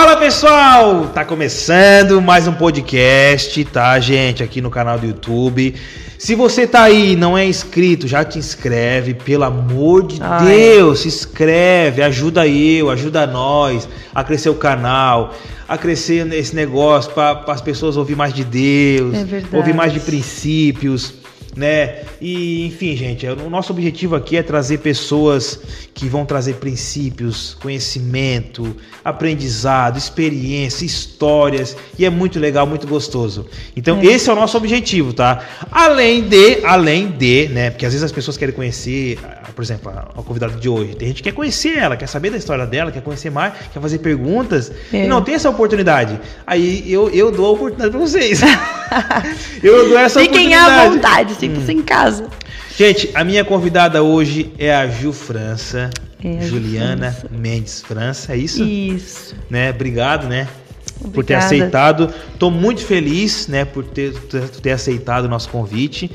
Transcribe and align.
Fala 0.00 0.16
pessoal! 0.16 1.08
Tá 1.08 1.26
começando 1.26 2.22
mais 2.22 2.48
um 2.48 2.54
podcast, 2.54 3.62
tá, 3.66 4.00
gente? 4.00 4.42
Aqui 4.42 4.62
no 4.62 4.70
canal 4.70 4.98
do 4.98 5.04
YouTube. 5.06 5.74
Se 6.16 6.34
você 6.34 6.66
tá 6.66 6.84
aí 6.84 7.12
e 7.12 7.16
não 7.16 7.36
é 7.36 7.44
inscrito, 7.44 8.08
já 8.08 8.24
te 8.24 8.38
inscreve, 8.38 9.12
pelo 9.12 9.44
amor 9.44 10.06
de 10.06 10.18
Ai. 10.22 10.46
Deus, 10.46 11.00
se 11.00 11.08
inscreve, 11.08 12.00
ajuda 12.00 12.48
eu, 12.48 12.88
ajuda 12.88 13.26
nós 13.26 13.86
a 14.14 14.24
crescer 14.24 14.48
o 14.48 14.54
canal, 14.54 15.34
a 15.68 15.76
crescer 15.76 16.24
nesse 16.24 16.56
negócio 16.56 17.12
para 17.12 17.44
as 17.48 17.60
pessoas 17.60 17.98
ouvir 17.98 18.16
mais 18.16 18.32
de 18.32 18.42
Deus, 18.42 19.14
É 19.14 19.54
ouvir 19.54 19.74
mais 19.74 19.92
de 19.92 20.00
princípios, 20.00 21.12
né? 21.56 22.02
E 22.20 22.66
enfim, 22.66 22.96
gente, 22.96 23.26
o 23.26 23.50
nosso 23.50 23.72
objetivo 23.72 24.14
aqui 24.14 24.36
é 24.36 24.42
trazer 24.42 24.78
pessoas 24.78 25.60
que 25.94 26.08
vão 26.08 26.24
trazer 26.24 26.54
princípios, 26.54 27.56
conhecimento, 27.60 28.76
aprendizado, 29.04 29.98
experiência, 29.98 30.84
histórias, 30.84 31.76
e 31.98 32.04
é 32.04 32.10
muito 32.10 32.38
legal, 32.38 32.66
muito 32.66 32.86
gostoso. 32.86 33.46
Então, 33.76 34.00
esse 34.02 34.30
é 34.30 34.32
o 34.32 34.36
nosso 34.36 34.56
objetivo, 34.56 35.12
tá? 35.12 35.44
Além 35.70 36.22
de, 36.22 36.64
além 36.64 37.08
de, 37.08 37.48
né? 37.48 37.70
Porque 37.70 37.84
às 37.84 37.92
vezes 37.92 38.04
as 38.04 38.12
pessoas 38.12 38.36
querem 38.36 38.54
conhecer, 38.54 39.18
ah, 39.22 39.48
por 39.54 39.62
exemplo, 39.62 39.90
a, 39.90 40.08
a 40.18 40.22
convidada 40.22 40.54
de 40.54 40.68
hoje. 40.68 40.94
Tem 40.94 41.08
gente 41.08 41.22
que 41.22 41.30
quer 41.30 41.34
conhecer 41.34 41.76
ela, 41.76 41.96
quer 41.96 42.06
saber 42.06 42.30
da 42.30 42.36
história 42.38 42.66
dela, 42.66 42.90
quer 42.92 43.02
conhecer 43.02 43.30
mais, 43.30 43.52
quer 43.72 43.80
fazer 43.80 43.98
perguntas, 43.98 44.72
É. 44.92 45.04
e 45.04 45.08
não 45.08 45.22
tem 45.22 45.34
essa 45.34 45.50
oportunidade. 45.50 46.18
Aí 46.46 46.90
eu, 46.90 47.10
eu 47.10 47.30
dou 47.30 47.46
a 47.46 47.50
oportunidade 47.50 47.90
para 47.90 48.00
vocês. 48.00 48.40
eu 49.62 49.88
dou 49.88 49.98
essa 49.98 50.20
Fiquem 50.20 50.48
oportunidade. 50.54 50.86
à 50.86 50.90
vontade, 50.90 51.34
sinta-se 51.40 51.72
em 51.72 51.82
casa. 51.82 52.28
Gente, 52.76 53.10
a 53.14 53.24
minha 53.24 53.44
convidada 53.44 54.02
hoje 54.02 54.52
é 54.58 54.74
a 54.74 54.86
Ju 54.86 55.12
França. 55.12 55.90
É, 56.22 56.40
Juliana 56.42 57.12
França. 57.12 57.28
Mendes 57.34 57.80
França, 57.82 58.32
é 58.34 58.36
isso? 58.36 58.62
Isso. 58.62 59.34
Né? 59.48 59.70
Obrigado, 59.70 60.28
né? 60.28 60.46
Por 60.98 61.24
ter 61.24 61.34
Obrigada. 61.34 61.44
aceitado. 61.46 62.14
Tô 62.38 62.50
muito 62.50 62.82
feliz, 62.84 63.48
né, 63.48 63.64
por 63.64 63.84
ter, 63.84 64.12
ter, 64.62 64.72
aceitado 64.72 65.24
o 65.24 65.28
nosso 65.28 65.48
convite. 65.48 66.10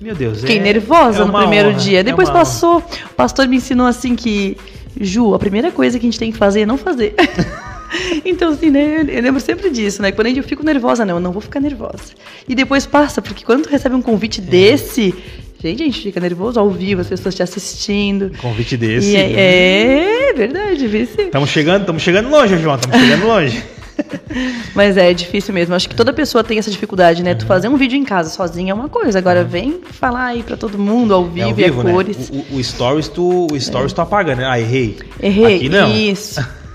Meu 0.00 0.14
Deus, 0.14 0.40
Fiquei 0.40 0.58
é- 0.58 0.62
nervosa 0.62 1.22
é 1.22 1.24
no 1.24 1.32
primeiro 1.32 1.70
honra, 1.70 1.78
dia. 1.78 2.00
é 2.00 2.02
Depois 2.04 2.28
honra. 2.28 2.38
passou, 2.38 2.78
o 2.78 3.14
pastor 3.14 3.48
me 3.48 3.56
ensinou 3.56 3.84
assim 3.86 4.14
que, 4.14 4.56
Ju, 5.00 5.34
a 5.34 5.40
primeira 5.40 5.72
coisa 5.72 5.98
que 5.98 6.06
a 6.06 6.08
gente 6.08 6.20
tem 6.20 6.30
que 6.30 6.38
fazer 6.38 6.60
é 6.60 6.66
não 6.66 6.78
fazer. 6.78 7.14
então, 8.24 8.52
assim, 8.52 8.70
né, 8.70 9.04
eu 9.08 9.22
lembro 9.22 9.40
sempre 9.40 9.70
disso, 9.70 10.02
né? 10.02 10.12
Quando 10.12 10.28
eu 10.28 10.42
fico 10.42 10.64
nervosa, 10.64 11.04
não, 11.04 11.14
eu 11.16 11.20
não 11.20 11.32
vou 11.32 11.40
ficar 11.42 11.60
nervosa. 11.60 12.12
E 12.48 12.54
depois 12.54 12.86
passa, 12.86 13.20
porque 13.22 13.44
quando 13.44 13.64
tu 13.64 13.70
recebe 13.70 13.94
um 13.94 14.02
convite 14.02 14.40
desse, 14.40 15.14
gente, 15.62 15.82
a 15.82 15.86
gente 15.86 16.02
fica 16.02 16.20
nervoso 16.20 16.58
ao 16.60 16.70
vivo, 16.70 17.00
as 17.00 17.08
pessoas 17.08 17.34
te 17.34 17.42
assistindo. 17.42 18.30
Convite 18.40 18.76
desse. 18.76 19.16
É, 19.16 20.30
é 20.30 20.32
verdade, 20.34 20.86
vice. 20.86 21.20
Estamos 21.22 21.50
chegando, 21.50 21.80
estamos 21.82 22.02
chegando 22.02 22.28
longe, 22.28 22.56
João. 22.58 22.76
Estamos 22.76 22.98
chegando 23.00 23.26
longe. 23.26 23.62
Mas 24.76 24.96
é 24.96 25.12
difícil 25.12 25.52
mesmo. 25.52 25.74
Acho 25.74 25.88
que 25.88 25.94
toda 25.96 26.12
pessoa 26.12 26.44
tem 26.44 26.56
essa 26.58 26.70
dificuldade, 26.70 27.20
né? 27.22 27.34
Tu 27.34 27.42
Uhum. 27.42 27.48
fazer 27.48 27.68
um 27.68 27.76
vídeo 27.76 27.96
em 27.96 28.04
casa 28.04 28.30
sozinho 28.30 28.70
é 28.70 28.74
uma 28.74 28.88
coisa. 28.88 29.18
Agora 29.18 29.42
vem 29.42 29.80
falar 29.90 30.26
aí 30.26 30.44
pra 30.44 30.56
todo 30.56 30.78
mundo 30.78 31.12
ao 31.14 31.24
vivo, 31.24 31.40
é 31.40 31.42
ao 31.50 31.54
vivo, 31.54 31.60
e 31.78 31.80
a 31.80 31.84
né? 31.84 31.92
cores. 31.92 32.30
O, 32.30 32.56
o- 32.56 32.62
stories 32.64 33.08
tu, 33.08 33.48
o 33.52 33.60
stories 33.60 33.92
tu 33.92 34.00
apaga, 34.00 34.36
né? 34.36 34.44
Ah, 34.46 34.60
errei. 34.60 34.98
Errei. 35.20 35.56
Aqui 35.56 35.68
não. 35.68 35.92
Isso. 35.92 36.40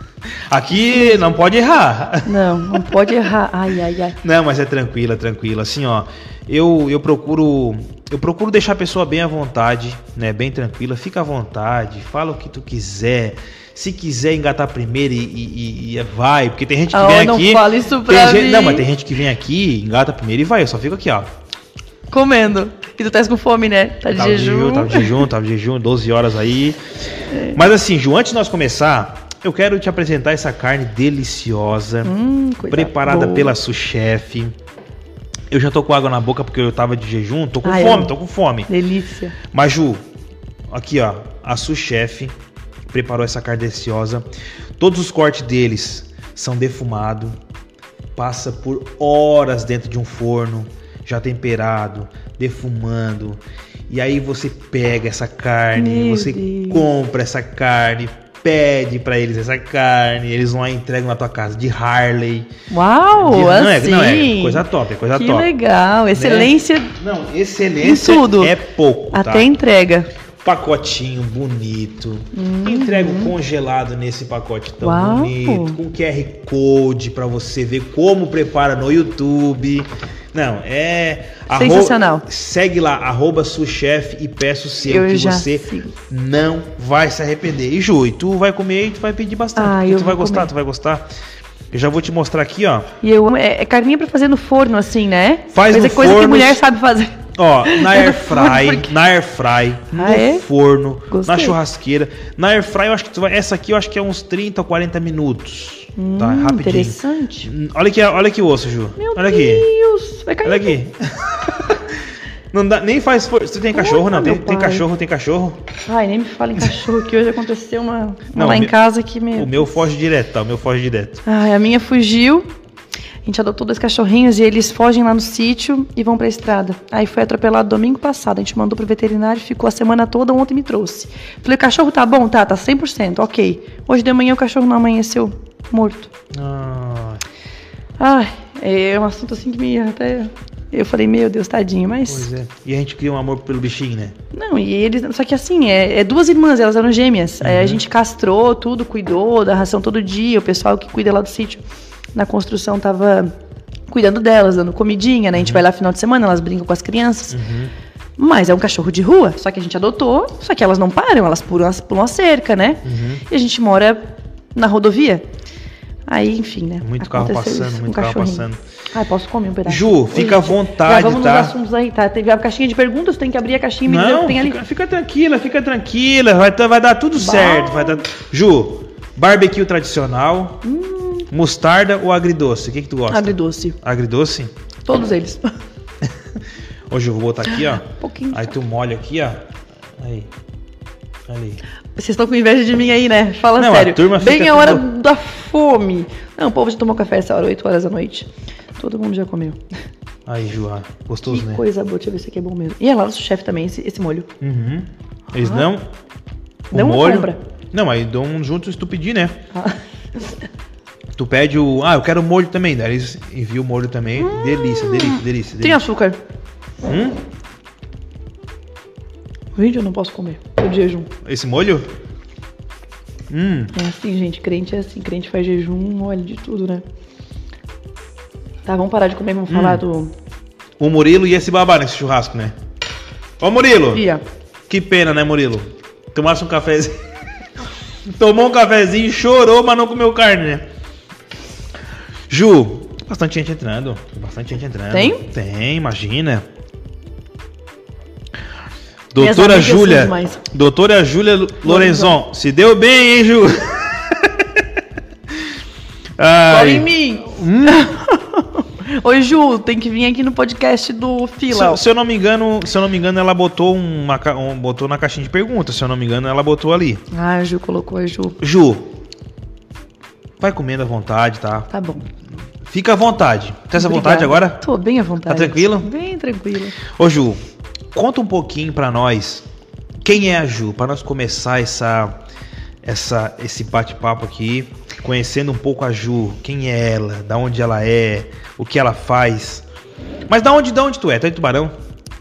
Aqui 0.50 1.18
não 1.18 1.34
pode 1.34 1.58
errar. 1.58 2.24
Não, 2.28 2.58
não 2.58 2.82
pode 2.82 3.14
errar. 3.14 3.50
Ai, 3.54 3.82
ai, 3.82 4.02
ai. 4.02 4.16
Não, 4.24 4.44
mas 4.44 4.60
é 4.60 4.66
tranquila, 4.66 5.16
tranquila. 5.16 5.62
Assim, 5.64 5.86
ó, 5.86 6.04
eu, 6.48 6.88
eu 6.90 7.00
procuro 7.00 7.76
eu 8.12 8.20
procuro 8.20 8.52
deixar 8.52 8.74
a 8.74 8.76
pessoa 8.76 9.06
bem 9.06 9.22
à 9.22 9.28
vontade, 9.28 9.96
né? 10.16 10.32
Bem 10.32 10.52
tranquila. 10.52 10.96
Fica 10.96 11.22
à 11.22 11.24
vontade, 11.24 12.00
fala 12.02 12.32
o 12.32 12.36
que 12.36 12.48
tu 12.50 12.62
quiser. 12.62 13.34
Se 13.74 13.92
quiser 13.92 14.36
engatar 14.36 14.68
primeiro 14.68 15.16
e, 15.16 15.18
e- 15.18 15.98
e- 15.98 16.04
vai, 16.16 16.48
porque 16.50 16.64
tem 16.64 16.78
gente 16.78 16.92
que 16.92 16.96
Ah, 16.96 17.08
vem 17.08 17.26
não 17.26 17.36
aqui. 17.36 17.52
fala 17.54 17.76
isso 17.76 18.02
pra 18.02 18.28
gente-. 18.28 18.52
Não, 18.52 18.62
mas 18.62 18.76
tem 18.76 18.86
gente 18.86 19.04
que 19.04 19.16
vem 19.16 19.30
aqui, 19.30 19.82
engata 19.84 20.14
primeiro 20.14 20.44
e 20.44 20.46
vai. 20.46 20.62
Eu 20.62 20.68
só 20.68 20.78
fico 20.78 20.94
aqui, 20.94 21.10
ó. 21.10 21.24
Comendo. 22.12 22.72
E 23.00 23.04
tu 23.04 23.10
tá 23.10 23.26
com 23.28 23.36
fome, 23.36 23.68
né? 23.68 23.86
Tá 23.86 24.12
de 24.12 24.18
Tava 24.18 24.30
de 24.30 24.38
jejum. 24.38 24.60
jejum, 24.60 24.72
tava 24.74 24.88
de 24.88 24.94
jejum, 24.94 25.28
tava 25.28 25.44
de 25.46 25.50
jejum, 25.58 25.80
12 25.80 26.12
horas 26.12 26.36
aí. 26.38 26.76
Mas 27.58 27.72
assim, 27.72 27.98
Ju, 27.98 28.16
antes 28.16 28.32
de 28.32 28.38
nós 28.38 28.48
começar, 28.48 29.23
eu 29.44 29.52
quero 29.54 29.80
te 29.80 29.90
apresentar 29.90 30.32
essa 30.32 30.52
carne 30.54 30.86
deliciosa, 30.86 32.04
Hum, 32.06 32.52
preparada 32.70 33.26
boa. 33.26 33.36
pela 33.36 33.56
sous-chef. 33.56 34.48
Eu 35.52 35.60
já 35.60 35.70
tô 35.70 35.84
com 35.84 35.94
água 35.94 36.10
na 36.10 36.20
boca 36.20 36.44
porque 36.44 36.60
eu 36.62 36.72
tava 36.72 36.96
de 36.98 37.08
jejum, 37.10 37.46
tô 37.48 37.62
com 37.62 37.70
Ai, 37.70 37.84
fome, 37.84 38.04
eu- 38.04 38.08
tô 38.08 38.18
com 38.18 38.26
fome. 38.28 38.66
Delícia. 38.68 39.32
Mas 39.52 39.72
Ju, 39.74 39.96
aqui 40.72 41.00
ó, 41.00 41.16
a 41.44 41.56
sous-chef 41.56 42.28
preparou 42.92 43.24
essa 43.24 43.42
carne 43.42 43.60
deliciosa. 43.62 44.24
Todos 44.80 45.00
os 45.00 45.12
cortes 45.12 45.42
deles 45.44 46.12
são 46.34 46.56
defumados, 46.56 47.30
passa 48.16 48.52
por 48.52 48.84
horas 49.00 49.64
dentro 49.64 49.90
de 49.90 50.00
um 50.00 50.06
forno, 50.06 50.66
já 51.06 51.20
temperado, 51.20 52.08
defumando. 52.40 53.38
E 53.90 54.02
aí 54.02 54.20
você 54.20 54.50
pega 54.50 55.08
essa 55.10 55.28
carne, 55.28 55.90
Meu 56.06 56.18
você 56.18 56.32
Deus. 56.34 56.68
compra 56.72 57.22
essa 57.22 57.44
carne, 57.44 58.10
pede 58.44 59.00
pra 59.00 59.18
eles 59.18 59.38
essa 59.38 59.58
carne, 59.58 60.30
eles 60.32 60.52
vão 60.52 60.62
lá 60.62 60.70
e 60.70 60.74
entregam 60.74 61.08
na 61.08 61.16
tua 61.16 61.30
casa 61.30 61.58
de 61.58 61.70
Harley. 61.70 62.46
Uau, 62.72 63.32
De- 63.32 63.38
não, 63.42 63.70
é, 63.70 63.78
assim. 63.78 63.90
não 63.92 64.04
é 64.04 64.42
coisa 64.42 64.64
top, 64.64 64.94
é 64.94 64.98
coisa 64.98 65.18
que 65.18 65.26
top. 65.26 65.42
legal. 65.42 66.08
Excelência 66.10 66.82
Não, 67.04 67.26
excelência 67.34 68.12
Em 68.12 68.16
tudo. 68.16 68.44
é 68.46 68.56
pouco, 68.56 69.12
tá? 69.12 69.22
até 69.22 69.42
entrega. 69.44 70.06
pacotinho 70.44 71.24
bonito. 71.24 72.20
Entrega 72.70 73.10
o 73.10 73.16
congelado 73.24 73.96
nesse 73.96 74.26
pacote 74.26 74.74
tão 74.74 74.90
Uau. 74.90 75.18
bonito, 75.20 75.74
com 75.74 75.90
QR 75.90 76.24
Code 76.46 77.12
pra 77.12 77.26
você 77.26 77.64
ver 77.64 77.80
como 77.96 78.28
prepara 78.28 78.76
no 78.76 78.92
YouTube. 78.92 79.82
Não, 80.34 80.60
é 80.66 81.26
Sensacional. 81.60 82.22
segue 82.28 82.80
lá 82.80 82.96
arroba 82.96 83.44
suchef 83.44 84.18
e 84.20 84.28
peça 84.28 84.68
o 84.68 84.70
seu 84.70 85.06
Eu 85.06 85.12
que 85.12 85.18
você 85.20 85.58
sigo. 85.60 85.90
não 86.10 86.62
vai 86.80 87.12
se 87.12 87.22
arrepender. 87.22 87.72
E 87.72 87.80
Ju, 87.80 88.08
e 88.08 88.12
tu 88.12 88.38
vai 88.38 88.52
comer 88.52 88.88
e 88.88 88.92
tu 88.92 89.00
vai 89.00 89.14
pedir 89.14 89.36
bastante. 89.36 89.68
Ah, 89.94 89.98
tu 89.98 90.04
vai 90.04 90.16
gostar, 90.16 90.36
comer. 90.42 90.48
tu 90.50 90.54
vai 90.56 90.64
gostar. 90.64 91.08
Eu 91.72 91.80
já 91.80 91.90
vou 91.90 92.02
te 92.02 92.12
mostrar 92.12 92.42
aqui, 92.42 92.66
ó. 92.66 92.82
E 93.02 93.10
eu 93.12 93.36
é, 93.36 93.62
é 93.62 93.66
carninha 93.66 93.98
pra 93.98 94.08
fazer 94.08 94.28
no 94.28 94.38
forno, 94.38 94.78
assim, 94.78 95.08
né? 95.08 95.40
Faz 95.54 95.74
coisa, 95.74 95.88
no 95.88 95.94
coisa 95.94 96.12
que 96.14 96.20
forno. 96.20 96.30
mulher 96.36 96.56
sabe 96.56 96.80
fazer. 96.80 97.10
Ó, 97.38 97.66
na 97.82 97.96
É 97.96 98.00
air 98.06 98.14
fry, 98.14 98.92
na 98.92 99.02
air 99.06 99.24
fry, 99.24 99.76
no 99.92 100.04
Ah, 100.06 100.12
é? 100.12 100.38
forno, 100.40 101.02
Gostei. 101.10 101.36
na 101.36 101.42
churrasqueira. 101.42 102.10
Na 102.38 102.50
air 102.50 102.64
fry, 102.64 102.86
eu 102.88 102.94
acho 102.94 103.04
que 103.04 103.10
tu 103.10 103.22
vai, 103.22 103.36
essa 103.36 103.56
aqui 103.56 103.72
eu 103.72 103.76
acho 103.78 103.90
que 103.90 103.98
é 103.98 104.02
uns 104.02 104.22
30 104.22 104.62
ou 104.62 104.66
40 104.66 105.00
minutos. 105.00 105.83
Tá, 106.20 106.28
Hum, 106.28 106.44
rapidinho. 106.44 106.60
Interessante. 106.70 107.50
Hum, 107.50 107.68
Olha 107.76 107.88
aqui, 107.88 108.02
olha 108.02 108.28
aqui 108.28 108.42
o 108.42 108.48
osso, 108.48 108.70
Ju. 108.70 108.90
Meu 108.98 109.14
olha 109.16 109.30
aqui. 109.30 109.46
Deus. 109.80 110.24
Vai 110.26 110.36
cair 110.36 110.48
Olha 110.48 110.56
aqui. 110.56 110.88
Não 112.54 112.68
dá, 112.68 112.80
nem 112.82 113.02
faz 113.02 113.26
força. 113.26 113.48
Você 113.54 113.60
tem 113.60 113.74
cachorro, 113.74 114.12
não? 114.12 114.22
Tem, 114.22 114.36
tem 114.38 114.60
cachorro, 114.60 114.96
tem 114.96 115.08
cachorro. 115.08 115.54
Ai, 115.90 116.06
nem 116.06 116.20
me 116.20 116.26
fala 116.26 116.52
em 116.52 116.56
cachorro, 116.56 117.02
que 117.02 117.18
hoje 117.18 117.30
aconteceu 117.30 117.82
uma, 117.82 118.16
Não, 118.36 118.46
lá 118.46 118.56
em 118.56 118.60
meu- 118.60 118.70
casa 118.70 119.02
que, 119.02 119.20
meu... 119.20 119.44
O 119.44 119.48
meu 119.48 119.66
foge 119.66 119.98
direto, 119.98 120.34
tá? 120.34 120.44
O 120.44 120.46
meu 120.46 120.56
foge 120.58 120.84
direto. 120.84 121.20
Ai, 121.26 121.52
a 121.52 121.58
minha 121.58 121.80
fugiu. 121.80 122.44
A 122.96 123.26
gente 123.26 123.42
adotou 123.42 123.66
dois 123.66 123.80
cachorrinhos 123.80 124.38
e 124.38 124.44
eles 124.44 124.70
fogem 124.70 125.04
lá 125.04 125.14
no 125.16 125.20
sítio 125.22 125.88
e 125.96 126.04
vão 126.04 126.16
pra 126.16 126.28
estrada. 126.28 126.76
Aí 126.92 127.08
foi 127.08 127.24
atropelado 127.24 127.70
domingo 127.70 127.98
passado. 127.98 128.38
A 128.38 128.42
gente 128.42 128.56
mandou 128.56 128.76
pro 128.78 128.86
veterinário, 128.86 129.42
ficou 129.42 129.68
a 129.68 129.72
semana 129.72 130.06
toda, 130.06 130.32
ontem 130.32 130.54
me 130.54 130.62
trouxe. 130.62 131.08
Falei, 131.42 131.56
o 131.56 131.60
cachorro 131.60 131.92
tá 131.92 132.06
bom? 132.06 132.28
Tá, 132.28 132.46
tá 132.46 132.54
100%, 132.56 133.18
ok. 133.18 133.66
Hoje 133.88 134.04
de 134.04 134.14
manhã 134.14 134.34
o 134.34 134.38
cachorro 134.38 134.68
não 134.68 134.76
amanheceu 134.76 135.32
morto. 135.72 136.10
Ah, 136.38 137.16
Ai, 138.00 138.28
é 138.62 139.00
um 139.00 139.06
assunto 139.06 139.34
assim 139.34 139.52
que 139.52 139.60
me 139.60 139.78
até... 139.80 140.28
Eu 140.72 140.86
falei, 140.86 141.06
meu 141.06 141.30
Deus, 141.30 141.48
tadinho, 141.48 141.88
mas... 141.88 142.12
pois 142.12 142.34
é. 142.34 142.48
E 142.66 142.74
a 142.74 142.78
gente 142.78 142.96
cria 142.96 143.14
um 143.14 143.18
amor 143.18 143.42
pelo 143.42 143.60
bichinho, 143.60 143.96
né? 143.96 144.10
Não, 144.36 144.58
e 144.58 144.74
eles. 144.74 145.16
Só 145.16 145.24
que 145.24 145.36
assim, 145.36 145.70
é, 145.70 146.00
é 146.00 146.04
duas 146.04 146.30
irmãs, 146.30 146.60
elas 146.60 146.76
eram 146.76 146.92
gêmeas. 146.92 147.44
Aí 147.44 147.60
a 147.60 147.66
gente 147.68 147.88
castrou 147.88 148.56
tudo, 148.56 148.84
cuidou 148.84 149.46
da 149.46 149.54
ração 149.54 149.80
todo 149.80 150.02
dia. 150.02 150.40
O 150.40 150.42
pessoal 150.42 150.76
que 150.76 150.90
cuida 150.90 151.14
lá 151.14 151.22
do 151.22 151.30
sítio 151.30 151.60
na 152.16 152.26
construção 152.26 152.80
tava 152.80 153.32
cuidando 153.92 154.20
delas, 154.20 154.56
dando 154.56 154.74
comidinha, 154.74 155.30
né? 155.30 155.38
A 155.38 155.40
gente 155.40 155.54
vai 155.54 155.62
lá 155.62 155.72
final 155.72 155.94
de 155.94 156.00
semana, 156.00 156.26
elas 156.26 156.40
brincam 156.40 156.66
com 156.66 156.74
as 156.74 156.82
crianças. 156.82 157.38
Mas 158.18 158.50
é 158.50 158.54
um 158.56 158.60
cachorro 158.60 158.92
de 158.92 159.04
rua, 159.04 159.36
só 159.38 159.52
que 159.52 159.60
a 159.60 159.64
gente 159.64 159.78
adotou, 159.78 160.40
só 160.42 160.56
que 160.56 160.64
elas 160.64 160.80
não 160.80 160.90
param, 160.90 161.24
elas 161.24 161.42
pulam, 161.42 161.66
elas 161.66 161.80
pulam 161.82 162.04
a 162.04 162.08
cerca, 162.08 162.56
né? 162.56 162.78
E 163.32 163.36
a 163.36 163.38
gente 163.38 163.62
mora 163.62 164.18
na 164.56 164.66
rodovia. 164.66 165.24
Aí, 166.06 166.38
enfim, 166.38 166.66
né? 166.66 166.82
Muito 166.88 167.10
carro 167.10 167.34
passando, 167.34 167.80
muito 167.80 167.92
o 167.92 167.94
carro 167.94 168.14
passando. 168.14 168.58
Ai, 168.94 169.06
posso 169.06 169.28
comer 169.30 169.50
um 169.50 169.54
pedaço? 169.54 169.76
Ju, 169.76 170.06
fica 170.08 170.38
à 170.38 170.42
gente, 170.42 170.50
vontade, 170.50 171.04
vamos 171.04 171.24
tá? 171.24 171.40
nos 171.42 171.50
assuntos 171.50 171.74
aí, 171.74 171.92
tá? 171.92 172.10
Tem 172.10 172.30
a 172.30 172.38
caixinha 172.38 172.68
de 172.68 172.76
perguntas, 172.76 173.18
tem 173.18 173.32
que 173.32 173.38
abrir 173.38 173.56
a 173.56 173.60
caixinha 173.60 173.88
e 173.88 173.92
me 173.92 173.98
Não, 173.98 174.28
tem 174.28 174.40
ali. 174.40 174.52
fica, 174.52 174.66
fica 174.66 174.88
tranquila, 174.88 175.40
fica 175.40 175.62
tranquila. 175.62 176.34
Vai, 176.36 176.52
tá- 176.52 176.68
vai 176.68 176.82
dar 176.82 176.96
tudo 176.96 177.18
certo. 177.18 177.72
Vai 177.72 177.86
dar... 177.86 177.98
Ju, 178.32 178.84
barbecue 179.16 179.66
tradicional, 179.66 180.60
mostarda 181.32 181.98
ou 181.98 182.12
agridoce? 182.12 182.70
O 182.70 182.74
que, 182.74 182.82
que 182.82 182.90
tu 182.90 182.98
gosta? 182.98 183.18
Agridoce. 183.18 183.74
Agridoce? 183.82 184.50
Todos 184.84 185.12
eles. 185.12 185.40
Hoje 186.92 187.08
eu 187.08 187.14
vou 187.14 187.24
botar 187.24 187.44
aqui, 187.44 187.66
ó. 187.66 187.76
Um 187.76 187.80
pouquinho. 188.00 188.32
Aí 188.36 188.46
tu 188.46 188.62
molha 188.62 188.96
aqui, 188.96 189.22
ó. 189.22 189.32
Aí. 190.04 190.24
Ali. 191.30 191.58
Vocês 191.96 192.10
estão 192.10 192.26
com 192.28 192.34
inveja 192.36 192.66
de 192.66 192.76
mim 192.76 192.90
aí, 192.92 193.08
né? 193.08 193.34
Fala 193.34 193.60
Não, 193.62 193.72
a 193.72 193.76
sério. 193.76 193.94
turma 193.94 194.18
Bem 194.20 194.40
fica 194.40 194.52
a 194.52 194.56
hora 194.56 194.76
tudo- 194.76 195.02
da 195.02 195.16
fome. 195.16 196.06
Não, 196.38 196.48
o 196.48 196.52
povo 196.52 196.72
já 196.72 196.78
tomou 196.78 196.96
café 196.96 197.18
essa 197.18 197.36
hora, 197.36 197.46
8 197.46 197.68
horas 197.68 197.84
da 197.84 197.90
noite. 197.90 198.28
Todo 198.80 198.98
mundo 198.98 199.14
já 199.14 199.26
comeu. 199.26 199.54
Aí, 200.26 200.50
ah, 200.72 200.82
gostoso, 201.06 201.42
que 201.42 201.48
né? 201.50 201.54
coisa 201.56 201.84
boa, 201.84 201.98
deixa 201.98 202.10
eu 202.10 202.14
ver 202.14 202.20
se 202.20 202.30
aqui 202.30 202.40
é 202.40 202.42
bom 202.42 202.56
mesmo. 202.56 202.76
E 202.80 202.90
é 202.90 202.96
lá 202.96 203.06
do 203.06 203.12
chefe 203.14 203.44
também, 203.44 203.66
esse, 203.66 203.82
esse 203.86 204.02
molho. 204.02 204.24
Uhum. 204.42 204.82
Eles 205.36 205.52
Ah. 205.52 205.56
dão 205.56 205.76
o 206.72 206.78
ou 206.80 206.86
molho. 206.86 207.16
compra? 207.16 207.38
Não, 207.72 207.90
aí 207.90 208.06
dão 208.06 208.24
um 208.24 208.44
junto 208.44 208.72
se 208.72 208.78
tu 208.78 208.88
pedir, 208.88 209.14
né? 209.14 209.30
Ah. 209.54 209.74
Tu 211.16 211.28
pede 211.28 211.60
o. 211.60 211.82
Ah, 211.84 211.94
eu 211.96 212.02
quero 212.02 212.24
molho 212.24 212.48
também. 212.48 212.76
Daí 212.76 212.92
eles 212.94 213.18
enviam 213.32 213.64
o 213.64 213.68
molho 213.68 213.88
também. 213.88 214.24
Delícia, 214.44 214.90
delícia, 214.90 215.18
delícia. 215.24 215.52
Tem 215.52 215.62
delícia. 215.62 215.76
açúcar. 215.78 216.16
Hum? 216.84 217.12
Vídeo 219.58 219.80
eu 219.80 219.84
não 219.84 219.92
posso 219.92 220.12
comer. 220.12 220.40
Tô 220.56 220.68
de 220.68 220.76
jejum. 220.78 221.04
Esse 221.28 221.46
molho? 221.46 221.84
Hum. 223.32 223.66
É 223.82 223.88
assim, 223.88 224.18
gente. 224.18 224.42
Crente 224.42 224.76
é 224.76 224.80
assim. 224.80 225.02
Crente 225.02 225.30
faz 225.30 225.46
jejum, 225.46 226.04
olha 226.04 226.22
de 226.22 226.36
tudo, 226.36 226.68
né? 226.68 226.82
Tá, 228.66 228.76
vamos 228.76 228.92
parar 228.92 229.08
de 229.08 229.16
comer, 229.16 229.34
vamos 229.34 229.50
Hum. 229.50 229.56
falar 229.56 229.76
do. 229.76 230.12
O 230.80 230.90
Murilo 230.90 231.28
ia 231.28 231.40
se 231.40 231.52
babar 231.52 231.80
nesse 231.80 231.98
churrasco, 231.98 232.38
né? 232.38 232.52
Ô 233.42 233.52
Murilo! 233.52 233.98
Ia. 233.98 234.22
Que 234.70 234.80
pena, 234.82 235.14
né, 235.14 235.24
Murilo? 235.24 235.62
Tomasse 236.16 236.44
um 236.44 236.48
cafezinho. 236.48 236.96
Tomou 238.18 238.48
um 238.48 238.52
cafezinho, 238.52 239.12
chorou, 239.12 239.64
mas 239.64 239.78
não 239.78 239.88
comeu 239.88 240.12
carne, 240.14 240.44
né? 240.44 240.68
Ju, 242.28 242.82
bastante 243.08 243.36
gente 243.36 243.52
entrando. 243.52 243.96
Bastante 244.18 244.50
gente 244.50 244.66
entrando. 244.66 244.92
Tem? 244.92 245.24
Tem, 245.26 245.76
imagina. 245.78 246.44
Doutora 249.14 249.62
Júlia. 249.62 250.10
Doutora 250.54 251.04
Júlia 251.04 251.48
Lorenzon. 251.64 252.34
Se 252.34 252.52
deu 252.52 252.76
bem, 252.76 253.18
hein, 253.20 253.24
Ju? 253.24 253.42
Cola 256.18 256.70
em 256.70 256.80
mim! 256.80 257.24
Hum. 257.40 257.66
Oi, 259.04 259.22
Ju, 259.22 259.60
tem 259.60 259.80
que 259.80 259.90
vir 259.90 260.06
aqui 260.06 260.24
no 260.24 260.32
podcast 260.32 260.94
do 260.94 261.28
Fila. 261.28 261.76
Se, 261.76 261.84
se 261.84 261.90
eu 261.90 261.96
não 261.96 262.06
me 262.06 262.16
engano, 262.16 262.60
se 262.66 262.78
eu 262.78 262.82
não 262.82 262.90
me 262.90 262.98
engano, 262.98 263.20
ela 263.20 263.34
botou 263.34 263.76
uma, 263.76 264.20
um, 264.36 264.58
botou 264.58 264.88
na 264.88 264.98
caixinha 264.98 265.24
de 265.24 265.30
perguntas. 265.30 265.76
Se 265.76 265.84
eu 265.84 265.88
não 265.88 265.96
me 265.96 266.06
engano, 266.06 266.28
ela 266.28 266.42
botou 266.44 266.74
ali. 266.74 266.98
Ah, 267.16 267.38
a 267.38 267.44
Ju 267.44 267.60
colocou 267.60 267.98
a 267.98 268.06
Ju. 268.06 268.36
Ju, 268.42 268.76
vai 270.40 270.52
comendo 270.52 270.84
à 270.84 270.86
vontade, 270.86 271.40
tá? 271.40 271.62
Tá 271.62 271.80
bom. 271.82 271.96
Fica 272.66 272.94
à 272.94 272.96
vontade. 272.96 273.54
Tá 273.70 273.78
essa 273.78 273.88
Obrigada. 273.88 274.10
vontade 274.10 274.24
agora? 274.24 274.50
Tô 274.50 274.78
bem 274.78 275.00
à 275.00 275.04
vontade. 275.04 275.36
Tá 275.36 275.36
tranquilo? 275.36 275.78
Bem 275.78 276.18
tranquilo. 276.18 276.66
Ô 276.98 277.10
Ju, 277.10 277.36
conta 277.96 278.22
um 278.22 278.26
pouquinho 278.26 278.74
pra 278.74 278.92
nós. 278.92 279.44
Quem 280.04 280.30
é 280.30 280.38
a 280.38 280.46
Ju? 280.46 280.74
Pra 280.74 280.86
nós 280.88 281.02
começar 281.02 281.62
essa, 281.62 282.14
essa, 282.82 283.34
esse 283.44 283.64
bate-papo 283.64 284.26
aqui, 284.26 284.68
conhecendo 285.02 285.52
um 285.52 285.56
pouco 285.58 285.86
a 285.86 285.92
Ju. 285.92 286.34
Quem 286.44 286.70
é 286.70 286.92
ela? 286.94 287.24
Da 287.28 287.38
onde 287.38 287.62
ela 287.62 287.86
é? 287.86 288.26
O 288.58 288.66
que 288.66 288.78
ela 288.78 288.94
faz? 288.94 289.64
Mas 290.30 290.42
da 290.42 290.52
onde, 290.52 290.72
da 290.74 290.84
onde 290.84 291.00
tu 291.00 291.10
é? 291.10 291.20
Tu 291.20 291.28
é 291.28 291.30
de 291.30 291.36
Tubarão? 291.36 291.72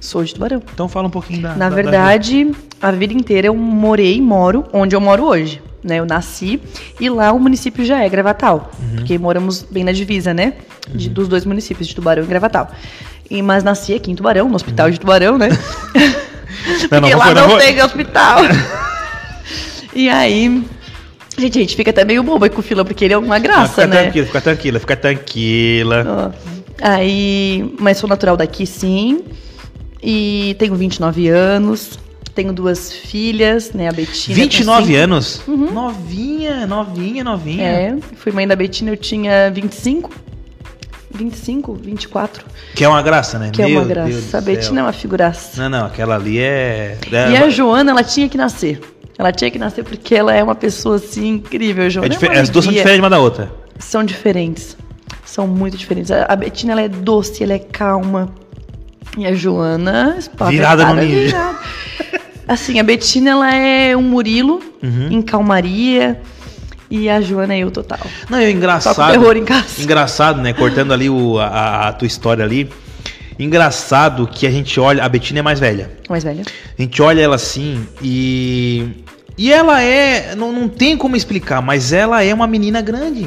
Sou 0.00 0.22
de 0.24 0.34
Tubarão. 0.34 0.62
Então 0.72 0.88
fala 0.88 1.06
um 1.08 1.10
pouquinho 1.10 1.42
da. 1.42 1.50
Na 1.50 1.54
da- 1.56 1.68
da 1.70 1.74
verdade, 1.76 2.50
a 2.80 2.90
vida 2.90 3.12
inteira 3.14 3.48
eu 3.48 3.54
morei 3.56 4.16
e 4.16 4.20
moro 4.20 4.64
onde 4.72 4.94
eu 4.94 5.00
moro 5.00 5.24
hoje. 5.24 5.60
Né? 5.82 5.96
Eu 5.98 6.06
nasci 6.06 6.60
e 7.00 7.10
lá 7.10 7.32
o 7.32 7.40
município 7.40 7.84
já 7.84 8.04
é 8.04 8.08
Gravatal. 8.08 8.70
Uhum. 8.80 8.96
Porque 8.96 9.18
moramos 9.18 9.62
bem 9.68 9.82
na 9.82 9.90
divisa, 9.90 10.32
né? 10.32 10.54
De- 10.88 11.08
dos 11.08 11.26
dois 11.26 11.44
municípios, 11.44 11.88
de 11.88 11.94
Tubarão 11.96 12.22
e 12.22 12.26
Gravatal. 12.26 12.70
E, 13.32 13.40
mas 13.40 13.64
nasci 13.64 13.94
aqui 13.94 14.10
em 14.10 14.14
Tubarão, 14.14 14.46
no 14.48 14.54
hospital 14.56 14.90
de 14.90 15.00
Tubarão, 15.00 15.38
né? 15.38 15.48
Porque 16.78 16.94
Uhum. 16.94 17.00
não 17.00 17.18
lá 17.18 17.34
não, 17.34 17.58
tem 17.58 17.82
hospital. 17.82 18.40
e 19.94 20.08
aí. 20.08 20.62
Gente, 21.38 21.58
a 21.58 21.60
gente 21.62 21.74
fica 21.74 21.90
até 21.90 22.04
meio 22.04 22.22
boba 22.22 22.48
com 22.50 22.60
o 22.60 22.62
fila, 22.62 22.84
porque 22.84 23.06
ele 23.06 23.14
é 23.14 23.18
uma 23.18 23.38
graça, 23.38 23.68
fica 23.82 23.86
né? 23.86 24.02
tranquila, 24.02 24.26
fica 24.26 24.40
tranquila, 24.42 24.78
fica 24.80 24.96
tranquila. 24.96 26.04
Ó, 26.06 26.52
Aí, 26.82 27.74
mas 27.80 27.96
sou 27.96 28.08
natural 28.08 28.36
daqui, 28.36 28.66
sim. 28.66 29.22
E 30.02 30.54
tenho 30.58 30.74
29 30.74 31.28
anos. 31.28 31.98
Tenho 32.34 32.52
duas 32.52 32.92
filhas, 32.92 33.72
né? 33.72 33.88
A 33.88 33.92
Betina. 33.92 34.34
com 34.36 34.42
29 34.42 34.86
cinco. 34.86 34.98
anos? 34.98 35.42
Novinha, 35.46 36.66
novinha, 36.66 37.24
novinha. 37.24 37.62
É, 37.64 37.96
fui 38.16 38.30
mãe 38.32 38.46
da 38.46 38.54
Betina, 38.56 38.90
eu 38.90 38.96
tinha 38.96 39.50
25. 39.50 40.10
25, 41.14 41.74
24. 41.74 42.44
Que 42.74 42.84
é 42.84 42.88
uma 42.88 43.02
graça, 43.02 43.38
né? 43.38 43.50
Que 43.52 43.62
é 43.62 43.66
Meu 43.66 43.80
uma 43.80 43.84
graça. 43.88 44.08
Deus 44.10 44.34
a 44.34 44.40
Betina 44.40 44.80
é 44.80 44.82
uma 44.84 44.92
figuraça. 44.92 45.62
Não, 45.62 45.68
não, 45.80 45.86
aquela 45.86 46.14
ali 46.16 46.38
é. 46.38 46.96
E 47.10 47.36
a 47.36 47.48
Joana, 47.48 47.90
ela 47.92 48.02
tinha 48.02 48.28
que 48.28 48.36
nascer. 48.36 48.80
Ela 49.18 49.30
tinha 49.30 49.50
que 49.50 49.58
nascer 49.58 49.84
porque 49.84 50.14
ela 50.14 50.34
é 50.34 50.42
uma 50.42 50.54
pessoa 50.54 50.96
assim 50.96 51.28
incrível. 51.28 51.84
É 51.84 51.90
Joana 51.90 52.06
é 52.06 52.10
difer- 52.10 52.30
uma 52.30 52.40
As 52.40 52.48
duas 52.48 52.64
são 52.64 52.72
diferentes 52.74 52.98
uma 53.00 53.10
da 53.10 53.18
outra. 53.18 53.52
São 53.78 54.02
diferentes. 54.04 54.76
São 55.24 55.46
muito 55.46 55.76
diferentes. 55.76 56.10
A 56.10 56.26
a 56.28 56.36
Betina, 56.36 56.72
ela 56.72 56.82
é 56.82 56.88
doce, 56.88 57.42
ela 57.44 57.52
é 57.52 57.58
calma. 57.58 58.30
E 59.16 59.26
a 59.26 59.34
Joana... 59.34 60.16
Virada 60.48 60.86
no 60.86 60.94
ninja. 60.94 61.26
virada. 61.26 61.58
Assim, 62.48 62.80
a 62.80 62.82
Betina, 62.82 63.30
ela 63.30 63.54
é 63.54 63.96
um 63.96 64.02
Murilo 64.02 64.60
Uhum. 64.82 65.08
em 65.10 65.22
calmaria. 65.22 66.20
E 66.94 67.08
a 67.08 67.22
Joana 67.22 67.54
é 67.54 67.58
eu 67.60 67.70
total. 67.70 67.98
Não, 68.28 68.36
é 68.36 68.42
Só 68.42 68.48
engraçado. 68.50 69.10
terror 69.12 69.34
em 69.34 69.44
casa. 69.46 69.80
Engraçado, 69.82 70.42
né? 70.42 70.52
Cortando 70.52 70.92
ali 70.92 71.08
o- 71.08 71.38
a, 71.38 71.88
a 71.88 71.92
tua 71.94 72.06
história 72.06 72.44
ali. 72.44 72.68
Engraçado 73.38 74.26
que 74.26 74.46
a 74.46 74.50
gente 74.50 74.78
olha. 74.78 75.02
A 75.02 75.08
Betina 75.08 75.38
é 75.38 75.42
mais 75.42 75.58
velha. 75.58 75.90
Mais 76.08 76.22
velha. 76.22 76.42
A 76.78 76.82
gente 76.82 77.00
olha 77.00 77.22
ela 77.22 77.36
assim 77.36 77.86
e. 78.02 78.88
E 79.38 79.50
ela 79.50 79.82
é. 79.82 80.34
Não, 80.34 80.52
não 80.52 80.68
tem 80.68 80.96
como 80.98 81.16
explicar, 81.16 81.62
mas 81.62 81.92
ela 81.94 82.22
é 82.22 82.32
uma 82.34 82.46
menina 82.46 82.82
grande. 82.82 83.26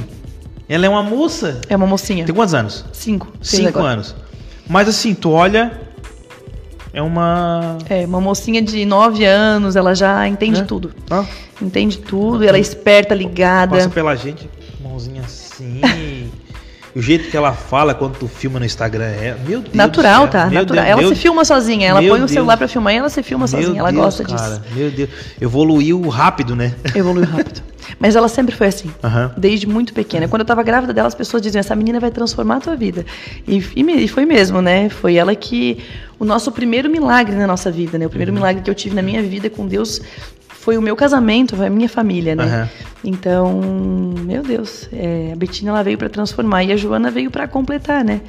Ela 0.69 0.85
é 0.85 0.89
uma 0.89 1.01
moça. 1.03 1.59
É 1.67 1.75
uma 1.75 1.87
mocinha. 1.87 2.23
Tem 2.23 2.33
quantos 2.35 2.53
anos? 2.53 2.85
Cinco. 2.93 3.33
Cinco 3.41 3.69
agora. 3.79 3.93
anos. 3.93 4.15
Mas 4.69 4.87
assim, 4.87 5.13
tu 5.15 5.31
olha. 5.31 5.81
É 6.95 7.01
uma. 7.01 7.77
É, 7.89 8.05
uma 8.05 8.21
mocinha 8.21 8.61
de 8.61 8.85
nove 8.85 9.25
anos, 9.25 9.75
ela 9.75 9.93
já 9.93 10.25
entende 10.29 10.61
É? 10.61 10.63
tudo. 10.63 10.93
Ó, 11.11 11.23
Entende 11.61 11.97
tudo, 11.97 12.43
ela 12.45 12.55
é 12.57 12.59
esperta, 12.59 13.13
ligada. 13.13 13.75
passa 13.75 13.89
pela 13.89 14.15
gente, 14.15 14.49
mãozinha 14.81 15.21
assim. 15.21 15.81
O 16.95 17.01
jeito 17.01 17.29
que 17.29 17.35
ela 17.35 17.51
fala 17.53 17.93
quando 17.93 18.17
tu 18.17 18.27
filma 18.27 18.57
no 18.59 18.65
Instagram 18.65 19.05
é. 19.05 19.35
Meu 19.47 19.59
Deus. 19.61 19.73
Natural, 19.75 20.27
tá? 20.27 20.45
Meu 20.45 20.61
Natural. 20.61 20.83
Deus, 20.85 20.91
ela 20.93 21.01
meu- 21.01 21.09
se 21.09 21.15
filma 21.21 21.43
sozinha, 21.45 21.89
ela 21.89 22.01
Meu 22.01 22.09
põe 22.11 22.19
o 22.19 22.21
Deus. 22.21 22.31
celular 22.31 22.57
pra 22.57 22.67
filmar 22.67 22.93
e 22.93 22.97
ela 22.97 23.09
se 23.09 23.21
filma 23.21 23.47
sozinha, 23.47 23.79
ela 23.79 23.91
gosta 23.91 24.23
cara, 24.23 24.37
disso. 24.59 24.61
Meu 24.75 24.89
Deus. 24.91 25.09
Evoluiu 25.41 26.01
rápido, 26.07 26.55
né? 26.55 26.73
Evoluiu 26.95 27.25
rápido. 27.25 27.61
Mas 27.99 28.15
ela 28.15 28.27
sempre 28.27 28.55
foi 28.55 28.67
assim. 28.67 28.89
Aham. 29.03 29.31
Desde 29.37 29.67
muito 29.67 29.93
pequena. 29.93 30.27
Quando 30.27 30.41
eu 30.41 30.45
tava 30.45 30.63
grávida 30.63 30.91
dela, 30.93 31.07
as 31.07 31.13
pessoas 31.13 31.41
diziam: 31.41 31.59
essa 31.59 31.75
menina 31.75 31.99
vai 31.99 32.09
transformar 32.09 32.55
a 32.57 32.59
tua 32.59 32.75
vida. 32.75 33.05
E, 33.47 33.63
e 33.75 34.07
foi 34.07 34.25
mesmo, 34.25 34.61
né? 34.61 34.89
Foi 34.89 35.15
ela 35.15 35.35
que. 35.35 35.77
O 36.17 36.23
nosso 36.25 36.49
primeiro 36.51 36.89
milagre 36.89 37.35
na 37.35 37.45
nossa 37.45 37.69
vida, 37.69 37.97
né? 37.97 38.05
O 38.05 38.07
Uhum. 38.07 38.09
primeiro 38.09 38.31
milagre 38.33 38.63
que 38.63 38.69
eu 38.69 38.73
tive 38.73 38.95
na 38.95 39.01
minha 39.01 39.21
vida 39.21 39.49
com 39.49 39.67
Deus 39.67 40.01
foi 40.65 40.79
o 40.79 40.81
meu 40.81 40.95
casamento, 40.95 41.55
foi 41.55 41.67
a 41.67 41.69
minha 41.69 41.87
família, 41.87 42.35
né? 42.35 42.43
Aham. 42.43 42.69
Então, 43.03 43.61
meu 44.25 44.41
Deus, 44.41 44.89
é, 44.91 45.29
a 45.31 45.35
Betina 45.35 45.69
ela 45.69 45.83
veio 45.83 45.95
pra 45.95 46.09
transformar 46.09 46.63
e 46.63 46.71
a 46.71 46.75
Joana 46.75 47.11
veio 47.11 47.29
pra 47.29 47.47
completar, 47.47 48.03
né? 48.03 48.19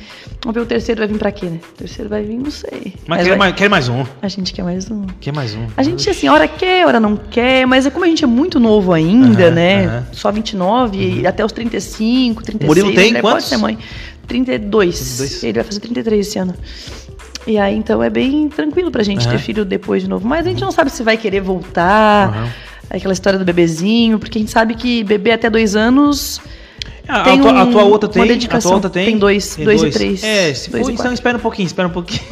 Vamos 0.45 0.55
ver 0.55 0.61
o 0.61 0.67
terceiro 0.67 0.99
vai 0.99 1.09
vir 1.09 1.19
pra 1.19 1.33
quê, 1.33 1.47
né? 1.47 1.59
O 1.73 1.79
terceiro 1.79 2.11
vai 2.11 2.23
vir, 2.23 2.37
não 2.37 2.51
sei. 2.51 2.93
Mas, 3.07 3.09
Mas 3.09 3.23
quer, 3.23 3.29
vai- 3.31 3.39
mais, 3.39 3.55
quer 3.55 3.71
mais 3.71 3.89
um. 3.89 4.05
A 4.21 4.29
gente 4.29 4.53
quer 4.53 4.63
mais 4.63 4.91
um. 4.91 5.07
Quer 5.19 5.33
mais 5.33 5.55
um. 5.55 5.67
A 5.79 5.83
gente, 5.83 6.11
assim, 6.11 6.29
hora 6.29 6.47
quer, 6.47 6.87
hora 6.87 7.01
não 7.01 7.17
quer, 7.17 7.67
mas 7.67 7.87
é 7.87 7.91
como 7.91 8.05
a 8.05 8.09
gente 8.09 8.23
é 8.23 8.27
muito 8.27 8.61
novo 8.61 8.93
ainda, 8.93 9.47
Aham, 9.47 9.55
né? 9.55 9.87
aham. 9.87 10.07
Só 10.13 10.31
29, 10.31 11.21
e 11.23 11.27
até 11.27 11.43
os 11.43 11.53
35, 11.53 12.43
36. 12.43 12.69
Murilo 12.69 12.95
tem 12.95 13.07
mulher 13.09 13.23
quantos? 13.23 13.45
Pode 13.45 13.49
ser 13.49 13.57
mãe. 13.57 13.79
32. 14.29 14.99
32. 14.99 15.43
Ele 15.43 15.53
vai 15.55 15.65
fazer 15.65 15.81
33 15.81 16.27
esse 16.27 16.39
ano. 16.39 16.55
E 17.47 17.59
aí, 17.59 17.77
então, 17.77 18.03
é 18.03 18.11
bem 18.11 18.49
tranquilo 18.49 18.91
pra 18.91 19.03
gente 19.03 19.23
Aham. 19.27 19.37
ter 19.37 19.39
filho 19.43 19.65
depois 19.65 20.03
de 20.03 20.09
novo. 20.09 20.27
Mas 20.27 20.47
a 20.47 20.49
gente 20.51 20.61
não 20.61 20.73
sabe 20.73 20.91
se 20.91 21.03
vai 21.03 21.17
querer 21.17 21.41
voltar. 21.41 22.29
Aham. 22.29 22.49
Aquela 22.91 23.13
história 23.13 23.39
do 23.39 23.45
bebezinho, 23.45 24.19
porque 24.19 24.39
a 24.39 24.41
gente 24.41 24.51
sabe 24.53 24.75
que 24.75 25.03
bebê 25.03 25.33
até 25.33 25.51
dois 25.51 25.75
anos 25.75 26.41
Ah, 27.09 27.23
Tem 27.25 27.39
a, 27.39 27.43
tua, 27.43 27.51
a 27.61 27.65
um- 27.65 27.71
tua 27.73 27.85
outra 27.85 28.09
tem? 28.09 28.23
A 28.51 28.59
tua 28.61 28.75
outra 28.75 28.91
tem? 28.91 29.07
Tem 29.07 29.19
dois, 29.19 29.57
dois 29.57 29.83
e 29.83 29.91
três. 29.91 30.25
É, 30.25 30.53
se 30.55 30.71
Dois 30.71 30.85
for, 30.87 30.93
então 30.93 31.13
espera 31.13 31.37
um 31.37 31.41
pouquinho, 31.41 31.67
espera 31.67 31.87
um 31.89 31.91
pouquinho. 31.93 32.23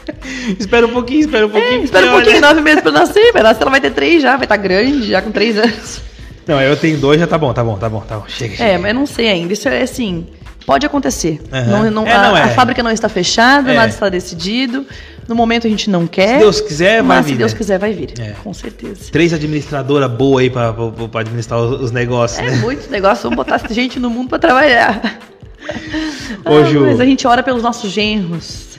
espera 0.58 0.86
um 0.86 0.90
pouquinho, 0.90 1.20
espera 1.20 1.46
um 1.46 1.50
pouquinho. 1.50 1.80
É, 1.80 1.84
espera 1.84 2.06
um 2.06 2.10
pouquinho, 2.12 2.36
olha- 2.36 2.48
nove 2.48 2.60
meses 2.62 2.80
pra 2.82 2.92
nascer. 2.92 3.32
Vai 3.32 3.42
nascer, 3.42 3.60
ela 3.62 3.70
vai 3.70 3.80
ter 3.80 3.90
três 3.90 4.22
já, 4.22 4.36
vai 4.36 4.44
estar 4.46 4.56
grande, 4.56 5.08
já 5.08 5.20
com 5.20 5.30
três 5.30 5.58
anos. 5.58 6.00
Não, 6.46 6.60
eu 6.60 6.76
tenho 6.76 6.98
dois, 6.98 7.20
já 7.20 7.26
tá 7.26 7.36
bom, 7.38 7.52
tá 7.52 7.62
bom, 7.62 7.76
tá 7.76 7.88
bom, 7.90 8.00
tá 8.00 8.16
bom. 8.18 8.24
Chega, 8.26 8.56
chega. 8.56 8.70
É, 8.70 8.78
mas 8.78 8.88
eu 8.92 8.94
não 8.94 9.06
sei 9.06 9.28
ainda. 9.28 9.52
Isso 9.52 9.68
é 9.68 9.82
assim, 9.82 10.26
pode 10.64 10.86
acontecer. 10.86 11.40
Aham. 11.52 11.66
Não, 11.84 11.90
não- 11.90 12.06
É, 12.06 12.12
a, 12.12 12.22
não 12.28 12.36
é. 12.36 12.42
a 12.42 12.48
fábrica 12.48 12.82
não 12.82 12.90
está 12.90 13.08
fechada, 13.08 13.72
É. 13.72 13.74
nada 13.76 13.88
está 13.88 14.08
decidido. 14.08 14.86
No 15.28 15.34
momento 15.36 15.66
a 15.66 15.70
gente 15.70 15.88
não 15.88 16.06
quer. 16.06 16.34
Se 16.34 16.38
Deus 16.38 16.60
quiser, 16.60 16.96
vai 17.02 17.16
mas 17.18 17.26
vir. 17.26 17.32
se 17.32 17.38
Deus 17.38 17.52
né? 17.52 17.58
quiser, 17.58 17.78
vai 17.78 17.92
vir. 17.92 18.12
É. 18.18 18.30
Com 18.42 18.52
certeza. 18.52 19.10
Três 19.12 19.32
administradoras 19.32 20.10
boas 20.10 20.42
aí 20.42 20.50
pra 20.50 20.74
administrar 21.20 21.60
os, 21.60 21.80
os 21.80 21.90
negócios, 21.92 22.40
É 22.40 22.50
né? 22.50 22.56
muito 22.56 22.90
negócio, 22.90 23.22
vamos 23.24 23.36
botar 23.36 23.60
gente 23.70 24.00
no 24.00 24.10
mundo 24.10 24.28
pra 24.28 24.38
trabalhar. 24.38 25.18
Ô, 26.44 26.56
Ah, 26.58 26.64
Ju. 26.64 26.80
Mas 26.86 26.98
a 27.00 27.04
gente 27.04 27.26
ora 27.26 27.42
pelos 27.42 27.62
nossos 27.62 27.90
genros. 27.92 28.71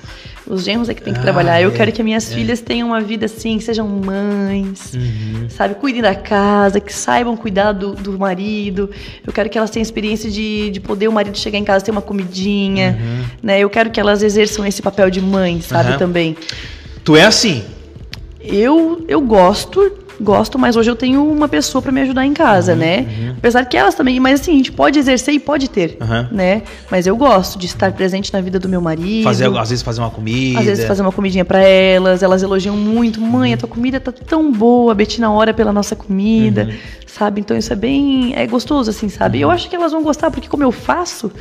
Os 0.46 0.64
genros 0.64 0.90
é 0.90 0.94
que 0.94 1.02
tem 1.02 1.14
que 1.14 1.20
Ah, 1.20 1.24
trabalhar. 1.24 1.62
Eu 1.62 1.70
é, 1.70 1.72
quero 1.74 1.92
que 1.92 2.02
as 2.02 2.06
minhas 2.06 2.30
é. 2.32 2.36
filhas 2.36 2.60
tenham 2.60 2.90
uma 2.90 3.00
vida 3.00 3.26
assim, 3.28 3.58
que 3.58 3.64
sejam 3.64 3.88
mães, 3.88 4.94
Uhum. 4.94 5.48
sabe? 5.50 5.76
Cuidem 5.76 6.02
da 6.02 6.14
casa, 6.14 6.80
que 6.82 6.94
saibam 6.94 7.38
cuidar 7.38 7.72
do, 7.72 7.94
do 7.94 8.20
marido. 8.20 8.90
Eu 9.26 9.32
quero 9.32 9.50
que 9.50 9.58
elas 9.58 9.70
tenham 9.70 9.84
experiência 9.84 10.30
de, 10.30 10.70
de 10.70 10.80
poder 10.82 11.08
o 11.08 11.12
marido 11.14 11.38
chegar 11.38 11.58
em 11.58 11.64
casa 11.64 11.84
e 11.84 11.86
ter 11.86 11.92
uma 11.92 12.02
comidinha, 12.02 13.00
né? 13.42 13.60
Eu 13.60 13.70
quero 13.70 13.90
que 13.90 14.00
elas 14.00 14.22
exerçam 14.22 14.66
esse 14.66 14.82
papel 14.82 15.10
de 15.10 15.22
mãe, 15.22 15.62
sabe? 15.62 15.90
Aham. 15.90 15.98
Também. 15.98 16.36
Tu 17.04 17.16
é 17.16 17.24
assim. 17.24 17.64
Eu, 18.42 19.06
eu 19.08 19.22
gosto, 19.22 19.92
gosto, 20.20 20.58
mas 20.60 20.76
hoje 20.76 20.90
eu 20.90 20.96
tenho 20.96 21.30
uma 21.30 21.48
pessoa 21.48 21.82
pra 21.82 21.92
me 21.92 22.02
ajudar 22.02 22.26
em 22.26 22.34
casa, 22.34 22.76
né? 22.76 23.34
Apesar 23.38 23.66
que 23.66 23.76
elas 23.78 23.96
também, 23.96 24.20
mas 24.20 24.42
assim, 24.42 24.54
a 24.54 24.58
gente 24.58 24.72
pode 24.72 24.98
exercer 25.00 25.34
e 25.34 25.40
pode 25.40 25.70
ter, 25.70 25.98
Aham. 26.02 26.30
né? 26.32 26.62
Mas 26.90 27.08
eu 27.08 27.16
gosto 27.16 27.58
de 27.58 27.66
estar 27.66 27.92
presente 27.92 28.32
na 28.32 28.42
vida 28.42 28.60
do 28.60 28.70
meu 28.70 28.82
marido. 28.82 29.24
Fazer, 29.24 29.46
às 29.58 29.70
vezes 29.70 29.84
fazer 29.84 30.02
uma 30.02 30.10
comida. 30.10 30.60
Às 30.60 30.66
vezes 30.66 30.86
fazer 30.86 31.02
uma 31.02 31.12
comidinha 31.12 31.46
pra 31.46 31.60
elas, 31.60 32.24
elas 32.24 32.44
elogiam 32.44 32.76
muito. 32.78 33.20
Mãe, 33.20 33.54
a 33.54 33.58
tua 33.58 33.70
comida 33.70 34.00
tá 34.00 34.12
tão 34.12 34.52
boa, 34.52 34.92
a 34.92 34.96
Betina 34.96 35.32
ora 35.32 35.54
pela 35.54 35.72
nossa 35.74 35.96
comida, 35.96 36.74
sabe? 37.08 37.42
Então 37.42 37.58
isso 37.58 37.72
é 37.72 37.76
bem, 37.76 38.34
é 38.36 38.46
gostoso 38.48 38.90
assim, 38.90 39.10
sabe? 39.10 39.40
Eu 39.42 39.50
acho 39.52 39.70
que 39.70 39.76
elas 39.76 39.92
vão 39.92 40.04
gostar 40.04 40.32
porque 40.32 40.48
como 40.48 40.64
eu 40.64 40.72
faço, 40.72 41.32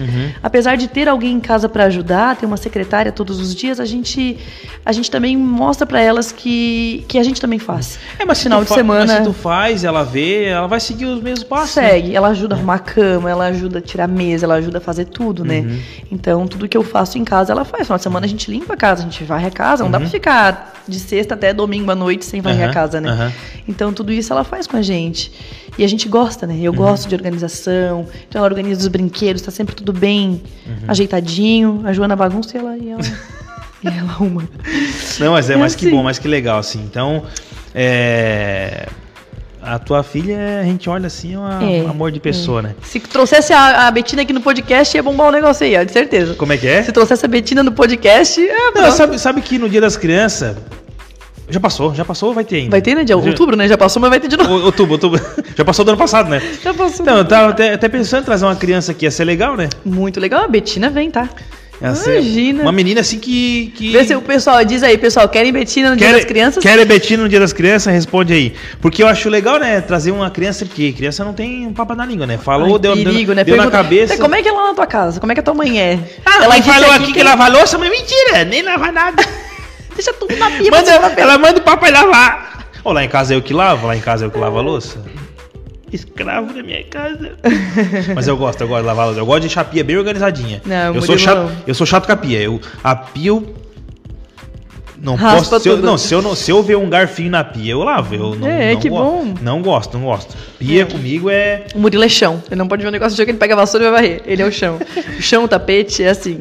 apesar 0.43 0.77
de 0.77 0.89
ter 0.89 1.09
alguém 1.09 1.33
em 1.35 1.41
casa 1.41 1.69
pra 1.69 1.85
ajudar, 1.85 2.37
ter 2.37 2.47
uma 2.47 2.57
secretária 2.57 3.11
todos 3.13 3.41
os 3.41 3.55
dias, 3.55 3.81
a 3.81 3.85
gente 3.85 4.39
a 4.85 4.93
gente 4.93 5.11
também 5.11 5.37
mostra 5.37 5.87
pra 5.87 6.01
elas 6.01 6.33
que 6.33 7.05
que 7.09 7.19
a 7.19 7.23
gente 7.23 7.41
também 7.41 7.59
faz. 7.59 7.99
É, 8.19 8.25
mas 8.25 8.39
se 8.39 8.49
final 8.65 8.79
de 8.79 8.83
semana 8.83 9.07
Mas 9.07 9.17
se 9.19 9.23
tu 9.25 9.33
faz, 9.33 9.85
ela 9.85 10.03
vê, 10.05 10.45
ela 10.45 10.67
vai 10.67 10.81
seguir 10.81 11.07
os 11.07 11.23
mesmos 11.23 11.45
passos. 11.45 11.77
né? 11.77 11.91
segue, 11.91 12.15
ela 12.17 12.29
ajuda 12.29 12.55
a 12.55 12.59
arrumar 12.59 12.75
a 12.75 12.79
cama, 12.79 13.31
ela 13.31 13.47
ajuda 13.47 13.79
a 13.79 13.83
tirar 13.83 14.05
a 14.05 14.09
mesa, 14.09 14.47
ela 14.47 14.55
ajuda 14.55 14.79
a 14.79 14.81
fazer 14.81 15.07
tudo, 15.07 15.45
né? 15.45 15.61
Uhum. 15.61 15.81
Então, 16.11 16.47
tudo 16.47 16.69
que 16.69 16.77
eu 16.77 16.83
faço 16.83 17.19
em 17.19 17.25
casa, 17.25 17.53
ela 17.53 17.65
faz. 17.65 17.85
Final 17.87 17.97
de 17.99 18.03
semana 18.03 18.27
a 18.27 18.29
gente 18.29 18.51
limpa 18.51 18.75
a 18.75 18.77
casa, 18.77 19.03
a 19.03 19.05
gente 19.05 19.23
varre 19.25 19.47
a 19.47 19.51
casa. 19.51 19.83
Não 19.85 19.91
dá 19.91 19.99
pra 20.01 20.09
ficar 20.09 20.75
de 20.87 20.99
sexta 20.99 21.35
até 21.35 21.53
domingo 21.55 21.91
à 21.91 21.95
noite 21.95 22.25
sem 22.25 22.41
varrer 22.41 22.65
Uhum. 22.65 22.71
A 22.71 22.75
casa, 22.75 23.01
né? 23.01 23.09
aham. 23.11 23.33
Então, 23.69 23.93
tudo 23.93 24.13
isso 24.13 24.33
ela 24.33 24.45
faz 24.45 24.67
com 24.67 24.77
a 24.77 24.83
gente. 24.83 25.33
E 25.79 25.85
a 25.85 25.89
gente 25.89 26.09
gosta, 26.09 26.47
né? 26.47 26.55
Uhum. 26.55 26.61
Eu 26.65 26.73
gosto 26.73 27.09
de 27.09 27.15
organização. 27.15 28.07
Então, 28.29 28.39
ela 28.41 28.47
organiza 28.49 28.81
os 28.81 28.89
brinquedos, 28.89 29.41
tá 29.43 29.51
sempre 29.51 29.75
tudo 29.75 29.93
bem, 29.93 30.43
Uhum. 30.67 30.75
ajeitadinho. 30.89 31.81
A 31.85 31.93
Joana 31.93 32.15
bagunça 32.17 32.57
e 32.57 32.61
ela... 32.61 32.77
E 32.77 32.91
ela... 32.91 33.01
e 33.83 33.89
ela 33.89 34.11
arruma. 34.11 34.49
Não, 35.19 35.33
mas 35.33 35.51
é, 35.51 35.55
É 35.55 35.57
mais 35.57 35.75
que 35.75 35.87
assim. 35.87 35.97
bom, 35.97 36.03
mais 36.03 36.19
que 36.19 36.29
legal, 36.29 36.59
assim. 36.59 36.81
Então, 36.85 37.23
é. 37.75 38.87
A 39.65 39.79
tua 39.79 40.03
filha, 40.03 40.59
a 40.61 40.65
gente 40.65 40.91
olha 40.91 41.07
assim, 41.07 41.35
é 41.35 41.39
uma- 41.39 41.63
É, 41.63 41.83
um 41.83 41.91
amor 41.91 42.11
de 42.11 42.19
pessoa, 42.19 42.61
né? 42.61 42.75
Se 42.83 42.99
trouxesse 42.99 43.53
a, 43.53 43.87
a 43.87 43.91
Betina 43.93 44.23
aqui 44.23 44.33
no 44.33 44.41
podcast, 44.41 44.97
ia 44.97 45.03
bombar 45.05 45.29
o 45.29 45.31
negócio 45.31 45.65
aí, 45.65 45.77
ó, 45.77 45.85
de 45.85 45.93
certeza. 45.93 46.35
Como 46.35 46.53
é 46.53 46.57
que 46.57 46.67
é? 46.67 46.83
Se 46.83 46.91
trouxesse 46.91 47.25
a 47.25 47.29
Betina 47.29 47.63
no 47.63 47.71
podcast, 47.71 48.41
é, 48.45 48.71
Não, 48.75 48.91
sabe, 48.91 49.21
sabe 49.21 49.41
que 49.41 49.59
no 49.61 49.69
dia 49.69 49.81
das 49.81 49.97
crianças. 49.97 50.57
Já 51.49 51.61
passou, 51.61 51.95
já 51.95 52.05
passou 52.05 52.31
ou 52.31 52.35
vai 52.35 52.45
ter 52.45 52.57
ainda? 52.57 52.71
Vai 52.73 52.83
ter, 52.83 52.97
né? 52.97 53.05
De 53.05 53.13
outubro, 53.15 53.55
né? 53.57 53.69
Já 53.69 53.79
passou, 53.79 54.01
mas 54.01 54.11
vai 54.11 54.19
ter 54.19 54.27
de 54.27 54.37
novo. 54.37 54.51
O- 54.53 54.65
Outubro, 54.65 54.95
outubro. 54.95 55.21
Já 55.57 55.65
passou 55.65 55.85
do 55.85 55.91
ano 55.91 55.99
passado, 55.99 56.29
né? 56.31 56.41
Já 56.63 56.73
passou. 56.75 57.05
Então, 57.05 57.19
eu 57.19 57.25
tava 57.25 57.51
até, 57.51 57.75
até 57.75 57.89
pensando 57.89 58.23
em 58.23 58.25
trazer 58.25 58.45
uma 58.47 58.57
criança 58.57 58.91
aqui, 58.93 59.05
ia 59.05 59.11
ser 59.11 59.25
legal, 59.25 59.55
né? 59.57 59.69
Muito 59.85 60.19
legal. 60.19 60.43
A 60.45 60.49
Betina 60.49 60.89
vem, 60.91 61.11
tá? 61.11 61.29
Ia 61.83 61.95
ser 61.97 62.21
Imagina. 62.21 62.63
Uma 62.63 62.71
menina 62.73 63.01
assim 63.01 63.19
que. 63.19 63.73
que... 63.75 63.91
Vê 63.91 64.05
se 64.05 64.15
o 64.15 64.23
pessoal 64.23 64.65
diz 64.65 64.83
aí, 64.85 64.97
pessoal, 64.97 65.29
querem 65.29 65.53
Betina 65.53 65.91
no 65.91 65.97
Dia 65.97 66.13
das 66.13 66.25
Crianças? 66.25 66.63
Quer 66.63 66.85
Betina 66.85 67.25
no 67.25 67.29
Dia 67.29 67.41
das 67.41 67.53
Crianças? 67.53 67.93
Responde 67.93 68.33
aí. 68.33 68.55
Porque 68.81 69.03
eu 69.03 69.09
acho 69.09 69.29
legal, 69.29 69.59
né? 69.59 69.81
Trazer 69.81 70.13
uma 70.13 70.31
criança, 70.31 70.65
porque 70.65 70.93
criança 70.93 71.25
não 71.25 71.33
tem 71.33 71.67
um 71.67 71.73
papo 71.73 71.95
na 71.97 72.07
língua, 72.07 72.25
né? 72.27 72.39
Falou, 72.39 72.75
Ai, 72.75 72.79
deu, 72.81 72.95
deu- 72.95 73.05
perigo, 73.05 73.33
né? 73.33 73.43
deu 73.43 73.57
na 73.57 73.65
Pergunta, 73.65 73.83
cabeça. 73.83 74.17
Como 74.17 74.35
é 74.35 74.43
que 74.43 74.49
é 74.49 74.53
lá 74.53 74.69
na 74.69 74.75
tua 74.75 74.87
casa? 74.87 75.19
Como 75.19 75.33
é 75.33 75.35
que 75.35 75.41
a 75.41 75.43
tua 75.43 75.55
mãe 75.55 75.81
é? 75.81 75.99
Ah, 76.25 76.45
ela 76.45 76.63
falou 76.63 76.91
aqui 76.93 77.07
que, 77.09 77.15
tem- 77.15 77.23
lava 77.25 77.49
louça, 77.49 77.77
mas 77.79 77.91
mentira, 77.91 78.45
nem 78.45 78.63
lava 78.63 78.93
nada. 78.93 79.23
Deixa 79.95 80.13
tudo 80.13 80.37
na 80.37 80.51
pia. 80.53 80.71
Manda- 80.71 81.13
ela 81.17 81.37
manda 81.37 81.59
o 81.59 81.63
papai 81.63 81.91
lavar. 81.91 82.69
Ou 82.85 82.93
lá 82.93 83.03
em 83.05 83.09
casa 83.09 83.35
é 83.35 83.37
eu 83.37 83.43
que 83.43 83.53
lavo, 83.53 83.87
lá 83.89 83.97
em 83.97 84.01
casa 84.01 84.25
é 84.25 84.27
eu 84.27 84.31
que 84.31 84.39
lavo 84.39 84.59
a 84.59 84.63
louça. 84.63 84.99
Escravo 85.93 86.53
da 86.55 86.63
minha 86.63 86.83
casa. 86.85 87.33
Mas 88.15 88.27
eu 88.27 88.37
gosto, 88.37 88.61
eu 88.63 88.69
gosto 88.69 88.81
de 88.81 88.87
lavar 88.87 89.07
louça. 89.07 89.21
Eu 89.21 89.27
gosto 89.27 89.41
de 89.43 89.49
deixar 89.49 89.61
a 89.61 89.65
pia 89.65 89.85
bem 89.85 89.97
organizadinha. 89.97 90.63
Não, 90.65 90.95
eu 90.95 91.03
sou 91.03 91.19
chato, 91.19 91.39
não. 91.39 91.53
eu 91.67 91.75
sou 91.75 91.87
chato 91.87 92.07
com 92.07 92.13
a 92.13 92.17
pia. 92.17 92.41
Eu, 92.41 92.61
a 92.83 92.97
pia 92.97 93.29
eu 93.29 93.55
não 95.03 95.17
Raspa 95.17 95.51
posso. 95.51 95.63
Se 95.63 95.69
eu, 95.69 95.77
não, 95.79 95.99
se 95.99 96.15
eu 96.15 96.23
não, 96.23 96.35
se 96.35 96.51
eu 96.51 96.63
ver 96.63 96.77
um 96.77 96.89
garfinho 96.89 97.31
na 97.31 97.43
pia, 97.43 97.73
eu 97.73 97.83
lavo. 97.83 98.15
Eu 98.15 98.35
não, 98.37 98.49
É, 98.49 98.73
não 98.73 98.81
que 98.81 98.89
gosto. 98.89 99.05
bom. 99.05 99.35
Não 99.43 99.63
gosto, 99.63 99.99
não 99.99 100.07
gosto. 100.07 100.37
Pia 100.59 100.87
comigo 100.87 101.29
é 101.29 101.65
O 101.75 101.79
Murilo 101.81 102.05
é 102.05 102.09
chão. 102.09 102.43
Ele 102.47 102.57
não 102.57 102.69
pode 102.69 102.83
ver 102.83 102.89
um 102.89 102.93
negócio 102.93 103.11
de 103.13 103.17
chão 103.17 103.25
que 103.27 103.33
ele 103.33 103.39
pega 103.39 103.55
a 103.55 103.57
vassoura 103.57 103.87
e 103.87 103.91
vai 103.91 104.01
varrer. 104.01 104.23
Ele 104.25 104.43
é 104.43 104.47
o 104.47 104.53
chão. 104.53 104.79
o 105.19 105.21
chão, 105.23 105.45
o 105.45 105.49
tapete, 105.49 106.03
é 106.05 106.11
assim. 106.11 106.41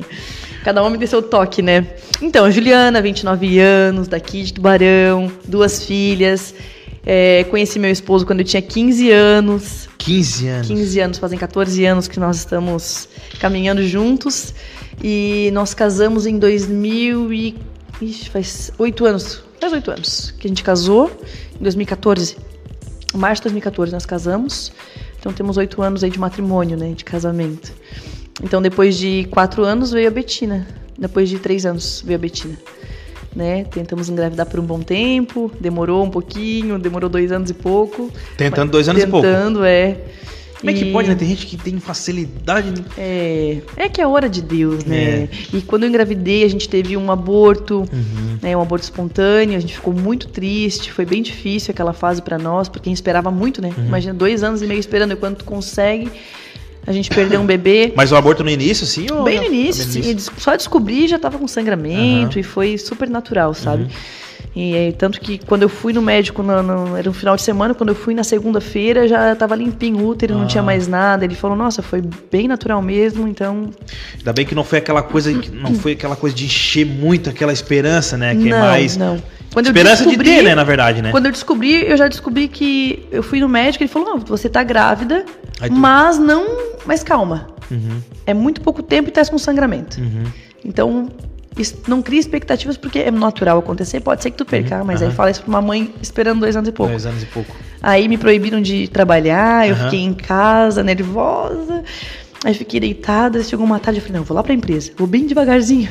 Cada 0.64 0.84
homem 0.84 1.00
tem 1.00 1.08
seu 1.08 1.24
toque, 1.24 1.62
né? 1.64 1.88
Então, 2.22 2.50
Juliana, 2.52 3.02
29 3.02 3.60
anos, 3.60 4.08
daqui 4.08 4.44
de 4.44 4.54
Tubarão, 4.54 5.32
duas 5.48 5.84
filhas. 5.84 6.54
É, 7.06 7.44
conheci 7.46 7.80
meu 7.80 7.92
esposo 7.92 8.26
quando 8.26 8.40
eu 8.40 8.46
tinha 8.46 8.62
15 8.62 9.12
anos. 9.12 9.90
15 9.98 10.48
anos. 10.48 10.68
15 10.68 11.00
anos, 11.00 11.18
fazem 11.18 11.38
14 11.38 11.86
anos 11.86 12.08
que 12.08 12.20
nós 12.20 12.38
estamos 12.38 13.08
caminhando 13.40 13.84
juntos. 13.86 14.54
E 15.04 15.50
nós 15.54 15.74
casamos 15.74 16.26
em 16.26 16.38
2000 16.38 17.34
e... 17.34 17.56
Ixi, 18.02 18.30
faz 18.30 18.72
8 18.78 19.06
anos. 19.06 19.44
Faz 19.60 19.74
8 19.74 19.92
anos 19.92 20.34
que 20.40 20.48
a 20.48 20.50
gente 20.50 20.64
casou. 20.64 21.12
Em 21.60 21.64
2014. 21.64 22.38
Em 23.14 23.18
março 23.18 23.42
de 23.42 23.46
2014 23.46 23.92
nós 23.92 24.06
casamos. 24.06 24.72
Então 25.20 25.32
temos 25.32 25.58
8 25.58 25.82
anos 25.82 26.04
aí 26.04 26.10
de 26.10 26.20
matrimônio, 26.20 26.78
né? 26.78 26.94
De 26.94 27.04
casamento. 27.04 27.72
Então 28.44 28.62
depois 28.62 28.98
de 28.98 29.28
4 29.32 29.64
anos 29.64 29.92
veio 29.92 30.08
a 30.08 30.12
Betina. 30.12 30.68
Depois 30.98 31.30
de 31.30 31.40
3 31.40 31.66
anos 31.66 32.04
veio 32.06 32.18
a 32.18 32.22
Betina. 32.22 32.58
Né? 33.36 33.64
Tentamos 33.64 34.10
engravidar 34.10 34.46
por 34.46 34.60
um 34.60 34.64
bom 34.64 34.82
tempo, 34.82 35.50
demorou 35.60 36.04
um 36.04 36.10
pouquinho, 36.10 36.78
demorou 36.78 37.10
dois 37.10 37.32
anos 37.32 37.50
e 37.50 37.54
pouco. 37.54 38.12
Tentando 38.36 38.72
dois 38.72 38.90
anos 38.90 39.02
e 39.02 39.08
pouco. 39.08 39.26
Tentando, 39.26 39.64
é. 39.64 39.98
Como 40.60 40.70
é 40.70 40.74
que 40.76 40.92
pode, 40.92 41.10
né? 41.10 41.16
Tem 41.16 41.28
gente 41.28 41.48
que 41.48 41.58
tem 41.58 41.80
facilidade. 41.80 42.70
né? 42.70 42.86
É, 42.96 43.58
é 43.78 43.90
que 43.90 44.00
é 44.00 44.04
a 44.04 44.08
hora 44.08 44.30
de 44.30 44.42
Deus, 44.44 44.86
né? 44.86 45.24
É. 45.24 45.30
E 45.54 45.62
quando 45.62 45.84
eu 45.84 45.90
engravidei, 45.90 46.44
a 46.44 46.48
gente 46.50 46.70
teve 46.70 46.96
um 46.96 47.10
aborto, 47.12 47.80
Uhum. 47.92 48.38
né? 48.42 48.56
Um 48.56 48.62
aborto 48.62 48.84
espontâneo, 48.84 49.58
a 49.58 49.60
gente 49.60 49.74
ficou 49.74 49.92
muito 49.94 50.28
triste, 50.28 50.92
foi 50.92 51.04
bem 51.06 51.24
difícil 51.24 51.72
aquela 51.72 51.94
fase 51.94 52.22
pra 52.22 52.38
nós, 52.38 52.70
porque 52.70 52.90
a 52.90 52.92
gente 52.92 52.98
esperava 52.98 53.32
muito, 53.32 53.60
né? 53.60 53.74
Uhum. 53.76 53.86
Imagina, 53.88 54.14
dois 54.14 54.44
anos 54.44 54.62
e 54.62 54.68
meio 54.68 54.80
esperando, 54.80 55.14
e 55.14 55.16
quando 55.16 55.38
tu 55.38 55.46
consegue, 55.46 56.12
a 56.86 56.92
gente 56.92 57.10
perdeu 57.10 57.40
um 57.40 57.46
bebê. 57.46 57.94
Mas 57.98 58.12
o 58.12 58.16
aborto 58.16 58.44
no 58.44 58.50
início, 58.50 58.86
sim? 58.86 59.08
Ou 59.12 59.24
Bem 59.24 59.40
no 59.40 59.46
início, 59.46 59.84
sim, 59.84 60.18
só 60.38 60.56
descobri 60.56 61.08
já 61.08 61.20
tava 61.20 61.38
com 61.38 61.48
sangramento 61.48 62.34
Aham. 62.34 62.40
e 62.40 62.44
foi 62.44 62.78
super 62.78 63.10
natural, 63.10 63.54
sabe? 63.54 63.84
Uhum. 63.84 63.90
E 64.56 64.76
é, 64.76 64.92
tanto 64.92 65.20
que 65.22 65.38
quando 65.38 65.64
eu 65.64 65.70
fui 65.70 65.94
no 65.94 66.02
médico, 66.02 66.44
no, 66.44 66.62
no- 66.62 66.98
era 66.98 67.10
um 67.10 67.14
final 67.14 67.36
de 67.36 67.42
semana, 67.42 67.74
quando 67.74 67.90
eu 67.90 67.96
fui 67.96 68.14
na 68.14 68.24
segunda-feira 68.24 69.08
já 69.08 69.34
tava 69.36 69.56
limpinho 69.56 70.00
o 70.00 70.08
útero, 70.08 70.36
não 70.36 70.44
Ah. 70.44 70.48
tinha 70.48 70.62
mais 70.64 70.88
nada. 70.88 71.24
Ele 71.24 71.36
falou, 71.36 71.56
nossa, 71.56 71.82
foi 71.82 72.02
bem 72.32 72.48
natural 72.48 72.82
mesmo, 72.82 73.28
então 73.28 73.70
Ainda 74.18 74.34
bem 74.34 74.46
que 74.46 74.54
não 74.54 74.64
foi 74.64 74.80
aquela 74.80 75.02
coisa, 75.02 75.34
que 75.34 75.50
não 75.52 75.74
foi 75.76 75.94
aquela 75.94 76.16
coisa 76.16 76.36
de 76.36 76.46
encher 76.46 76.86
muito 76.86 77.30
aquela 77.30 77.54
esperança, 77.54 78.18
né? 78.18 78.36
Que 78.36 78.50
não, 78.50 78.58
é 78.58 78.62
mais 78.62 78.98
não. 78.98 79.22
Quando 79.54 79.66
esperança 79.68 80.04
descobri, 80.06 80.30
de 80.30 80.36
ter, 80.38 80.44
né? 80.44 80.56
Na 80.56 80.64
verdade, 80.64 81.02
né? 81.02 81.12
Quando 81.12 81.26
eu 81.26 81.32
descobri, 81.32 81.86
eu 81.90 81.98
já 81.98 82.08
descobri 82.08 82.48
que 82.48 83.06
eu 83.12 83.22
fui 83.22 83.40
no 83.42 83.50
médico, 83.50 83.84
ele 83.84 83.90
falou, 83.92 84.10
não, 84.10 84.20
você 84.20 84.48
tá 84.50 84.64
grávida, 84.64 85.26
tu- 85.60 85.74
mas 85.74 86.18
não, 86.18 86.46
mas 86.86 87.04
calma. 87.04 87.48
Uhum, 87.70 88.02
É 88.26 88.34
muito 88.34 88.62
pouco 88.62 88.82
tempo 88.84 89.10
e 89.10 89.12
tá 89.12 89.26
com 89.26 89.38
sangramento. 89.38 90.00
uhum. 90.00 90.24
Então, 90.64 91.10
não 91.88 92.02
cria 92.02 92.20
expectativas 92.20 92.78
porque 92.78 93.00
é 93.00 93.12
natural 93.12 93.60
acontecer, 93.60 94.00
pode 94.00 94.24
ser 94.24 94.32
que 94.32 94.38
tu 94.38 94.46
perca, 94.46 94.80
Uhum, 94.80 94.86
mas 94.86 95.02
aí 95.02 95.08
aham. 95.08 95.16
fala 95.16 95.32
isso 95.32 95.42
pra 95.42 95.50
uma 95.50 95.62
mãe 95.62 95.94
esperando 96.02 96.40
dois 96.40 96.56
anos 96.56 96.70
e 96.70 96.72
pouco. 96.72 96.92
Dois 96.92 97.06
anos 97.06 97.22
e 97.24 97.26
pouco. 97.26 97.56
Aí 97.82 98.08
me 98.08 98.18
proibiram 98.18 98.62
de 98.62 98.88
trabalhar, 98.88 99.68
eu 99.68 99.76
Aham. 99.76 99.84
fiquei 99.86 100.00
em 100.00 100.14
casa, 100.14 100.84
nervosa. 100.84 101.84
Aí 102.44 102.54
fiquei 102.54 102.80
deitada, 102.80 103.44
chegou 103.44 103.66
uma 103.66 103.80
tarde, 103.80 104.00
eu 104.00 104.02
falei, 104.02 104.14
não, 104.14 104.22
eu 104.22 104.26
vou 104.26 104.36
lá 104.36 104.42
pra 104.42 104.54
empresa, 104.54 104.92
vou 104.98 105.06
bem 105.08 105.28
devagarzinho. 105.28 105.90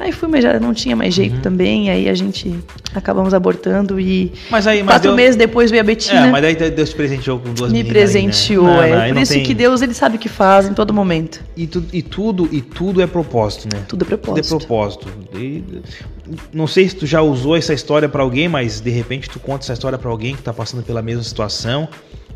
Aí 0.00 0.12
fui, 0.12 0.28
mas 0.28 0.44
já 0.44 0.60
não 0.60 0.72
tinha 0.72 0.94
mais 0.94 1.12
jeito 1.12 1.36
Uhum. 1.36 1.40
também, 1.42 1.90
aí 1.90 2.08
a 2.08 2.14
gente 2.14 2.56
acabamos 2.94 3.34
abortando 3.34 3.98
e 3.98 4.32
Mas 4.48 4.66
aí, 4.66 4.82
mas 4.82 4.94
quatro 4.94 5.12
meses 5.14 5.34
depois 5.34 5.70
veio 5.72 5.80
a 5.80 5.84
Betina. 5.84 6.26
É, 6.28 6.30
mas 6.30 6.40
daí 6.42 6.70
Deus 6.70 6.90
te 6.90 6.94
presenteou 6.96 7.38
com 7.40 7.52
duas 7.52 7.72
me 7.72 7.82
meninas 7.82 8.14
aí, 8.14 8.22
né? 8.22 8.28
presenteou, 8.28 8.64
Não, 8.64 8.82
é. 8.82 8.90
não, 8.90 8.98
aí 9.00 9.12
Por 9.12 9.22
isso 9.22 9.32
tem- 9.32 9.42
que 9.42 9.54
Deus, 9.54 9.82
ele 9.82 9.94
sabe 9.94 10.16
o 10.16 10.18
que 10.18 10.28
faz 10.28 10.68
em 10.68 10.72
todo 10.74 10.94
momento. 10.94 11.40
E, 11.56 11.66
tu, 11.66 11.84
e 11.92 12.00
tudo 12.00 12.48
e 12.52 12.60
tudo 12.62 13.02
é 13.02 13.06
propósito, 13.08 13.68
né? 13.74 13.82
Tudo 13.88 14.04
é 14.04 14.06
propósito. 14.06 14.44
Tudo 14.48 14.54
é 14.54 14.58
propósito. 14.66 15.08
E- 15.34 15.64
não 16.52 16.66
sei 16.66 16.88
se 16.88 16.94
tu 16.94 17.06
já 17.06 17.20
usou 17.22 17.56
essa 17.56 17.74
história 17.74 18.08
pra 18.08 18.22
alguém, 18.22 18.48
mas 18.48 18.80
de 18.80 18.90
repente 18.90 19.28
tu 19.28 19.40
conta 19.40 19.64
essa 19.64 19.72
história 19.72 19.98
pra 19.98 20.10
alguém 20.10 20.36
que 20.36 20.42
tá 20.42 20.52
passando 20.52 20.82
pela 20.84 21.02
mesma 21.02 21.22
situação 21.24 21.88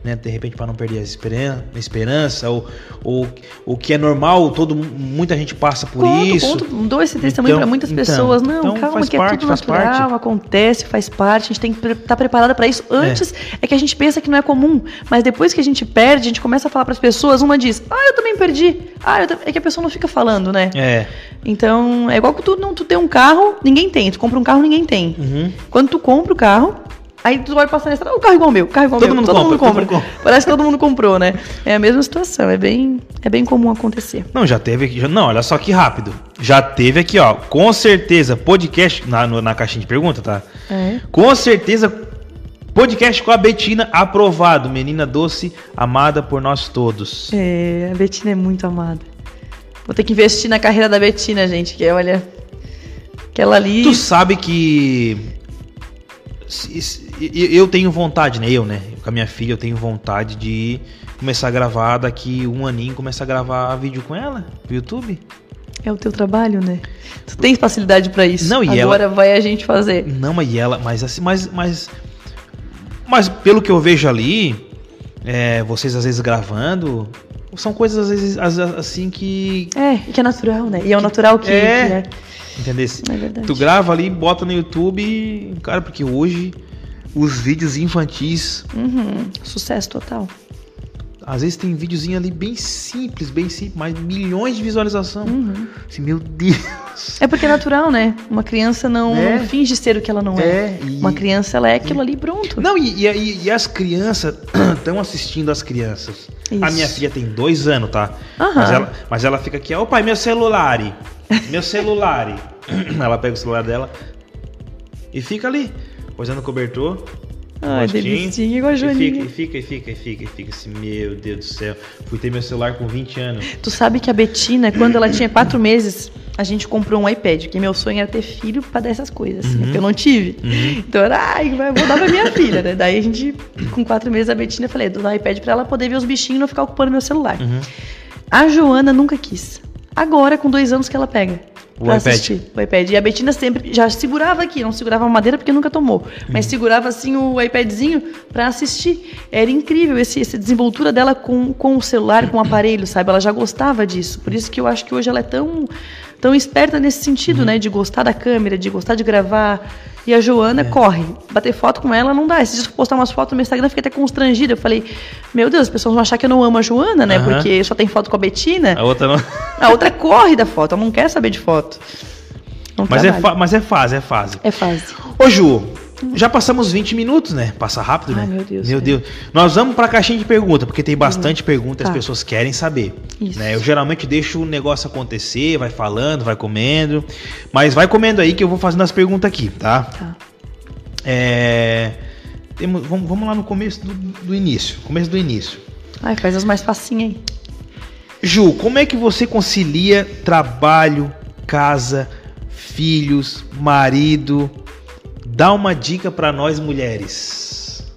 né? 0.04 0.16
De 0.16 0.28
repente 0.28 0.56
para 0.56 0.66
não 0.66 0.74
perder 0.74 0.98
a 0.98 1.02
esperança, 1.02 1.64
a 1.74 1.78
esperança 1.78 2.50
ou, 2.50 2.66
ou 3.04 3.28
o 3.64 3.76
que 3.76 3.94
é 3.94 3.98
normal, 3.98 4.50
todo 4.50 4.74
muita 4.74 5.36
gente 5.36 5.54
passa 5.54 5.86
por 5.86 6.02
conto, 6.02 6.24
isso. 6.24 6.46
Conto, 6.46 6.64
dou 6.64 7.02
esse 7.02 7.18
testemunho 7.18 7.52
Então- 7.52 7.60
para 7.60 7.66
muitas 7.66 7.90
então, 7.90 8.04
pessoas. 8.04 8.42
Não, 8.42 8.58
então 8.58 8.74
calma, 8.74 9.06
que 9.06 9.16
parte, 9.16 9.34
é 9.34 9.36
tudo 9.38 9.48
natural, 9.48 9.78
parte. 9.78 10.14
acontece, 10.14 10.84
faz 10.86 11.08
parte. 11.08 11.44
A 11.44 11.48
gente 11.48 11.60
tem 11.60 11.72
que 11.72 11.86
estar 11.86 12.16
preparada 12.16 12.54
para 12.54 12.66
isso. 12.66 12.82
Antes 12.90 13.32
é. 13.60 13.66
que 13.66 13.74
a 13.74 13.78
gente 13.78 13.94
pensa 13.94 14.20
que 14.20 14.28
não 14.28 14.38
é 14.38 14.42
comum, 14.42 14.80
mas 15.10 15.22
depois 15.22 15.52
que 15.52 15.60
a 15.60 15.64
gente 15.64 15.84
perde, 15.84 16.22
a 16.22 16.28
gente 16.28 16.40
começa 16.40 16.68
a 16.68 16.70
falar 16.70 16.84
para 16.84 16.92
as 16.92 16.98
pessoas. 16.98 17.42
Uma 17.42 17.56
diz: 17.56 17.82
Ah, 17.90 18.08
eu 18.08 18.14
também 18.14 18.36
perdi. 18.36 18.76
Ah, 19.02 19.20
eu 19.20 19.26
tam-" 19.26 19.38
é 19.44 19.52
que 19.52 19.58
a 19.58 19.60
pessoa 19.60 19.82
não 19.82 19.90
fica 19.90 20.08
falando, 20.08 20.52
né? 20.52 20.70
É. 20.74 21.06
Então, 21.44 22.08
é 22.08 22.16
igual 22.16 22.34
que 22.34 22.42
tu 22.42 22.56
não 22.56 22.72
tu 22.72 22.84
tem 22.84 22.96
um 22.96 23.08
carro, 23.08 23.56
ninguém 23.64 23.90
tem. 23.90 24.10
Tu 24.10 24.18
compra 24.18 24.38
um 24.38 24.44
carro, 24.44 24.62
ninguém 24.62 24.84
tem. 24.84 25.16
Uhum. 25.18 25.52
Quando 25.70 25.88
tu 25.88 25.98
compra 25.98 26.32
o 26.32 26.36
carro, 26.36 26.76
aí 27.24 27.38
tu 27.40 27.54
vai 27.54 27.66
passar 27.66 27.86
na 27.90 27.94
estrada, 27.94 28.14
"Ah, 28.14 28.18
o 28.18 28.20
carro 28.20 28.34
igual 28.34 28.48
ao 28.48 28.52
meu, 28.52 28.64
o 28.64 28.68
carro 28.68 28.86
igual 28.86 28.96
ao 28.96 29.00
Todo 29.00 29.08
meu. 29.08 29.16
mundo 29.16 29.26
todo 29.26 29.34
compra, 29.36 29.50
mundo 29.50 29.58
todo 29.58 29.68
compra. 29.68 29.82
mundo 29.96 30.02
compra. 30.12 30.22
Parece 30.24 30.46
que 30.46 30.50
todo 30.52 30.62
mundo 30.64 30.78
comprou, 30.78 31.18
né? 31.18 31.34
É 31.64 31.74
a 31.74 31.78
mesma 31.78 32.02
situação, 32.02 32.48
é 32.50 32.56
bem, 32.56 33.00
é 33.22 33.28
bem 33.28 33.44
comum 33.44 33.70
acontecer. 33.70 34.24
Não, 34.34 34.46
já 34.46 34.58
teve 34.58 34.86
aqui. 34.86 35.00
já- 35.00 35.08
não, 35.08 35.26
olha 35.26 35.42
só 35.42 35.56
que 35.58 35.70
rápido. 35.72 36.12
Já 36.40 36.60
teve 36.62 37.00
aqui, 37.00 37.18
ó. 37.18 37.34
Com 37.34 37.72
certeza, 37.72 38.36
podcast. 38.36 39.08
Na, 39.08 39.26
no- 39.26 39.40
na 39.42 39.54
caixinha 39.54 39.80
de 39.80 39.86
pergunta, 39.86 40.20
tá? 40.22 40.42
É. 40.70 41.00
Com 41.10 41.34
certeza, 41.34 41.88
podcast 42.74 43.22
com 43.22 43.30
a 43.30 43.36
Betina 43.36 43.88
aprovado. 43.92 44.68
Menina 44.68 45.06
doce, 45.06 45.52
amada 45.76 46.22
por 46.22 46.40
nós 46.40 46.68
todos. 46.68 47.30
É, 47.32 47.90
a 47.92 47.96
Betina 47.96 48.32
é 48.32 48.34
muito 48.34 48.66
amada. 48.66 49.00
Vou 49.86 49.94
ter 49.94 50.04
que 50.04 50.12
investir 50.12 50.48
na 50.48 50.58
carreira 50.58 50.88
da 50.88 50.98
Betina, 50.98 51.46
gente, 51.48 51.74
que 51.74 51.88
olha. 51.90 52.22
Aquela 53.30 53.56
ali. 53.56 53.82
Tu 53.82 53.94
sabe 53.94 54.36
que. 54.36 55.16
se- 56.48 56.80
Eu 57.20 57.68
tenho 57.68 57.90
vontade, 57.90 58.40
né? 58.40 58.50
Eu, 58.50 58.64
né? 58.64 58.80
Com 59.02 59.08
a 59.10 59.12
minha 59.12 59.26
filha, 59.26 59.52
eu 59.52 59.56
tenho 59.56 59.76
vontade 59.76 60.34
de 60.36 60.80
começar 61.18 61.48
a 61.48 61.50
gravar 61.50 61.98
daqui 61.98 62.46
um 62.46 62.66
aninho, 62.66 62.94
começar 62.94 63.24
a 63.24 63.26
gravar 63.26 63.76
vídeo 63.76 64.02
com 64.02 64.14
ela 64.14 64.44
pro 64.66 64.74
YouTube. 64.74 65.18
É 65.84 65.92
o 65.92 65.96
teu 65.96 66.10
trabalho, 66.12 66.60
né? 66.64 66.80
Tu 67.26 67.36
tens 67.36 67.58
facilidade 67.58 68.10
pra 68.10 68.24
isso. 68.26 68.48
Não, 68.48 68.62
e 68.62 68.80
Agora 68.80 69.08
vai 69.08 69.32
a 69.32 69.40
gente 69.40 69.64
fazer. 69.64 70.06
Não, 70.06 70.32
mas 70.32 70.52
e 70.52 70.58
ela, 70.58 70.78
mas 70.78 71.02
assim, 71.02 71.20
mas, 71.20 71.48
mas, 71.48 71.90
mas 73.06 73.28
pelo 73.28 73.60
que 73.60 73.70
eu 73.70 73.80
vejo 73.80 74.08
ali, 74.08 74.54
é, 75.24 75.62
vocês 75.64 75.94
às 75.94 76.04
vezes 76.04 76.20
gravando, 76.20 77.08
são 77.56 77.72
coisas 77.72 77.98
às 77.98 78.08
vezes 78.08 78.38
assim 78.76 79.10
que, 79.10 79.68
É, 79.76 79.96
que 79.98 80.18
é 80.20 80.22
natural, 80.22 80.66
né? 80.66 80.82
E 80.84 80.92
é 80.92 80.98
o 80.98 81.00
natural 81.00 81.38
que 81.38 81.50
É. 81.50 81.86
que 81.86 81.92
é. 81.92 82.02
entendeu? 82.60 82.86
É 83.10 83.16
verdade. 83.16 83.46
Tu 83.46 83.54
grava 83.54 83.92
ali, 83.92 84.08
bota 84.08 84.44
no 84.44 84.52
YouTube, 84.52 85.54
cara, 85.62 85.80
porque 85.80 86.04
hoje 86.04 86.52
os 87.14 87.38
vídeos 87.40 87.76
infantis, 87.76 88.64
Uhum, 88.74 89.26
Sucesso 89.42 89.88
total. 89.90 90.26
às 91.26 91.42
vezes 91.42 91.56
tem 91.56 91.74
videozinho 91.74 92.16
ali 92.18 92.30
bem 92.30 92.56
simples, 92.56 93.30
bem 93.30 93.48
simples, 93.48 93.74
mas 93.76 93.94
milhões 93.98 94.56
de 94.56 94.62
visualização. 94.62 95.24
Uhum. 95.26 95.66
Assim, 95.88 96.02
meu 96.02 96.18
Deus. 96.18 97.20
É 97.20 97.26
porque 97.26 97.46
é 97.46 97.48
natural, 97.48 97.90
né? 97.90 98.14
Uma 98.30 98.42
criança 98.42 98.88
não, 98.88 99.14
É. 99.16 99.38
não 99.38 99.46
finge 99.46 99.76
ser 99.76 99.96
o 99.96 100.00
que 100.00 100.10
ela 100.10 100.20
não 100.22 100.38
é. 100.38 100.42
É, 100.42 100.80
e- 100.84 100.98
Uma 100.98 101.12
criança, 101.12 101.56
ela 101.58 101.68
é 101.70 101.74
aquilo 101.76 102.00
ali 102.00 102.16
pronto. 102.16 102.60
Não, 102.60 102.76
e, 102.76 103.06
e- 103.06 103.42
e 103.44 103.50
as 103.50 103.66
crianças 103.66 104.34
estão 104.76 104.98
assistindo 104.98 105.50
as 105.50 105.62
crianças. 105.62 106.28
A 106.50 106.66
Isso. 106.66 106.74
minha 106.76 106.88
filha 106.88 107.08
tem 107.10 107.24
dois 107.24 107.66
anos, 107.68 107.90
tá? 107.90 108.12
Aham. 108.38 108.52
Mas 108.54 108.70
ela, 108.70 108.92
mas 109.10 109.24
ela 109.24 109.38
fica 109.38 109.56
aqui, 109.58 109.72
ó, 109.74 109.84
pai, 109.86 110.02
meu 110.02 110.16
celular. 110.16 110.80
Meu 111.50 111.62
celular. 111.62 112.52
ela 113.00 113.16
pega 113.18 113.34
o 113.34 113.36
celular 113.36 113.62
dela 113.62 113.90
e 115.14 115.20
fica 115.22 115.46
ali, 115.48 115.72
posando 116.22 116.40
o 116.40 116.44
cobertor. 116.44 117.02
Ai, 117.60 117.82
rostinho, 117.82 118.02
delicinha, 118.04 118.58
igual 118.58 118.70
a 118.70 118.74
e 118.74 118.78
fica, 118.78 118.92
Joaninha. 118.92 119.24
e 119.24 119.28
fica, 119.28 119.58
e 119.58 119.62
fica, 119.62 119.90
e 119.90 119.94
fica, 119.96 120.24
e 120.24 120.26
fica 120.28 120.50
assim, 120.50 120.70
meu 120.70 121.16
Deus 121.16 121.38
do 121.38 121.44
céu. 121.44 121.76
Fui 122.06 122.16
ter 122.16 122.30
meu 122.30 122.40
celular 122.40 122.74
com 122.74 122.86
20 122.86 123.20
anos. 123.20 123.46
Tu 123.60 123.72
sabe 123.72 123.98
que 123.98 124.08
a 124.08 124.12
Betina, 124.12 124.70
quando 124.70 124.94
ela 124.94 125.08
tinha 125.10 125.28
quatro 125.28 125.58
meses, 125.58 126.12
a 126.38 126.44
gente 126.44 126.68
comprou 126.68 127.02
um 127.02 127.08
iPad, 127.08 127.46
que 127.46 127.58
meu 127.58 127.74
sonho 127.74 127.98
era 127.98 128.06
ter 128.06 128.22
filho 128.22 128.62
pra 128.62 128.80
dar 128.80 128.90
essas 128.90 129.10
coisas, 129.10 129.44
assim, 129.44 129.56
né? 129.56 129.64
porque 129.64 129.78
eu 129.78 129.82
não 129.82 129.92
tive. 129.92 130.36
Então 130.78 131.02
era, 131.02 131.34
ai, 131.34 131.50
vou 131.50 131.88
dar 131.88 131.98
pra 131.98 132.08
minha 132.08 132.30
filha, 132.30 132.62
né? 132.62 132.76
Daí 132.76 132.98
a 132.98 133.02
gente, 133.02 133.34
com 133.72 133.84
quatro 133.84 134.08
meses, 134.08 134.28
a 134.28 134.34
Betina, 134.36 134.66
eu 134.66 134.70
falei, 134.70 134.88
dou 134.88 135.02
um 135.02 135.12
iPad 135.12 135.40
pra 135.40 135.52
ela 135.54 135.64
poder 135.64 135.88
ver 135.88 135.96
os 135.96 136.04
bichinhos 136.04 136.36
e 136.36 136.40
não 136.40 136.46
ficar 136.46 136.62
ocupando 136.62 136.92
meu 136.92 137.00
celular. 137.00 137.36
Uhum. 137.40 137.60
A 138.30 138.46
Joana 138.46 138.92
nunca 138.92 139.18
quis. 139.18 139.60
Agora, 139.94 140.38
com 140.38 140.48
dois 140.48 140.72
anos 140.72 140.88
que 140.88 140.94
ela 140.94 141.08
pega. 141.08 141.51
O 141.82 141.86
pra 141.86 141.96
iPad. 141.96 142.12
assistir 142.12 142.40
o 142.56 142.60
iPad. 142.60 142.90
E 142.90 142.96
a 142.96 143.00
Betina 143.00 143.32
sempre 143.32 143.74
já 143.74 143.90
segurava 143.90 144.42
aqui, 144.42 144.62
não 144.62 144.70
segurava 144.70 145.04
a 145.04 145.08
madeira 145.08 145.36
porque 145.36 145.52
nunca 145.52 145.68
tomou, 145.68 146.06
mas 146.28 146.46
segurava 146.46 146.88
assim 146.88 147.16
o 147.16 147.40
iPadzinho 147.40 148.00
pra 148.32 148.46
assistir. 148.46 149.18
Era 149.32 149.50
incrível 149.50 149.98
esse, 149.98 150.20
essa 150.20 150.38
desenvoltura 150.38 150.92
dela 150.92 151.14
com, 151.14 151.52
com 151.52 151.76
o 151.76 151.82
celular, 151.82 152.30
com 152.30 152.36
o 152.36 152.40
aparelho, 152.40 152.86
sabe? 152.86 153.10
Ela 153.10 153.20
já 153.20 153.32
gostava 153.32 153.84
disso. 153.84 154.20
Por 154.20 154.32
isso 154.32 154.50
que 154.50 154.60
eu 154.60 154.66
acho 154.66 154.84
que 154.84 154.94
hoje 154.94 155.10
ela 155.10 155.18
é 155.18 155.24
tão, 155.24 155.66
tão 156.20 156.32
esperta 156.34 156.78
nesse 156.78 157.02
sentido, 157.02 157.44
né? 157.44 157.58
De 157.58 157.68
gostar 157.68 158.04
da 158.04 158.14
câmera, 158.14 158.56
de 158.56 158.70
gostar 158.70 158.94
de 158.94 159.02
gravar. 159.02 159.68
E 160.06 160.12
a 160.12 160.20
Joana 160.20 160.64
corre. 160.64 161.04
Bater 161.30 161.52
foto 161.52 161.80
com 161.80 161.94
ela 161.94 162.12
não 162.12 162.26
dá. 162.26 162.42
Esses 162.42 162.56
dias 162.56 162.66
eu 162.66 162.72
postar 162.72 162.96
umas 162.96 163.12
fotos 163.12 163.32
no 163.32 163.36
meu 163.36 163.42
Instagram, 163.42 163.66
eu 163.66 163.70
fiquei 163.70 163.80
até 163.80 163.90
constrangida. 163.90 164.54
Eu 164.54 164.56
falei, 164.56 164.84
meu 165.32 165.48
Deus, 165.48 165.62
as 165.62 165.68
pessoas 165.68 165.94
vão 165.94 166.02
achar 166.02 166.18
que 166.18 166.26
eu 166.26 166.30
não 166.30 166.42
amo 166.42 166.58
a 166.58 166.62
Joana, 166.62 167.06
né? 167.06 167.18
Aham. 167.18 167.34
Porque 167.34 167.62
só 167.62 167.74
tem 167.74 167.86
foto 167.86 168.10
com 168.10 168.16
a 168.16 168.18
Betina. 168.18 168.74
A 168.76 168.82
outra 168.82 169.06
não. 169.06 169.22
A 169.60 169.68
outra 169.68 169.90
corre 169.90 170.34
da 170.34 170.44
foto, 170.44 170.74
ela 170.74 170.82
não 170.84 170.90
quer 170.90 171.08
saber 171.08 171.30
de 171.30 171.38
foto. 171.38 171.78
Não 172.76 172.86
Mas 172.88 173.04
é, 173.04 173.12
trabalha. 173.12 173.36
mas 173.36 173.54
é 173.54 173.60
fase, 173.60 173.96
é 173.96 174.00
fase. 174.00 174.38
É 174.42 174.50
fase. 174.50 174.94
Ô 175.18 175.28
Ju, 175.30 175.62
já 176.14 176.28
passamos 176.28 176.72
20 176.72 176.94
minutos, 176.94 177.32
né? 177.32 177.52
Passa 177.58 177.80
rápido, 177.82 178.18
Ai, 178.18 178.26
né? 178.26 178.34
meu 178.36 178.44
Deus, 178.44 178.68
Meu 178.68 178.78
é. 178.78 178.80
Deus. 178.80 179.02
Nós 179.32 179.54
vamos 179.54 179.74
pra 179.74 179.88
caixinha 179.88 180.18
de 180.18 180.24
pergunta, 180.24 180.66
porque 180.66 180.82
tem 180.82 180.96
bastante 180.96 181.42
pergunta 181.42 181.82
e 181.82 181.84
as 181.84 181.88
Tá. 181.90 181.94
pessoas 181.94 182.22
querem 182.22 182.52
saber. 182.52 182.94
Isso. 183.20 183.38
Né? 183.38 183.54
Eu 183.54 183.60
geralmente 183.62 184.06
deixo 184.06 184.40
o 184.42 184.46
negócio 184.46 184.88
acontecer, 184.88 185.56
vai 185.58 185.70
falando, 185.70 186.24
vai 186.24 186.36
comendo. 186.36 187.04
Mas 187.52 187.74
vai 187.74 187.86
comendo 187.88 188.20
aí 188.20 188.32
que 188.34 188.42
eu 188.44 188.48
vou 188.48 188.58
fazendo 188.58 188.82
as 188.82 188.90
perguntas 188.92 189.28
aqui, 189.28 189.48
tá? 189.48 189.82
Tá. 189.84 190.16
É, 191.04 191.92
temos- 192.56 192.86
vamos, 192.86 193.08
vamos 193.08 193.26
lá 193.26 193.34
no 193.34 193.44
começo 193.44 193.84
do, 193.84 193.92
do 193.94 194.34
início. 194.34 194.76
Começo 194.84 195.10
do 195.10 195.16
início. 195.18 195.58
Ai, 196.02 196.16
faz 196.16 196.36
as 196.36 196.44
mais 196.44 196.62
facinhas 196.62 197.10
aí. 197.10 197.20
Ju, 198.22 198.52
como 198.52 198.78
é 198.78 198.86
que 198.86 198.96
você 198.96 199.26
concilia 199.26 200.04
trabalho, 200.24 201.12
casa, 201.46 202.08
filhos, 202.50 203.44
marido? 203.60 204.48
Dá 205.34 205.50
uma 205.50 205.74
dica 205.74 206.10
pra 206.10 206.30
nós 206.30 206.60
mulheres. 206.60 207.90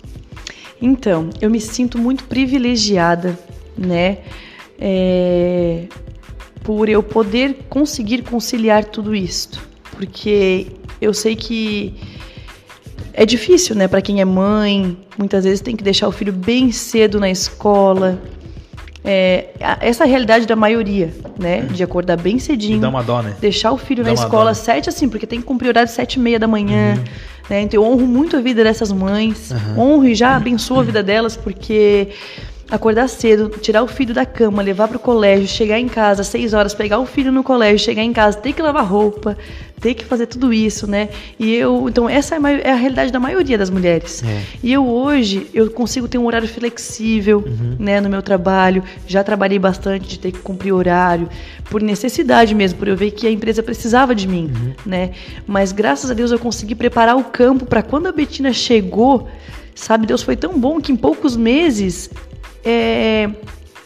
Então, 0.81 1.29
eu 1.41 1.49
me 1.49 1.59
sinto 1.59 1.97
muito 1.97 2.23
privilegiada, 2.23 3.37
né? 3.77 4.19
É, 4.79 5.83
por 6.63 6.87
eu 6.87 7.03
poder 7.03 7.65
conseguir 7.69 8.23
conciliar 8.23 8.85
tudo 8.85 9.13
isto. 9.13 9.61
Porque 9.91 10.67
eu 11.01 11.13
sei 11.13 11.35
que 11.35 11.93
é 13.11 13.25
difícil, 13.25 13.75
né? 13.75 13.89
Para 13.89 14.01
quem 14.01 14.21
é 14.21 14.25
mãe, 14.25 14.97
muitas 15.17 15.43
vezes 15.43 15.59
tem 15.59 15.75
que 15.75 15.83
deixar 15.83 16.07
o 16.07 16.13
filho 16.13 16.31
bem 16.31 16.71
cedo 16.71 17.19
na 17.19 17.29
escola. 17.29 18.21
É, 19.05 19.49
essa 19.81 20.03
é 20.03 20.07
a 20.07 20.09
realidade 20.09 20.47
da 20.47 20.55
maioria, 20.55 21.13
né? 21.39 21.61
De 21.61 21.83
acordar 21.83 22.17
bem 22.17 22.39
cedinho. 22.39 22.79
dá 22.79 22.89
uma 22.89 23.03
dó, 23.03 23.21
né? 23.21 23.35
deixar 23.39 23.71
o 23.71 23.77
filho 23.77 24.03
Dá 24.03 24.09
na 24.09 24.13
escola 24.13 24.49
né? 24.49 24.53
sete 24.55 24.89
assim, 24.89 25.07
porque 25.07 25.27
tem 25.27 25.39
que 25.39 25.45
cumprir 25.45 25.69
horário 25.69 25.89
sete 25.89 26.15
e 26.15 26.19
meia 26.19 26.39
da 26.39 26.47
manhã. 26.47 26.95
Uhum. 26.95 27.03
Né? 27.49 27.61
Então 27.61 27.81
eu 27.81 27.87
honro 27.87 28.07
muito 28.07 28.35
a 28.35 28.41
vida 28.41 28.63
dessas 28.63 28.91
mães, 28.91 29.51
honro 29.77 30.07
e 30.07 30.15
já 30.15 30.35
abençoo 30.35 30.79
a 30.79 30.83
vida 30.83 31.03
delas, 31.03 31.37
porque 31.37 32.09
acordar 32.69 33.07
cedo, 33.07 33.49
tirar 33.59 33.83
o 33.83 33.87
filho 33.87 34.13
da 34.13 34.25
cama, 34.25 34.61
levar 34.61 34.87
para 34.87 34.97
o 34.97 34.99
colégio, 34.99 35.47
chegar 35.47 35.79
em 35.79 35.87
casa 35.87 36.21
às 36.21 36.27
seis 36.27 36.53
horas, 36.53 36.73
pegar 36.73 36.99
o 36.99 37.05
filho 37.05 37.31
no 37.31 37.43
colégio, 37.43 37.79
chegar 37.85 38.01
em 38.03 38.11
casa, 38.11 38.37
ter 38.39 38.53
que 38.53 38.61
lavar 38.61 38.83
roupa, 38.85 39.37
ter 39.79 39.93
que 39.93 40.03
fazer 40.03 40.25
tudo 40.25 40.51
isso, 40.51 40.87
né? 40.87 41.09
E 41.39 41.53
eu, 41.53 41.87
então 41.87 42.09
essa 42.09 42.35
é 42.35 42.39
é 42.63 42.71
a 42.71 42.75
realidade 42.75 43.11
da 43.11 43.19
maioria 43.19 43.55
das 43.57 43.69
mulheres. 43.69 44.23
É. 44.23 44.41
E 44.63 44.73
eu 44.73 44.87
hoje 44.87 45.47
eu 45.53 45.69
consigo 45.69 46.07
ter 46.07 46.17
um 46.17 46.25
horário 46.25 46.47
flexível, 46.47 47.43
Uhum. 47.45 47.75
né, 47.77 48.01
no 48.01 48.09
meu 48.09 48.21
trabalho. 48.23 48.83
Já 49.07 49.23
trabalhei 49.23 49.59
bastante 49.59 50.07
de 50.07 50.17
ter 50.19 50.31
que 50.31 50.39
cumprir 50.39 50.71
horário 50.71 51.29
por 51.69 51.81
necessidade 51.83 52.55
mesmo, 52.55 52.79
por 52.79 52.87
eu 52.87 52.95
ver 52.97 53.11
que 53.11 53.27
a 53.27 53.31
empresa 53.31 53.61
precisava 53.61 54.15
de 54.15 54.27
mim, 54.27 54.51
Uhum. 54.55 54.73
né? 54.85 55.11
Mas 55.45 55.71
graças 55.71 56.09
a 56.09 56.13
Deus 56.15 56.31
eu 56.31 56.39
consegui 56.39 56.73
preparar 56.73 57.15
o 57.15 57.23
campo 57.25 57.65
para 57.65 57.83
quando 57.83 58.07
a 58.07 58.11
Betina 58.11 58.51
chegou, 58.53 59.27
sabe? 59.75 60.07
Deus 60.07 60.23
foi 60.23 60.35
tão 60.35 60.57
bom 60.59 60.79
que 60.81 60.91
em 60.91 60.95
poucos 60.95 61.35
meses 61.37 62.09
é, 62.65 63.29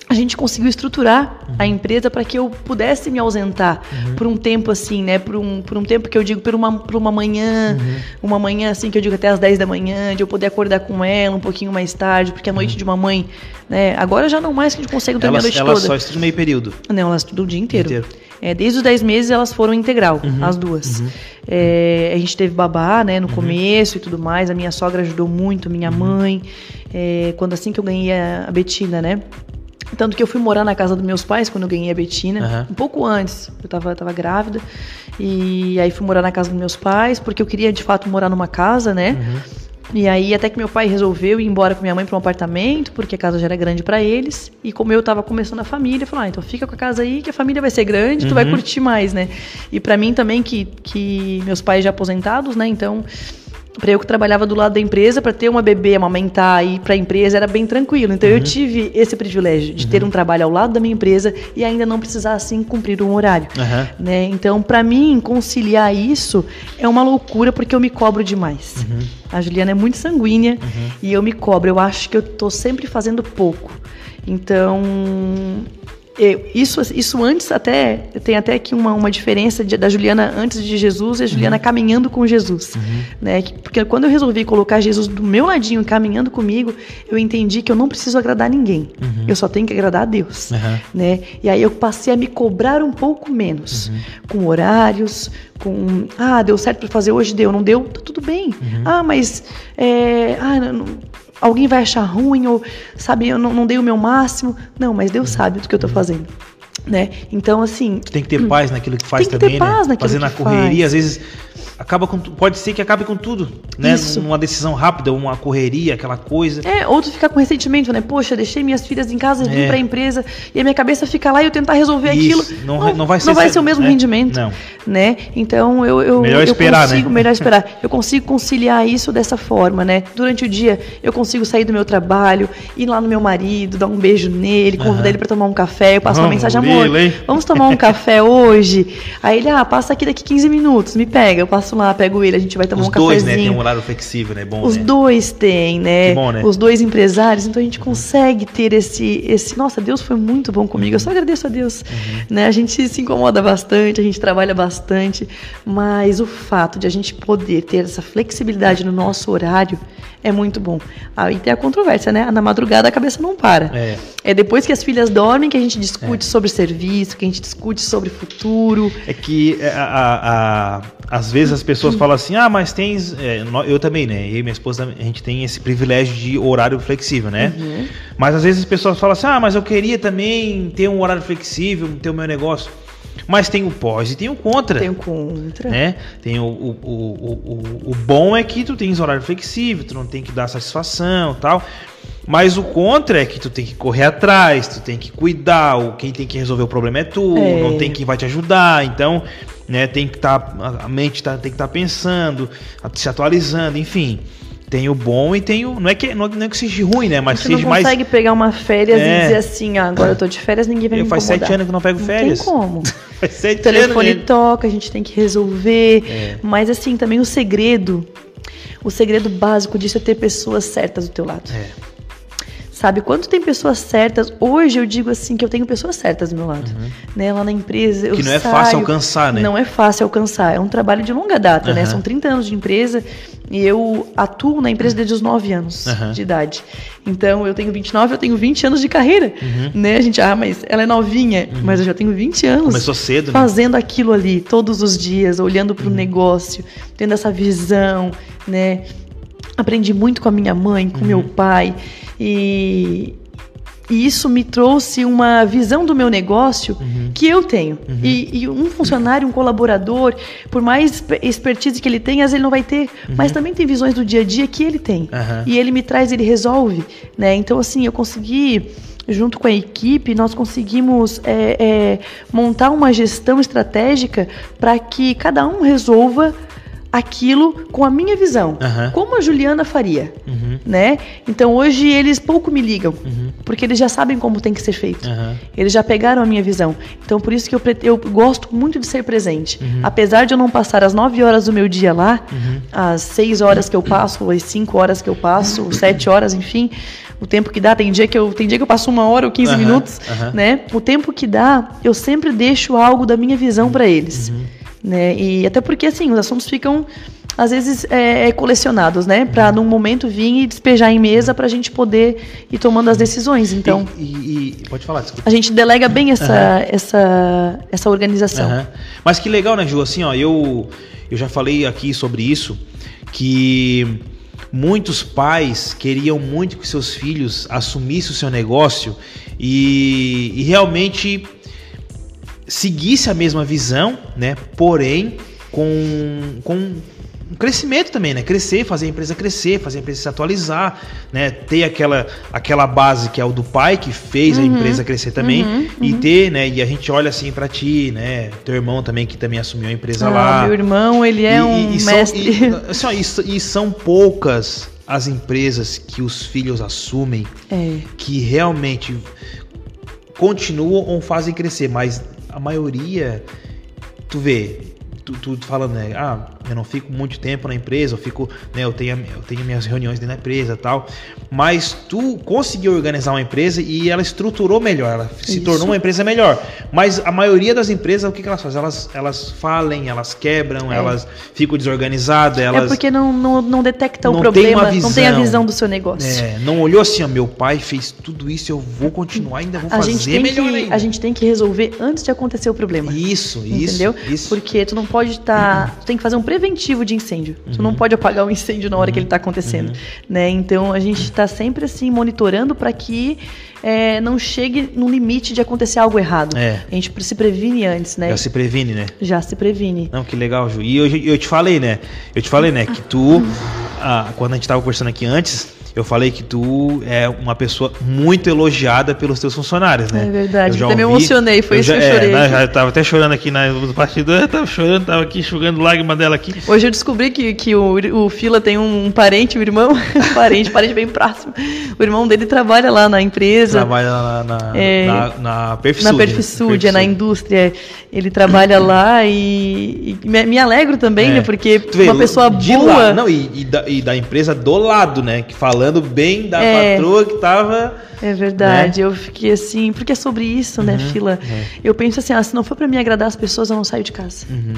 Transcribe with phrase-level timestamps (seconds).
[0.10, 3.82] a gente conseguiu estruturar a empresa para que eu pudesse me ausentar
[4.18, 5.20] por um tempo assim, né?
[5.20, 7.78] Por um, por um tempo que eu digo, por uma, por uma manhã,
[8.24, 10.80] uma manhã assim que eu digo até às 10 da manhã, de eu poder acordar
[10.80, 13.30] com ela um pouquinho mais tarde, porque a noite de uma mãe,
[13.70, 13.96] né?
[13.98, 15.86] Agora já não mais que a gente consegue dormir Ela, a noite ela toda.
[15.86, 16.74] só estuda meio período.
[16.90, 17.90] Não, elas estudam o dia inteiro.
[17.90, 18.08] Inteiro.
[18.42, 21.04] É, desde os 10 meses elas foram integral, Uhum, as duas.
[21.48, 24.50] É, a gente teve babá, né, no começo e tudo mais.
[24.50, 26.42] A minha sogra ajudou muito, minha mãe.
[26.94, 29.22] é, quando assim que eu ganhei a, Betina, né?
[29.98, 32.46] Tanto que eu fui morar na casa dos meus pais quando eu ganhei a Betina,
[32.46, 32.68] Aham.
[32.70, 33.50] um pouco antes.
[33.62, 34.60] Eu tava, tava grávida.
[35.20, 38.30] E aí fui morar na casa dos meus pais, porque eu queria de fato morar
[38.30, 39.18] numa casa, né?
[39.94, 42.92] E aí até que meu pai resolveu ir embora com minha mãe para um apartamento,
[42.92, 44.52] porque a casa já era grande para eles.
[44.64, 47.22] E como eu tava começando a família, falou: "Ah, então fica com a casa aí,
[47.22, 49.28] que a família vai ser grande, tu vai curtir mais, né?"
[49.72, 52.68] E para mim também que que meus pais já aposentados, né?
[52.68, 53.04] Então,
[53.80, 56.80] para eu que trabalhava do lado da empresa, para ter uma bebê, amamentar e ir
[56.80, 58.14] para a empresa era bem tranquilo.
[58.14, 61.64] Então eu tive esse privilégio de ter um trabalho ao lado da minha empresa e
[61.64, 63.48] ainda não precisar assim cumprir um horário.
[63.58, 63.88] Aham.
[64.00, 64.26] Né?
[64.26, 66.46] Então, para mim, conciliar isso
[66.78, 68.86] é uma loucura porque eu me cobro demais.
[69.32, 70.58] A Juliana é muito sanguínea
[71.02, 71.70] e eu me cobro.
[71.70, 73.72] Eu acho que eu tô sempre fazendo pouco.
[74.28, 74.82] Então,
[76.54, 80.78] isso, isso antes até tem até aqui uma, uma diferença de- da Juliana antes de
[80.78, 82.74] Jesus e a Juliana caminhando com Jesus,
[83.22, 83.42] né?
[83.42, 86.74] Que- Porque quando eu resolvi colocar Jesus do meu ladinho caminhando comigo,
[87.10, 88.90] eu entendi que eu não preciso agradar ninguém.
[89.28, 90.52] Eu só tenho que agradar a Deus
[90.94, 91.20] né?
[91.44, 93.92] E aí eu passei a me cobrar um pouco menos,
[94.30, 95.30] com horários,
[95.60, 98.54] com ah, deu certo para fazer hoje, deu, não deu, tá tudo bem.
[98.86, 99.44] Ah, mas
[99.78, 100.86] é, ah, não-
[101.42, 102.62] alguém vai achar ruim ou
[102.96, 104.56] sabe, eu não, não dei o meu máximo.
[104.78, 106.28] Não, mas Deus sabe do que eu tô fazendo,
[106.86, 107.10] né?
[107.32, 109.98] Então assim, tem que ter paz naquilo que faz Tem que ter também, paz né?
[110.20, 110.86] na que correria, faz.
[110.86, 111.22] às vezes
[111.80, 113.94] acaba com pode ser que acabe com tudo, né?
[113.94, 114.20] Isso.
[114.22, 116.62] Numa decisão rápida, uma correria, aquela coisa.
[116.68, 118.02] É, ou tu ficar com ressentimento, né?
[118.02, 119.68] Poxa, deixei minhas filhas em casa, vim É.
[119.68, 122.66] pra empresa e a minha cabeça fica lá e eu tentar resolver Isso, aquilo.
[122.66, 124.36] não- não vai ser- o mesmo é, rendimento.
[124.40, 124.52] não.
[124.86, 125.18] Né?
[125.36, 126.94] Então eu, eu, Melhor eu esperar, né?
[126.96, 127.66] consigo, melhor esperar.
[127.84, 130.04] Eu consigo conciliar isso dessa forma, né?
[130.16, 133.88] Durante o dia eu consigo sair do meu trabalho, ir lá no meu marido, dar
[133.88, 136.84] um beijo nele, convidar ele pra tomar um café, eu passo uma Vamos, mensagem, amor,
[136.86, 138.88] Lila, hein?" vamos tomar um café hoje?
[139.22, 142.36] Aí ele, ah, passa aqui daqui 15 minutos, me pega, eu passo lá, pego ele,
[142.36, 143.32] a gente vai tomar Os um dois, né?
[143.32, 143.52] cafezinho.
[143.52, 144.46] Tem um horário flexível, né?
[144.46, 144.84] Bom, Os né?
[144.84, 146.10] dois têm, né?
[146.10, 146.42] Que bom, né?
[146.44, 149.58] Os dois empresários, então a gente consegue ter esse, esse.
[149.58, 150.96] Nossa, Deus foi muito bom comigo.
[150.96, 151.82] Eu só agradeço a Deus.
[151.82, 152.36] Uhum.
[152.36, 152.48] Né?
[152.48, 155.28] A gente se incomoda bastante, a gente trabalha bastante,
[155.66, 159.80] mas o fato de a gente poder ter essa flexibilidade no nosso horário
[160.24, 160.80] é muito bom.
[161.16, 162.30] Aí tem a controvérsia, né?
[162.32, 163.72] Na madrugada a cabeça não para.
[163.74, 163.98] É.
[164.24, 167.40] É depois que as filhas dormem que a gente discute sobre serviço, que a gente
[167.42, 168.92] discute sobre futuro.
[169.08, 173.16] É que é, a, a- a- às vezes as pessoas falam assim, ah, mas tens.
[173.18, 174.28] é, eu também, né?
[174.30, 177.54] Eu e minha esposa, a gente tem esse privilégio de horário flexível, né?
[177.58, 177.88] Uhum.
[178.18, 181.22] Mas às vezes as pessoas falam assim, ah, mas eu queria também ter um horário
[181.24, 182.70] flexível, ter o meu negócio.
[183.28, 184.80] Mas tem o pós e tem o contra.
[184.80, 185.70] Tem o contra.
[185.70, 185.96] Né?
[186.22, 186.92] Tem o, o, o,
[187.88, 191.34] o, o- bom é que tu tens horário flexível, tu não tem que dar satisfação
[191.36, 191.64] tal.
[192.28, 195.94] Mas o contra é que tu tem que correr atrás, tu tem que cuidar, o,
[195.94, 197.62] quem tem que resolver o problema é tu, É.
[197.62, 199.24] não tem quem vai te ajudar, então,
[199.68, 202.48] né, tem que estar, a mente tá, tem que estar pensando,
[202.84, 204.20] a- se atualizando, enfim.
[204.70, 205.80] Tem o bom e tem o.
[205.80, 207.20] Não é que, não é, não é que seja ruim, né?
[207.22, 207.84] Mas não seja mais.
[207.84, 209.18] consegue pegar uma férias É.
[209.18, 211.48] e dizer assim, ah, agora eu tô de férias, ninguém vai Eu me faz incomodar.
[211.48, 212.46] sete anos que eu não pego férias.
[212.46, 212.84] Não tem como.
[213.20, 214.26] Faz sete O telefone anos, né?
[214.28, 216.04] toca, a gente tem que resolver.
[216.08, 216.36] É.
[216.42, 218.08] Mas assim, também o segredo,
[218.84, 221.52] o segredo básico disso é ter pessoas certas do teu lado.
[221.52, 221.66] É.
[222.80, 226.38] Sabe, quando tem pessoas certas, hoje eu digo assim que eu tenho pessoas certas do
[226.38, 226.72] meu lado.
[227.14, 228.18] Né, lá na empresa, eu Uhum.
[228.18, 229.42] Que não é saio- fácil alcançar, né?
[229.42, 231.82] Não é fácil alcançar, é um trabalho de longa data, né?
[231.82, 231.90] Aham.
[231.90, 233.04] São 30 anos de empresa
[233.52, 236.14] e eu atuo na empresa desde os 9 anos Aham.
[236.14, 236.64] de idade.
[237.06, 239.72] Então, eu tenho 29, eu tenho 20 anos de carreira, Uhum.
[239.74, 239.98] né?
[239.98, 243.28] A gente, ah, mas ela é novinha, mas eu já tenho 20 anos Começou cedo,
[243.28, 243.34] né?
[243.34, 246.64] fazendo aquilo ali todos os dias, olhando para o negócio,
[246.96, 248.10] tendo essa visão,
[248.48, 248.84] né?
[249.60, 251.76] Aprendi muito com a minha mãe, com meu pai
[252.20, 253.14] e,
[253.90, 256.78] e isso me trouxe uma visão do meu negócio
[257.14, 257.78] que eu tenho.
[258.04, 260.14] E, e um funcionário, um colaborador,
[260.52, 263.54] por mais exper- expertise que ele tenha, às vezes ele não vai ter, mas também
[263.54, 265.10] tem visões do dia a dia que ele tem.
[265.48, 266.84] E ele me traz, ele resolve,
[267.18, 267.34] né?
[267.36, 268.68] Então, assim, eu consegui,
[269.08, 272.00] junto com a equipe, nós conseguimos é, é,
[272.32, 274.28] montar uma gestão estratégica
[274.60, 276.36] para que cada um resolva
[276.92, 278.92] aquilo com a minha visão, Aham.
[278.92, 280.98] como a Juliana faria, Uhum, né?
[281.28, 284.74] Então hoje eles pouco me ligam, uhum, porque eles já sabem como tem que ser
[284.74, 285.08] feito.
[285.56, 286.76] Eles já pegaram a minha visão.
[287.06, 289.60] Então, por isso que eu, eu gosto muito de ser presente.
[289.62, 289.82] Uhum.
[289.84, 292.22] Apesar de eu não passar as 9 horas do meu dia lá,
[292.72, 296.34] as 6 horas que eu passo, as 5 horas que eu passo, as 7 horas,
[296.34, 296.70] enfim,
[297.22, 297.76] o tempo que dá.
[297.76, 300.00] Tem dia que eu, tem dia que eu passo uma hora ou 15 Aham, minutos,
[300.34, 300.62] né?
[300.74, 304.32] O tempo que dá, eu sempre deixo algo da minha visão para eles.
[304.84, 304.90] Uhum.
[304.92, 305.16] Né?
[305.16, 306.86] E até porque, assim, os assuntos ficam
[307.38, 309.24] às vezes é, é colecionados, né?
[309.24, 312.98] Para num momento vir e despejar em mesa para a gente poder ir tomando as
[312.98, 313.54] decisões.
[313.54, 315.24] Então, E, e- e- pode falar, desculpa.
[315.26, 318.46] a gente delega bem essa, essa, essa organização.
[318.46, 318.68] Aham.
[319.06, 319.80] Mas que legal, né, Ju?
[319.82, 320.70] Assim, ó, eu,
[321.10, 322.58] eu já falei aqui sobre isso,
[323.14, 324.02] que
[324.52, 328.98] muitos pais queriam muito que seus filhos assumissem o seu negócio
[329.40, 331.24] e, e realmente
[332.50, 334.36] seguisse a mesma visão, né?
[334.58, 335.16] Porém,
[335.52, 336.56] com, com
[337.32, 338.24] um crescimento também, né?
[338.24, 340.82] Crescer, fazer a empresa crescer, fazer a empresa se atualizar,
[341.14, 341.30] né?
[341.30, 344.44] Ter aquela, aquela base que é o do pai que fez Uhum.
[344.44, 346.50] a empresa crescer também e ter, né?
[346.50, 348.32] E a gente olha assim pra ti, né?
[348.44, 350.44] Teu irmão também que também assumiu a empresa Ah, lá.
[350.44, 352.40] meu irmão, ele é E- um e- e são- mestre.
[352.84, 357.78] ó, e e são poucas as empresas que os filhos assumem É.
[357.96, 358.98] que realmente
[360.18, 363.24] continuam ou fazem crescer, mas a maioria,
[364.08, 364.62] tu vê,
[365.04, 365.94] tu, tu falando, né?
[365.96, 368.64] Ah, eu não fico muito tempo na empresa, eu fico, né?
[368.64, 370.88] Eu tenho, eu tenho minhas reuniões dentro da empresa e tal.
[371.32, 375.42] Mas tu conseguiu organizar uma empresa e ela estruturou melhor, ela se Isso.
[375.46, 376.42] tornou uma empresa melhor.
[376.72, 378.60] Mas a maioria das empresas, o que, que elas fazem?
[378.60, 380.78] Elas, elas falem, elas quebram, É.
[380.78, 382.64] elas ficam desorganizadas, elas.
[382.66, 385.22] É porque não, não, não detecta o não tem problema, uma não tem a visão.
[385.24, 386.24] visão do seu negócio.
[386.24, 389.68] É, não olhou assim, ó, meu pai fez tudo isso, eu vou continuar, ainda vou
[389.72, 390.76] A fazer gente, tem melhor que, ainda.
[390.76, 392.92] a gente tem que resolver antes de acontecer o problema.
[392.94, 393.96] Isso, isso, Entendeu?
[394.08, 394.30] isso.
[394.30, 395.76] Porque tu não pode estar.
[395.82, 397.36] Tu tem que fazer um preventivo de incêndio.
[397.52, 397.64] Tu Uhum.
[397.64, 399.74] não pode apagar o incêndio na hora que ele está acontecendo.
[400.10, 400.30] Né?
[400.30, 403.18] Então a gente está sempre assim monitorando para que
[403.62, 406.38] é, não chegue no limite de acontecer algo errado.
[406.38, 406.62] É.
[406.72, 408.10] A gente se previne antes, né?
[408.10, 408.86] Já se previne, né?
[409.02, 409.90] Já se previne.
[409.92, 410.62] Não, que legal, Ju.
[410.62, 411.80] E eu, eu te falei, né?
[412.16, 413.22] Eu te falei, né, que tu,
[413.82, 417.72] ah, quando a gente tava conversando aqui antes, eu falei que tu é uma pessoa
[417.82, 420.06] muito elogiada pelos teus funcionários, né?
[420.08, 422.14] É verdade, Eu já até me ouvi- emocionei, foi isso já, que eu chorei É,
[422.14, 425.60] né, já tava até chorando aqui na, no bastidor, eu tava chorando, tava aqui enxugando
[425.62, 426.34] lágrima dela aqui.
[426.48, 429.72] Hoje eu descobri que, que o, o Fila tem um parente, um irmão,
[430.16, 431.34] parente, parente bem próximo.
[431.78, 433.60] O irmão dele trabalha lá na empresa.
[433.60, 435.14] Trabalha na, na, É, na,
[435.50, 435.92] na Perfisud.
[435.92, 437.54] na Perfisud, é na indústria.
[437.92, 441.14] Ele trabalha lá e, e me, me alegro também, É.
[441.16, 441.22] né?
[441.22, 442.74] Porque vê, uma pessoa de boa.
[442.78, 445.22] Lá, não, e, e da, e da empresa do lado, né?
[445.22, 446.76] Que falando bem da É.
[446.76, 447.76] patroa que tava.
[448.02, 451.20] É verdade, eu fiquei assim, porque é sobre isso, né, Uhum, Fila?
[451.22, 451.44] é.
[451.62, 453.84] Eu penso assim, ah, se não for pra me agradar as pessoas, eu não saio
[453.84, 454.26] de casa.
[454.30, 454.54] Uhum.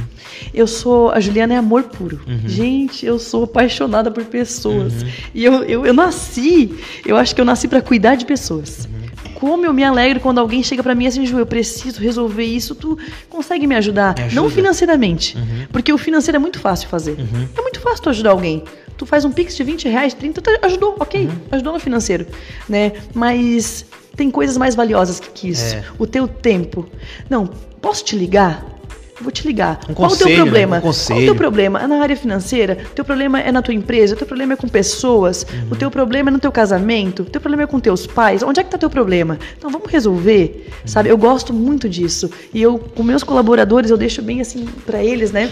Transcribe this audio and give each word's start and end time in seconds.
Eu 0.53 0.67
sou, 0.67 1.09
a 1.11 1.19
Juliana 1.19 1.55
é 1.55 1.57
amor 1.57 1.83
puro. 1.83 2.21
Gente, 2.45 3.03
eu 3.05 3.17
sou 3.17 3.45
apaixonada 3.45 4.11
por 4.11 4.23
pessoas. 4.25 5.01
Uhum. 5.01 5.09
E 5.33 5.43
eu, 5.43 5.53
eu, 5.63 5.85
eu 5.87 5.93
nasci, 5.93 6.75
eu 7.05 7.17
acho 7.17 7.33
que 7.33 7.41
eu 7.41 7.45
nasci 7.45 7.67
pra 7.67 7.81
cuidar 7.81 8.13
de 8.15 8.25
pessoas. 8.25 8.85
Uhum. 8.85 9.01
Como 9.33 9.65
eu 9.65 9.73
me 9.73 9.83
alegro 9.83 10.19
quando 10.19 10.37
alguém 10.37 10.61
chega 10.61 10.83
pra 10.83 10.93
mim 10.93 11.07
assim, 11.07 11.25
Ju, 11.25 11.39
eu 11.39 11.45
preciso 11.47 11.99
resolver 11.99 12.43
isso, 12.43 12.75
tu 12.75 12.95
consegue 13.27 13.65
me 13.65 13.73
ajudar? 13.75 14.13
Me 14.15 14.35
Não 14.35 14.43
ajuda. 14.45 14.49
financeiramente, 14.49 15.35
Uhum. 15.35 15.65
porque 15.71 15.91
o 15.91 15.97
financeiro 15.97 16.35
é 16.35 16.39
muito 16.39 16.59
fácil 16.59 16.87
fazer. 16.89 17.17
É 17.57 17.61
muito 17.61 17.79
fácil 17.79 18.03
tu 18.03 18.09
ajudar 18.11 18.29
alguém. 18.29 18.63
Tu 19.01 19.05
faz 19.07 19.25
um 19.25 19.31
pix 19.31 19.55
de 19.57 19.63
20 19.63 19.89
reais, 19.89 20.13
30, 20.13 20.41
tu 20.43 20.51
ajudou, 20.61 20.95
ok, 20.99 21.25
Uhum. 21.25 21.31
ajudou 21.53 21.73
no 21.73 21.79
financeiro, 21.79 22.27
né? 22.69 22.91
Mas 23.15 23.83
tem 24.15 24.29
coisas 24.29 24.55
mais 24.57 24.75
valiosas 24.75 25.19
que, 25.19 25.49
isso. 25.49 25.73
É. 25.73 25.83
O 25.97 26.05
teu 26.05 26.27
tempo. 26.27 26.85
Não, 27.27 27.47
posso 27.81 28.03
te 28.05 28.15
ligar? 28.15 28.63
Vou 29.19 29.31
te 29.31 29.47
ligar. 29.47 29.79
Um 29.89 29.95
Qual 29.95 30.11
o 30.11 30.15
teu 30.15 30.27
né? 30.29 30.35
problema? 30.35 30.77
Um 30.77 30.81
Qual 30.81 30.93
o 30.93 31.25
teu 31.25 31.35
problema? 31.35 31.81
É 31.81 31.87
na 31.87 31.99
área 31.99 32.15
financeira? 32.15 32.77
O 32.91 32.93
teu 32.93 33.03
problema 33.03 33.39
é 33.41 33.51
na 33.51 33.63
tua 33.63 33.73
empresa? 33.73 34.13
O 34.13 34.17
teu 34.17 34.27
problema 34.27 34.53
é 34.53 34.55
com 34.55 34.67
pessoas? 34.67 35.47
Uhum. 35.51 35.71
O 35.71 35.75
teu 35.75 35.89
problema 35.89 36.29
é 36.29 36.33
no 36.33 36.39
teu 36.39 36.51
casamento? 36.51 37.23
O 37.23 37.25
teu 37.25 37.41
problema 37.41 37.63
é 37.63 37.67
com 37.67 37.79
teus 37.79 38.05
pais? 38.05 38.43
Onde 38.43 38.59
é 38.59 38.63
que 38.63 38.69
tá 38.69 38.77
teu 38.77 38.89
problema? 38.89 39.39
Então 39.57 39.71
vamos 39.71 39.89
resolver, 39.91 40.67
Uhum. 40.67 40.87
sabe? 40.87 41.09
Eu 41.09 41.17
gosto 41.17 41.51
muito 41.55 41.89
disso. 41.89 42.29
E 42.53 42.61
eu, 42.61 42.77
com 42.77 43.01
meus 43.01 43.23
colaboradores, 43.23 43.89
eu 43.89 43.97
deixo 43.97 44.21
bem 44.21 44.41
assim 44.41 44.65
pra 44.85 45.03
eles, 45.03 45.31
né? 45.31 45.51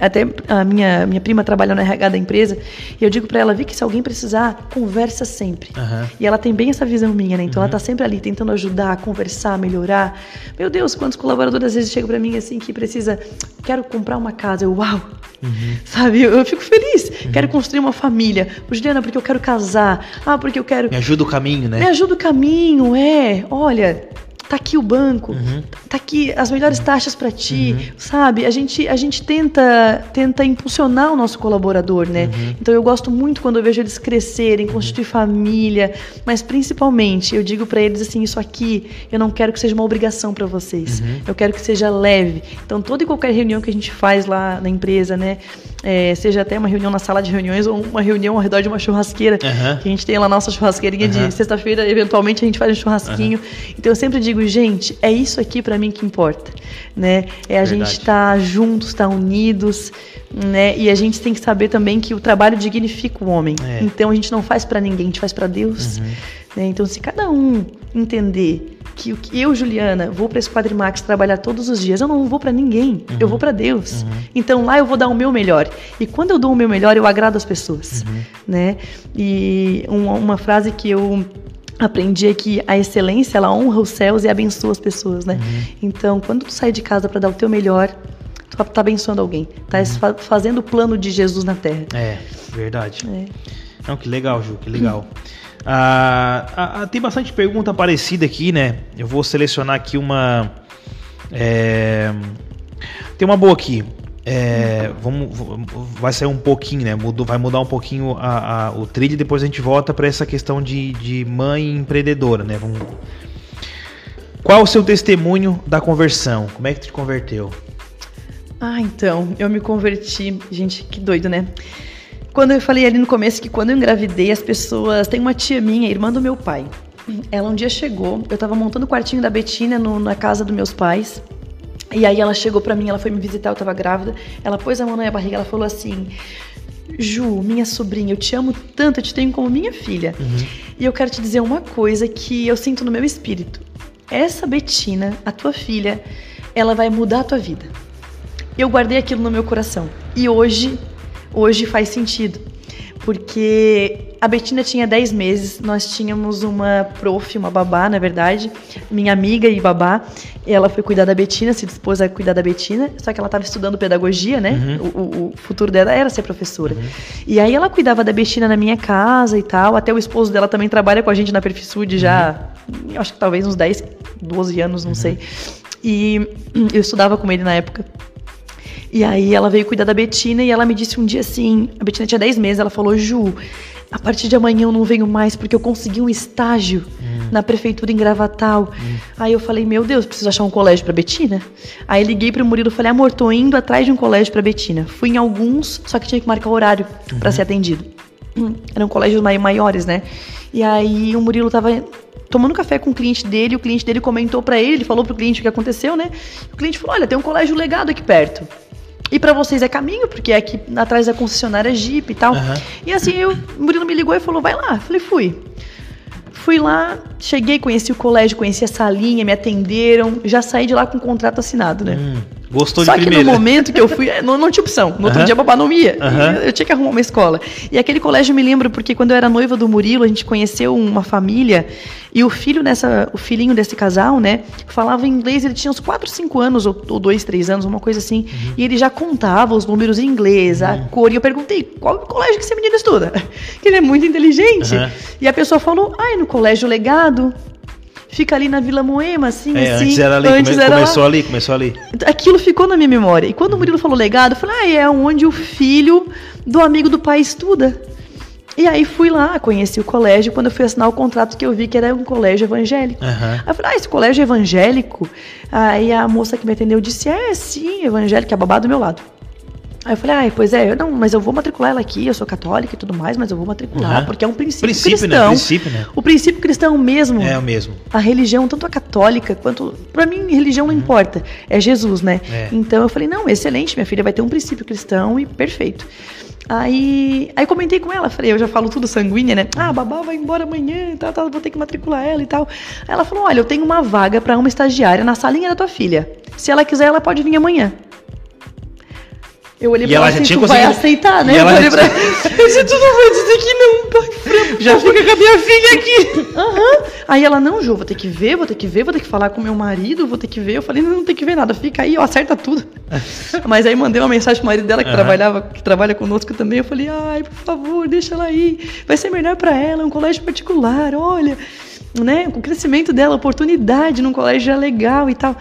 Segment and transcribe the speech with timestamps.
[0.00, 2.56] Até a minha, minha prima trabalha no RH da empresa
[3.00, 5.70] e eu digo pra ela, Vicky, se alguém precisar, conversa sempre.
[5.76, 6.08] Aham.
[6.18, 7.44] E ela tem bem essa visão minha, né?
[7.44, 10.18] Então ela tá sempre ali tentando ajudar, conversar, melhorar.
[10.58, 13.18] Meu Deus, quantos colaboradores às vezes chegam pra mim assim que precisa,
[13.62, 14.64] quero comprar uma casa.
[14.64, 15.00] Eu, uau!
[15.84, 16.22] Sabe?
[16.22, 17.10] Eu, eu fico feliz.
[17.32, 18.48] Quero construir uma família.
[18.70, 20.06] Juliana, porque eu quero casar.
[20.24, 21.78] Ah, porque eu quero Me ajuda o caminho, né?
[21.78, 23.44] me ajuda o caminho, é.
[23.50, 24.08] Olha,
[24.50, 25.62] tá aqui o banco, Uhum.
[25.88, 28.44] tá aqui as melhores taxas para ti, sabe?
[28.44, 32.24] A gente, a gente tenta, tenta impulsionar o nosso colaborador, né?
[32.24, 32.54] Uhum.
[32.60, 35.94] Então eu gosto muito quando eu vejo eles crescerem, constituir família,
[36.26, 39.84] mas principalmente eu digo para eles assim, isso aqui eu não quero que seja uma
[39.84, 40.98] obrigação para vocês.
[40.98, 41.20] Uhum.
[41.28, 42.42] Eu quero que seja leve.
[42.66, 45.38] Então toda e qualquer reunião que a gente faz lá na empresa, né?
[45.82, 48.68] É, seja até uma reunião na sala de reuniões ou uma reunião ao redor de
[48.68, 49.76] uma churrasqueira, Aham.
[49.78, 51.28] que a gente tem lá a nossa churrasqueirinha Aham.
[51.28, 53.40] de sexta-feira, eventualmente a gente faz um churrasquinho.
[53.78, 56.52] Então eu sempre digo, gente, é isso aqui pra mim que importa,
[56.94, 57.24] né?
[57.48, 57.68] É a Verdade.
[57.90, 59.90] gente estar juntos, estar unidos,
[60.32, 60.76] né?
[60.76, 63.56] E a gente tem que saber também que o trabalho dignifica o homem.
[63.64, 63.80] É.
[63.82, 65.96] Então a gente não faz pra ninguém, a gente faz pra Deus.
[65.98, 66.04] Uhum.
[66.56, 66.64] né?
[66.66, 67.64] Então se cada um
[67.94, 72.08] entender que o que eu, Juliana, vou para esse Quadrimax trabalhar todos os dias, eu
[72.08, 74.04] não vou pra ninguém, eu vou pra Deus.
[74.34, 75.68] Então lá eu vou dar o meu melhor.
[75.98, 78.04] E quando eu dou o meu melhor, eu agrado as pessoas,
[78.46, 78.76] né?
[79.16, 81.24] E uma, uma frase que eu
[81.78, 85.38] aprendi é que a excelência ela honra os céus e abençoa as pessoas, né?
[85.82, 87.88] Então, quando tu sai de casa para dar o teu melhor,
[88.50, 91.86] tu tá abençoando alguém, tá fa- fazendo o plano de Jesus na terra.
[91.94, 92.18] É,
[92.52, 93.08] verdade.
[93.08, 93.24] É.
[93.88, 95.06] Não, que legal, Ju, que legal.
[95.64, 98.78] Ah, ah, ah, tem bastante pergunta parecida aqui, né?
[98.96, 100.50] Eu vou selecionar aqui uma.
[101.30, 102.12] é,
[103.18, 103.84] Tem uma boa aqui.
[104.24, 105.30] É, vamos,
[105.98, 106.94] vai sair um pouquinho, né?
[106.94, 110.06] Mudou, vai mudar um pouquinho a, a, o trilho e depois a gente volta para
[110.06, 112.58] essa questão de, de mãe empreendedora, né?
[112.58, 112.78] Vamos...
[114.42, 116.46] Qual o seu testemunho da conversão?
[116.54, 117.50] Como é que tu te converteu?
[118.60, 120.38] Ah, então, eu me converti.
[120.50, 121.46] Gente, que doido, né?
[122.32, 125.08] Quando eu falei ali no começo que quando eu engravidei, as pessoas.
[125.08, 126.64] Tem uma tia minha, irmã do meu pai.
[127.30, 130.54] Ela um dia chegou, eu tava montando o quartinho da Betina no, na casa dos
[130.54, 131.22] meus pais.
[131.92, 134.14] E aí ela chegou pra mim, ela foi me visitar, eu tava grávida.
[134.44, 136.06] Ela pôs a mão na minha barriga, ela falou assim:
[136.98, 140.14] Ju, minha sobrinha, eu te amo tanto, eu te tenho como minha filha.
[140.18, 140.46] Uhum.
[140.78, 143.60] E eu quero te dizer uma coisa que eu sinto no meu espírito.
[144.10, 146.02] Essa Betina, a tua filha,
[146.54, 147.66] ela vai mudar a tua vida.
[148.56, 149.88] Eu guardei aquilo no meu coração.
[150.14, 150.78] E hoje,
[151.32, 152.40] hoje faz sentido.
[153.04, 158.52] Porque a Betina tinha 10 meses, nós tínhamos uma prof, uma babá, na verdade,
[158.90, 160.02] minha amiga e babá.
[160.46, 163.42] Ela foi cuidar da Betina, se dispôs a cuidar da Betina, só que ela estava
[163.42, 164.78] estudando pedagogia, né?
[164.82, 164.90] Uhum.
[164.94, 166.74] O, o, futuro dela era ser professora.
[166.74, 166.82] Uhum.
[167.26, 169.74] E aí ela cuidava da Betina na minha casa e tal.
[169.74, 173.00] Até o esposo dela também trabalha com a gente na Perfisude já, uhum.
[173.00, 173.82] acho que talvez uns 10,
[174.20, 174.94] 12 anos, não uhum.
[174.94, 175.18] sei.
[175.82, 176.28] E
[176.74, 177.86] eu estudava com ele na época.
[178.92, 181.84] E aí ela veio cuidar da Betina e ela me disse um dia assim, a
[181.84, 183.32] Betina tinha 10 meses, ela falou, Ju,
[183.90, 187.28] a partir de amanhã eu não venho mais porque eu consegui um estágio hum.
[187.32, 188.72] na prefeitura em Gravatal.
[188.72, 188.96] Hum.
[189.18, 191.42] Aí eu falei, meu Deus, preciso achar um colégio para Betina.
[191.88, 194.86] Aí liguei pro Murilo e falei, amor, tô indo atrás de um colégio para Betina.
[194.86, 197.18] Fui em alguns, só que tinha que marcar horário uhum.
[197.18, 197.84] para ser atendido.
[198.36, 200.02] Hum, eram colégios maiores, né?
[200.52, 201.84] E aí o Murilo tava
[202.28, 205.16] tomando café com o cliente dele, o cliente dele comentou para ele, ele falou pro
[205.16, 206.10] cliente o que aconteceu, né?
[206.52, 208.46] O cliente falou: "Olha, tem um colégio legado aqui perto".
[209.10, 212.32] E para vocês é caminho, porque é aqui atrás da concessionária Jeep e tal.
[212.32, 212.54] Uhum.
[212.86, 214.78] E assim, eu, o Murilo me ligou e falou: vai lá.
[214.78, 215.36] Falei, fui.
[216.32, 220.86] Fui lá, cheguei, conheci o colégio, conheci a salinha, me atenderam, já saí de lá
[220.86, 221.98] com o contrato assinado, né?
[222.00, 223.24] Hum, gostou Só de primeira.
[223.24, 224.96] Só que no momento que eu fui, não, não tinha opção.
[224.98, 225.96] No outro dia, babá não ia.
[226.00, 227.40] Eu, eu tinha que arrumar uma escola.
[227.70, 230.24] E aquele colégio eu me lembro porque quando eu era noiva do Murilo, a gente
[230.24, 231.66] conheceu uma família
[232.12, 236.10] e o filho dessa, o filhinho desse casal, né, falava inglês, ele tinha uns 4,
[236.10, 238.26] 5 anos, ou, ou 2, 3 anos, uma coisa assim.
[238.26, 238.54] Uhum.
[238.56, 240.88] E ele já contava os números em inglês, a uhum.
[240.88, 241.12] cor.
[241.12, 243.12] E eu perguntei, qual colégio que esse menino estuda?
[243.60, 244.74] Que ele é muito inteligente.
[244.74, 244.90] Uhum.
[245.20, 247.34] E a pessoa falou, ah, é no Colégio Legado
[248.10, 249.84] fica ali na Vila Moema, assim, é, assim.
[249.84, 251.08] Antes era ali, antes come, era começou lá.
[251.08, 251.74] ali, começou ali.
[252.06, 253.26] Aquilo ficou na minha memória.
[253.26, 256.06] E quando o Murilo falou legado, eu falei, ah, é onde o filho
[256.46, 257.80] do amigo do pai estuda.
[258.56, 260.32] E aí fui lá, conheci o colégio.
[260.32, 263.02] Quando eu fui assinar o contrato, que eu vi que era um colégio evangélico.
[263.02, 263.32] Uhum.
[263.32, 265.08] Aí eu falei, ah, esse colégio é evangélico?
[265.50, 269.00] Aí a moça que me atendeu disse, é, sim, evangélico, é babá do meu lado.
[269.82, 272.12] Aí eu falei, ah, pois é, eu, não, mas eu vou matricular ela aqui, eu
[272.12, 274.04] sou católica e tudo mais, mas eu vou matricular, uhum.
[274.04, 275.16] porque é um princípio, princípio né?
[275.16, 275.22] cristão.
[275.22, 275.28] Né?
[275.28, 275.86] Princípio, né?
[275.96, 277.22] O princípio cristão mesmo.
[277.22, 277.74] É o mesmo.
[277.90, 279.74] A religião, tanto a católica quanto.
[279.90, 280.80] Pra mim, religião não uhum.
[280.80, 281.22] importa.
[281.48, 282.20] É Jesus, né?
[282.30, 282.48] É.
[282.52, 285.86] Então eu falei, não, excelente, minha filha vai ter um princípio cristão e perfeito.
[286.46, 289.46] Aí, aí comentei com ela, falei, eu já falo tudo sanguínea, né?
[289.56, 292.48] Ah, babá vai embora amanhã, tá, tá, vou ter que matricular ela e tal.
[292.88, 295.68] Aí ela falou: olha, eu tenho uma vaga para uma estagiária na salinha da tua
[295.68, 296.10] filha.
[296.36, 297.72] Se ela quiser, ela pode vir amanhã.
[299.60, 301.34] Eu olhei e pra ela, assim, tu vai aceitar, né?
[301.34, 304.56] E ela eu olhei pra tu não vai dizer que não, pai.
[304.60, 306.38] Já fica com a minha filha aqui.
[306.38, 306.84] Uhum.
[307.06, 309.06] Aí ela, não, Ju, vou ter que ver, vou ter que ver, vou ter que
[309.06, 310.54] falar com meu marido, vou ter que ver.
[310.54, 312.64] Eu falei, não, não tem que ver nada, fica aí, ó, acerta tudo.
[313.46, 314.96] Mas aí mandei uma mensagem pro marido dela que uhum.
[314.96, 316.60] trabalhava, que trabalha conosco também.
[316.60, 318.58] Eu falei, ai, por favor, deixa ela aí.
[318.86, 321.36] Vai ser melhor para ela, é um colégio particular, olha.
[322.00, 325.36] Né, com o crescimento dela, oportunidade num colégio já legal e tal.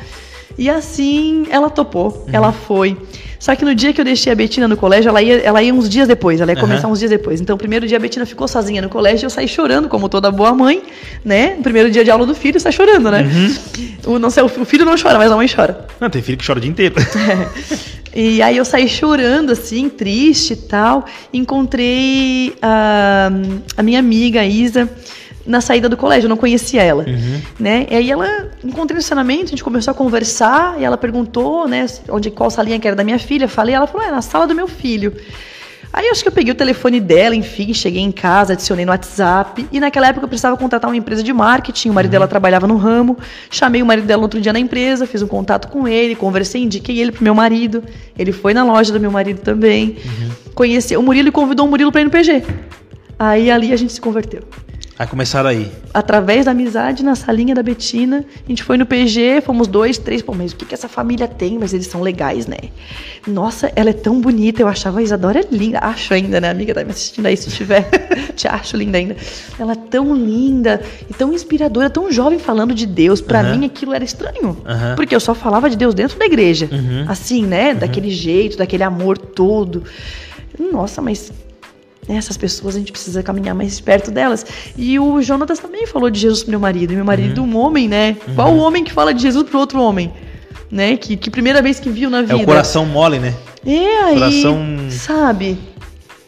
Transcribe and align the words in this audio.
E 0.58 0.69
assim 0.69 1.45
ela 1.51 1.69
topou, 1.69 2.08
uhum. 2.08 2.34
ela 2.34 2.51
foi. 2.51 2.97
Só 3.39 3.56
que 3.56 3.63
no 3.63 3.73
dia 3.73 3.93
que 3.93 4.02
eu 4.02 4.06
deixei 4.06 4.32
a 4.32 4.36
Betina 4.36 4.67
no 4.67 4.75
colégio, 4.75 5.10
ela 5.10 5.21
ia, 5.21 5.38
ela 5.38 5.63
ia 5.63 5.73
uns 5.73 5.88
dias 5.88 6.08
depois, 6.08 6.41
ela 6.41 6.52
ia 6.52 6.60
começar 6.60 6.88
uhum. 6.88 6.93
uns 6.93 6.99
dias 6.99 7.10
depois. 7.10 7.39
Então, 7.39 7.56
o 7.56 7.58
primeiro 7.58 7.88
dia 7.88 7.95
a 7.95 7.99
Betina 7.99 8.25
ficou 8.25 8.47
sozinha 8.47 8.82
no 8.82 8.89
colégio, 8.89 9.25
eu 9.25 9.30
saí 9.30 9.47
chorando, 9.47 9.88
como 9.88 10.10
toda 10.10 10.30
boa 10.30 10.54
mãe, 10.54 10.84
né? 11.23 11.56
No 11.56 11.63
primeiro 11.63 11.89
dia 11.89 12.04
de 12.04 12.12
aula 12.12 12.25
do 12.25 12.36
filho, 12.36 12.60
sai 12.60 12.73
chorando, 12.73 13.10
né? 13.10 13.23
Uhum. 13.23 14.15
O, 14.15 14.19
não 14.19 14.30
sei, 14.30 14.43
o 14.43 14.49
filho 14.49 14.84
não 14.84 14.95
chora, 15.02 15.17
mas 15.17 15.32
a 15.32 15.36
mãe 15.38 15.47
chora. 15.47 15.88
Não, 16.02 16.10
tem 16.10 16.21
filho 16.21 16.38
que 16.38 16.45
chora 16.45 16.60
o 16.60 16.62
dia 16.62 16.69
inteiro. 16.69 16.95
É. 16.99 17.89
E 18.13 18.41
aí 18.41 18.58
eu 18.58 18.65
saí 18.65 18.89
chorando, 18.89 19.52
assim, 19.52 19.88
triste 19.88 20.54
e 20.54 20.56
tal. 20.56 21.06
Encontrei 21.32 22.56
a, 22.62 23.30
a 23.78 23.84
minha 23.84 23.99
amiga, 23.99 24.41
a 24.41 24.45
Isa, 24.45 24.89
na 25.49 25.62
saída 25.62 25.89
do 25.89 25.97
colégio, 25.97 26.27
eu 26.27 26.29
não 26.29 26.38
conhecia 26.38 26.83
ela, 26.83 27.03
uhum. 27.07 27.41
né? 27.59 27.88
E 27.89 27.95
aí 27.95 28.12
ela 28.12 28.49
encontrei 28.63 28.93
no 28.93 28.99
estacionamento, 28.99 29.45
a 29.45 29.47
gente 29.47 29.63
começou 29.63 29.91
a 29.91 29.95
conversar 29.95 30.79
e 30.79 30.83
ela 30.83 30.95
perguntou, 30.95 31.67
né, 31.67 31.88
onde 32.07 32.29
qual 32.29 32.51
salinha 32.51 32.79
que 32.79 32.88
era 32.88 32.95
da 32.95 33.03
minha 33.03 33.17
filha. 33.17 33.47
Falei, 33.47 33.73
ela 33.73 33.88
falou, 33.88 34.05
é 34.05 34.12
na 34.12 34.21
sala 34.21 34.45
do 34.45 34.53
meu 34.53 34.67
filho. 34.67 35.12
Aí 35.91 36.07
acho 36.09 36.21
que 36.21 36.27
eu 36.27 36.31
peguei 36.31 36.51
o 36.51 36.55
telefone 36.55 36.99
dela, 36.99 37.35
enfim, 37.35 37.73
cheguei 37.73 37.99
em 37.99 38.12
casa, 38.12 38.53
adicionei 38.53 38.85
no 38.85 38.91
WhatsApp. 38.91 39.65
E 39.71 39.79
naquela 39.79 40.09
época 40.09 40.25
eu 40.25 40.29
precisava 40.29 40.55
contratar 40.55 40.88
uma 40.88 40.95
empresa 40.95 41.23
de 41.23 41.33
marketing. 41.33 41.89
O 41.89 41.93
marido 41.93 42.09
uhum. 42.09 42.19
dela 42.19 42.27
trabalhava 42.27 42.67
no 42.67 42.77
ramo. 42.77 43.17
Chamei 43.49 43.81
o 43.81 43.85
marido 43.88 44.05
dela 44.05 44.19
no 44.19 44.25
outro 44.25 44.39
dia 44.39 44.53
na 44.53 44.59
empresa, 44.59 45.07
fiz 45.07 45.23
um 45.23 45.27
contato 45.27 45.67
com 45.67 45.88
ele, 45.88 46.13
conversei, 46.15 46.62
indiquei 46.62 46.99
ele 46.99 47.12
pro 47.12 47.23
meu 47.23 47.33
marido. 47.33 47.83
Ele 48.15 48.31
foi 48.31 48.53
na 48.53 48.63
loja 48.63 48.93
do 48.93 48.99
meu 48.99 49.09
marido 49.09 49.41
também. 49.41 49.97
Uhum. 50.05 50.29
Conheceu 50.53 50.99
o 50.99 51.03
Murilo 51.03 51.29
e 51.29 51.31
convidou 51.31 51.65
o 51.65 51.69
Murilo 51.69 51.91
para 51.91 52.01
ir 52.01 52.03
no 52.03 52.12
PG. 52.12 52.43
Aí 53.17 53.49
ali 53.49 53.73
a 53.73 53.75
gente 53.75 53.91
se 53.91 53.99
converteu. 53.99 54.43
Aí 54.99 55.07
começaram 55.07 55.47
aí. 55.47 55.71
Através 55.93 56.43
da 56.43 56.51
amizade 56.51 57.05
na 57.05 57.15
salinha 57.15 57.55
da 57.55 57.63
Betina, 57.63 58.25
a 58.45 58.49
gente 58.49 58.62
foi 58.62 58.77
no 58.77 58.85
PG, 58.85 59.39
fomos 59.45 59.65
dois, 59.65 59.97
três, 59.97 60.21
pô, 60.21 60.33
mas 60.33 60.51
o 60.51 60.57
que, 60.57 60.65
que 60.65 60.73
essa 60.73 60.89
família 60.89 61.25
tem? 61.25 61.57
Mas 61.57 61.73
eles 61.73 61.88
são 61.88 62.01
legais, 62.01 62.47
né? 62.47 62.57
Nossa, 63.25 63.71
ela 63.77 63.91
é 63.91 63.93
tão 63.93 64.19
bonita, 64.19 64.62
eu 64.62 64.67
achava 64.67 64.99
a 64.99 65.01
Isadora 65.01 65.39
linda. 65.49 65.79
Acho 65.79 66.13
ainda, 66.13 66.41
né? 66.41 66.49
Amiga, 66.49 66.73
tá 66.73 66.83
me 66.83 66.89
assistindo 66.89 67.27
aí 67.27 67.38
se 67.38 67.49
tiver. 67.49 67.89
Te 68.35 68.45
acho 68.49 68.75
linda 68.75 68.97
ainda. 68.97 69.15
Ela 69.57 69.71
é 69.71 69.75
tão 69.89 70.13
linda 70.13 70.81
e 71.09 71.13
tão 71.13 71.31
inspiradora, 71.31 71.89
tão 71.89 72.12
jovem 72.12 72.38
falando 72.38 72.75
de 72.75 72.85
Deus. 72.85 73.21
Pra 73.21 73.39
Aham. 73.39 73.55
mim 73.55 73.65
aquilo 73.67 73.93
era 73.93 74.03
estranho. 74.03 74.57
Aham. 74.65 74.95
Porque 74.97 75.15
eu 75.15 75.19
só 75.21 75.33
falava 75.33 75.69
de 75.69 75.77
Deus 75.77 75.93
dentro 75.93 76.19
da 76.19 76.25
igreja. 76.25 76.67
Uhum. 76.69 77.05
Assim, 77.07 77.45
né? 77.45 77.73
Daquele 77.73 78.09
jeito, 78.09 78.57
daquele 78.57 78.83
amor 78.83 79.17
todo. 79.17 79.81
Nossa, 80.73 81.02
mas 81.02 81.31
essas 82.17 82.37
pessoas 82.37 82.75
a 82.75 82.79
gente 82.79 82.91
precisa 82.91 83.21
caminhar 83.21 83.53
mais 83.55 83.79
perto 83.79 84.10
delas. 84.12 84.45
E 84.77 84.97
o 84.99 85.21
Jonatas 85.21 85.60
também 85.60 85.85
falou 85.85 86.10
de 86.10 86.19
Jesus 86.19 86.41
pro 86.43 86.51
meu 86.51 86.60
marido. 86.60 86.91
E 86.93 86.95
meu 86.95 87.05
marido, 87.05 87.41
Uhum. 87.41 87.49
um 87.49 87.57
homem, 87.57 87.87
né? 87.87 88.17
Qual 88.35 88.51
o 88.53 88.57
homem 88.57 88.83
que 88.83 88.91
fala 88.91 89.13
de 89.13 89.21
Jesus 89.21 89.47
pro 89.49 89.60
outro 89.60 89.81
homem? 89.81 90.12
Né? 90.71 90.97
Que, 90.97 91.15
que 91.17 91.29
primeira 91.29 91.62
vez 91.62 91.79
que 91.79 91.89
viu 91.89 92.10
na 92.10 92.19
É 92.19 92.23
vida. 92.23 92.37
o 92.37 92.45
coração 92.45 92.85
mole, 92.85 93.19
né? 93.19 93.33
É 93.65 94.03
aí, 94.03 94.13
Coração- 94.15 94.65
sabe? 94.89 95.57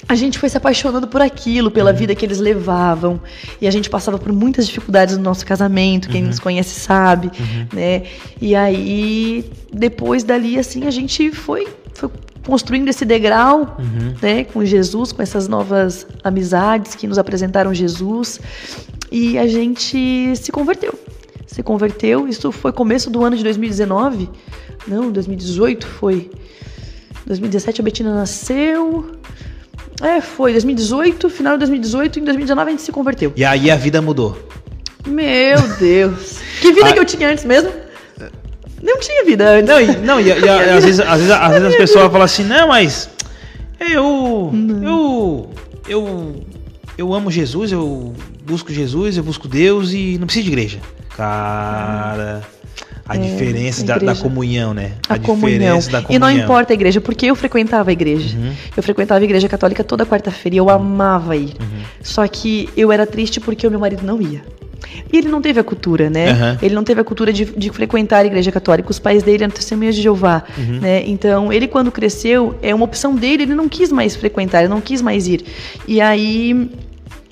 A 0.10 0.16
gente 0.16 0.38
foi 0.38 0.50
se 0.50 0.58
apaixonando 0.58 1.08
por 1.08 1.22
aquilo, 1.22 1.68
Uhum. 1.68 1.74
pela 1.74 1.94
vida 1.94 2.14
que 2.14 2.26
eles 2.26 2.40
levavam. 2.40 3.22
E 3.62 3.68
a 3.68 3.72
gente 3.72 3.90
passava 3.90 4.18
por 4.18 4.34
muitas 4.34 4.68
dificuldades 4.68 5.16
no 5.16 5.24
nosso 5.24 5.46
casamento, 5.46 6.08
Uhum. 6.08 6.12
quem 6.12 6.24
nos 6.24 6.38
conhece 6.40 6.78
sabe, 6.80 7.32
né? 7.72 8.04
E 8.42 8.54
aí, 8.56 9.50
depois 9.72 10.24
dali, 10.24 10.60
assim, 10.60 10.86
a 10.86 10.92
gente 10.92 11.32
foi, 11.32 11.68
foi 11.94 12.10
construindo 12.46 12.88
esse 12.90 13.06
degrau, 13.06 13.78
Uhum. 13.80 14.14
né? 14.22 14.44
Com 14.46 14.64
Jesus, 14.66 15.12
com 15.12 15.22
essas 15.22 15.48
novas 15.48 16.06
amizades 16.24 16.96
que 16.96 17.08
nos 17.08 17.18
apresentaram 17.18 17.74
Jesus. 17.74 18.40
E 19.12 19.38
a 19.38 19.46
gente 19.48 20.34
se 20.36 20.52
converteu. 20.52 20.94
Se 21.46 21.62
converteu, 21.62 22.28
isso 22.28 22.52
foi 22.52 22.72
começo 22.72 23.10
do 23.10 23.24
ano 23.24 23.36
de 23.36 23.44
2019. 23.44 24.30
Não, 24.88 25.12
2018 25.12 25.86
foi. 25.86 26.32
2017 27.26 27.82
a 27.82 27.84
Betina 27.84 28.14
nasceu. 28.16 29.12
É, 30.02 30.20
foi 30.22 30.52
2018, 30.54 31.30
final 31.30 31.54
de 31.54 31.60
2018, 31.60 32.20
em 32.20 32.24
2019 32.24 32.68
a 32.68 32.72
gente 32.72 32.82
se 32.82 32.92
converteu. 32.92 33.34
E 33.36 33.44
aí 33.46 33.70
a 33.70 33.76
vida 33.76 34.02
mudou. 34.02 34.38
Meu 35.06 35.60
Deus. 35.78 36.38
Que 36.62 36.72
vida 36.72 36.90
Ah. 36.90 36.94
que 36.94 37.00
eu 37.00 37.06
tinha 37.06 37.30
antes 37.30 37.44
mesmo? 37.46 37.70
Não 38.82 39.00
tinha 39.00 39.26
vida 39.26 39.48
antes. 39.48 39.70
Não, 39.70 39.82
e, 39.82 39.98
não, 39.98 40.20
e, 40.20 40.28
e 40.28 40.32
às, 40.32 40.84
vezes, 40.84 41.00
às, 41.00 41.20
vezes, 41.20 41.32
às 41.32 41.52
vezes 41.52 41.68
as 41.68 41.76
pessoas 41.76 42.06
falam 42.06 42.24
assim, 42.24 42.44
não, 42.44 42.68
mas 42.68 43.10
eu. 43.80 44.52
Eu. 44.84 45.50
Eu. 45.88 46.46
Eu 46.98 47.14
amo 47.14 47.32
Jesus, 47.32 47.72
eu 47.72 48.14
busco 48.46 48.72
Jesus, 48.72 49.18
eu 49.18 49.24
busco 49.24 49.48
Deus 49.48 49.92
e 49.92 50.18
não 50.20 50.28
preciso 50.28 50.46
de 50.46 50.52
igreja. 50.52 50.80
Cara. 51.16 52.44
A 53.12 53.18
diferença 53.18 53.84
da, 53.84 53.96
da 53.98 54.04
igreja. 54.04 54.22
comunhão, 54.22 54.74
né? 54.74 54.92
a, 55.10 55.20
comunhão. 55.20 55.58
diferença 55.78 55.92
da 55.92 56.00
E 56.00 56.04
comunhão. 56.04 56.20
não 56.38 56.44
importa 56.44 56.74
a 56.74 56.76
igreja, 56.76 57.00
porque 57.02 57.26
eu 57.26 57.36
frequentava 57.36 57.90
a 57.90 57.94
igreja. 57.94 58.38
Uhum. 58.38 58.52
Eu 58.76 58.84
frequentava 58.84 59.20
a 59.20 59.24
igreja 59.24 59.48
católica 59.50 59.84
toda 59.84 60.06
quarta-feira 60.06 60.56
e 60.56 60.58
eu 60.58 60.70
amava 60.70 61.36
ir. 61.36 61.54
Uhum. 61.60 61.82
Só 62.02 62.28
que 62.28 62.70
eu 62.76 62.92
era 62.92 63.06
triste 63.06 63.40
porque 63.40 63.66
o 63.68 63.70
meu 63.72 63.80
marido 63.80 64.04
não 64.06 64.22
ia. 64.22 64.42
E 65.14 65.18
ele 65.18 65.28
não 65.30 65.42
teve 65.42 65.60
a 65.60 65.64
cultura, 65.64 66.10
né? 66.10 66.32
Aham. 66.32 66.58
Ele 66.62 66.74
não 66.76 66.84
teve 66.84 67.00
a 67.00 67.04
cultura 67.04 67.32
de, 67.32 67.46
de 67.46 67.70
frequentar 67.70 68.20
a 68.20 68.26
igreja 68.26 68.52
católica. 68.52 68.90
Os 68.92 69.00
pais 69.00 69.24
dele 69.24 69.44
eram 69.44 69.54
testemunhas 69.54 69.96
de 69.96 70.02
Jeová, 70.02 70.44
Uhum. 70.58 70.80
né? 70.82 71.04
Então, 71.06 71.52
ele 71.54 71.68
quando 71.68 71.92
cresceu, 71.92 72.56
é 72.62 72.74
uma 72.76 72.84
opção 72.86 73.16
dele, 73.16 73.44
ele 73.44 73.56
não 73.56 73.70
quis 73.70 73.92
mais 73.92 74.16
frequentar, 74.16 74.60
ele 74.60 74.68
não 74.70 74.82
quis 74.82 75.02
mais 75.02 75.28
ir. 75.28 75.44
E 75.88 76.02
aí 76.02 76.70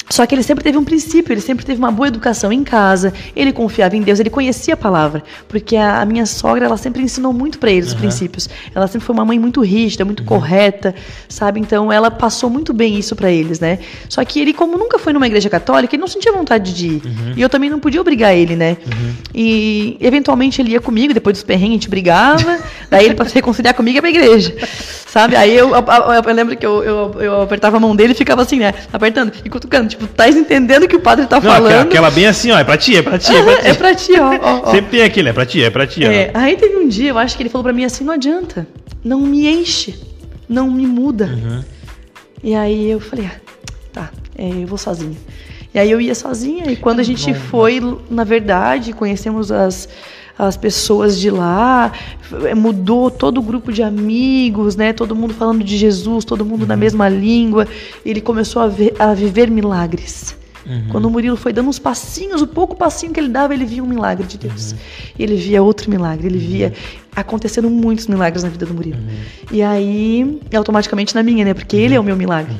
só 0.10 0.26
que 0.26 0.34
ele 0.36 0.43
sempre 0.43 0.64
teve 0.64 0.78
um 0.78 0.84
princípio, 0.84 1.32
ele 1.34 1.41
sempre 1.41 1.66
teve 1.66 1.78
uma 1.80 1.91
boa 1.91 2.07
educação 2.07 2.51
em 2.51 2.64
casa, 2.64 3.14
ele 3.36 3.53
confiava 3.53 3.95
em 3.95 4.01
Deus, 4.01 4.20
ele 4.20 4.30
conhecia 4.30 4.74
a 4.74 4.78
palavra, 4.78 5.24
porque 5.47 5.76
a, 5.76 6.01
a 6.01 6.05
minha 6.05 6.26
sogra, 6.26 6.66
ela 6.66 6.78
sempre 6.78 7.01
ensinou 7.03 7.32
muito 7.32 7.60
para 7.60 7.70
ele 7.72 7.82
os 7.86 7.91
Aham. 7.91 7.99
princípios. 8.01 8.49
Ela 8.74 8.88
sempre 8.88 9.05
foi 9.05 9.14
uma 9.14 9.24
mãe 9.26 9.38
muito 9.38 9.62
rígida, 9.62 10.03
muito 10.03 10.24
correta, 10.24 10.95
sabe? 11.28 11.60
Então 11.60 11.91
ela 11.91 12.10
passou 12.10 12.49
muito 12.49 12.74
bem 12.74 12.97
isso 12.97 13.16
para 13.16 13.32
eles, 13.32 13.60
né? 13.60 13.80
Só 14.10 14.24
que 14.26 14.39
ele, 14.39 14.53
como 14.53 14.78
nunca 14.78 14.97
foi 14.97 15.14
numa 15.14 15.28
igreja 15.28 15.49
católica, 15.49 15.95
ele 15.95 16.01
não 16.01 16.07
sentia 16.07 16.32
vontade 16.32 16.74
de 16.74 16.88
ir. 16.88 17.01
E 17.38 17.41
eu 17.41 17.49
também 17.49 17.70
não 17.70 17.80
podia 17.80 18.01
obrigar 18.01 18.36
ele, 18.36 18.55
né? 18.55 18.78
E 19.34 19.97
eventualmente 19.99 20.62
ele 20.62 20.72
ia 20.72 20.82
comigo, 20.82 21.14
depois 21.14 21.34
dos 21.36 21.43
perrengues 21.43 21.70
a 21.70 21.74
gente 21.74 21.89
brigava, 21.89 22.60
daí 22.89 23.05
ele 23.05 23.16
para 23.16 23.26
se 23.28 23.36
reconciliar 23.36 23.74
comigo 23.74 23.95
ia 23.97 24.01
pra 24.01 24.10
igreja. 24.10 24.55
Sabe? 25.07 25.36
Aí 25.36 25.55
eu, 25.55 25.70
eu, 25.70 25.76
eu- 25.76 26.24
eu 26.24 26.34
lembro 26.34 26.55
que 26.55 26.66
eu, 26.66 26.84
eu, 26.84 27.16
eu 27.22 27.41
apertava 27.41 27.78
a 27.78 27.80
mão 27.80 27.95
dele 27.95 28.14
e 28.14 28.16
ficava 28.16 28.41
assim, 28.43 28.60
né? 28.60 28.74
Apertando 28.93 29.32
e 29.43 29.49
cutucando. 29.49 29.89
Tipo, 29.89 29.98
tá 30.07 30.29
entendendo 30.29 30.83
o 30.83 30.87
que 30.87 30.95
o 30.95 30.99
padre 30.99 31.25
tá 31.25 31.37
Não, 31.37 31.43
falando? 31.51 31.81
aquela 31.81 32.09
bem 32.09 32.27
assim, 32.27 32.51
ó, 32.51 32.59
é 32.59 32.63
pra 32.63 32.77
ti, 32.77 32.95
é 32.95 33.01
pra 33.01 33.17
ti, 33.17 33.35
é 33.35 33.43
pra 33.43 33.55
ti. 33.55 33.67
é 33.67 33.73
pra 33.73 33.95
ti, 33.95 34.11
ó. 34.19 34.29
ó, 34.35 34.61
ó. 34.65 34.71
Sempre 34.71 34.91
tem 34.91 35.03
aquilo, 35.03 35.29
é 35.29 35.33
pra 35.33 35.45
ti, 35.45 35.63
é 35.63 35.69
pra 35.69 35.87
ti. 35.87 36.03
ó. 36.05 36.11
É, 36.11 36.31
aí 36.33 36.55
teve 36.57 36.77
um 36.77 36.87
dia, 36.87 37.09
eu 37.09 37.17
acho 37.17 37.35
que 37.35 37.43
ele 37.43 37.49
falou 37.49 37.63
pra 37.63 37.73
mim 37.73 37.83
assim, 37.83 38.03
não 38.03 38.13
adianta, 38.13 38.67
não 39.03 39.21
me 39.21 39.47
enche, 39.47 39.99
não 40.47 40.69
me 40.69 40.85
muda. 40.87 41.25
Uhum. 41.25 41.63
E 42.43 42.55
aí 42.55 42.89
eu 42.89 42.99
falei, 42.99 43.25
ah, 43.25 43.35
tá, 43.91 44.09
é, 44.37 44.47
eu 44.49 44.67
vou 44.67 44.77
sozinha. 44.77 45.17
E 45.73 45.77
aí 45.77 45.91
eu 45.91 46.01
ia 46.01 46.15
sozinha, 46.15 46.71
e 46.71 46.75
quando 46.75 46.99
a 46.99 47.03
gente 47.03 47.33
foi, 47.33 47.79
na 48.09 48.23
verdade, 48.23 48.91
conhecemos 48.93 49.51
as, 49.51 49.87
as 50.47 50.55
pessoas 50.55 51.19
de 51.19 51.29
lá, 51.29 51.91
mudou 52.55 53.11
todo 53.11 53.39
o 53.39 53.41
grupo 53.43 53.71
de 53.73 53.83
amigos, 53.83 54.75
né? 54.75 54.93
Todo 54.93 55.13
mundo 55.15 55.33
falando 55.33 55.63
de 55.63 55.77
Jesus, 55.77 56.23
todo 56.23 56.45
mundo 56.45 56.65
na 56.65 56.77
mesma 56.77 57.09
língua. 57.09 57.67
Ele 58.05 58.21
começou 58.21 58.61
a, 58.61 58.67
ver- 58.67 58.95
a 58.97 59.13
viver 59.13 59.51
milagres. 59.51 60.37
Quando 60.91 61.05
o 61.05 61.09
Murilo 61.09 61.35
foi 61.35 61.51
dando 61.51 61.67
uns 61.67 61.79
passinhos, 61.79 62.41
o 62.43 62.47
pouco 62.47 62.75
passinho 62.75 63.11
que 63.11 63.19
ele 63.19 63.29
dava, 63.29 63.53
ele 63.55 63.65
via 63.65 63.83
um 63.83 63.87
milagre 63.87 64.27
de 64.27 64.37
Deus. 64.37 64.75
Ele 65.17 65.35
via 65.35 65.63
outro 65.63 65.89
milagre, 65.89 66.27
ele 66.27 66.37
via 66.37 66.73
acontecendo 67.15 67.69
muitos 67.71 68.05
milagres 68.05 68.43
na 68.43 68.49
vida 68.49 68.67
do 68.67 68.73
Murilo. 68.75 68.99
E 69.51 69.63
aí, 69.63 70.39
automaticamente 70.55 71.15
na 71.15 71.23
minha, 71.23 71.43
né? 71.43 71.53
Porque 71.55 71.75
ele 71.75 71.95
é 71.95 71.99
o 71.99 72.03
meu 72.03 72.15
milagre. 72.15 72.53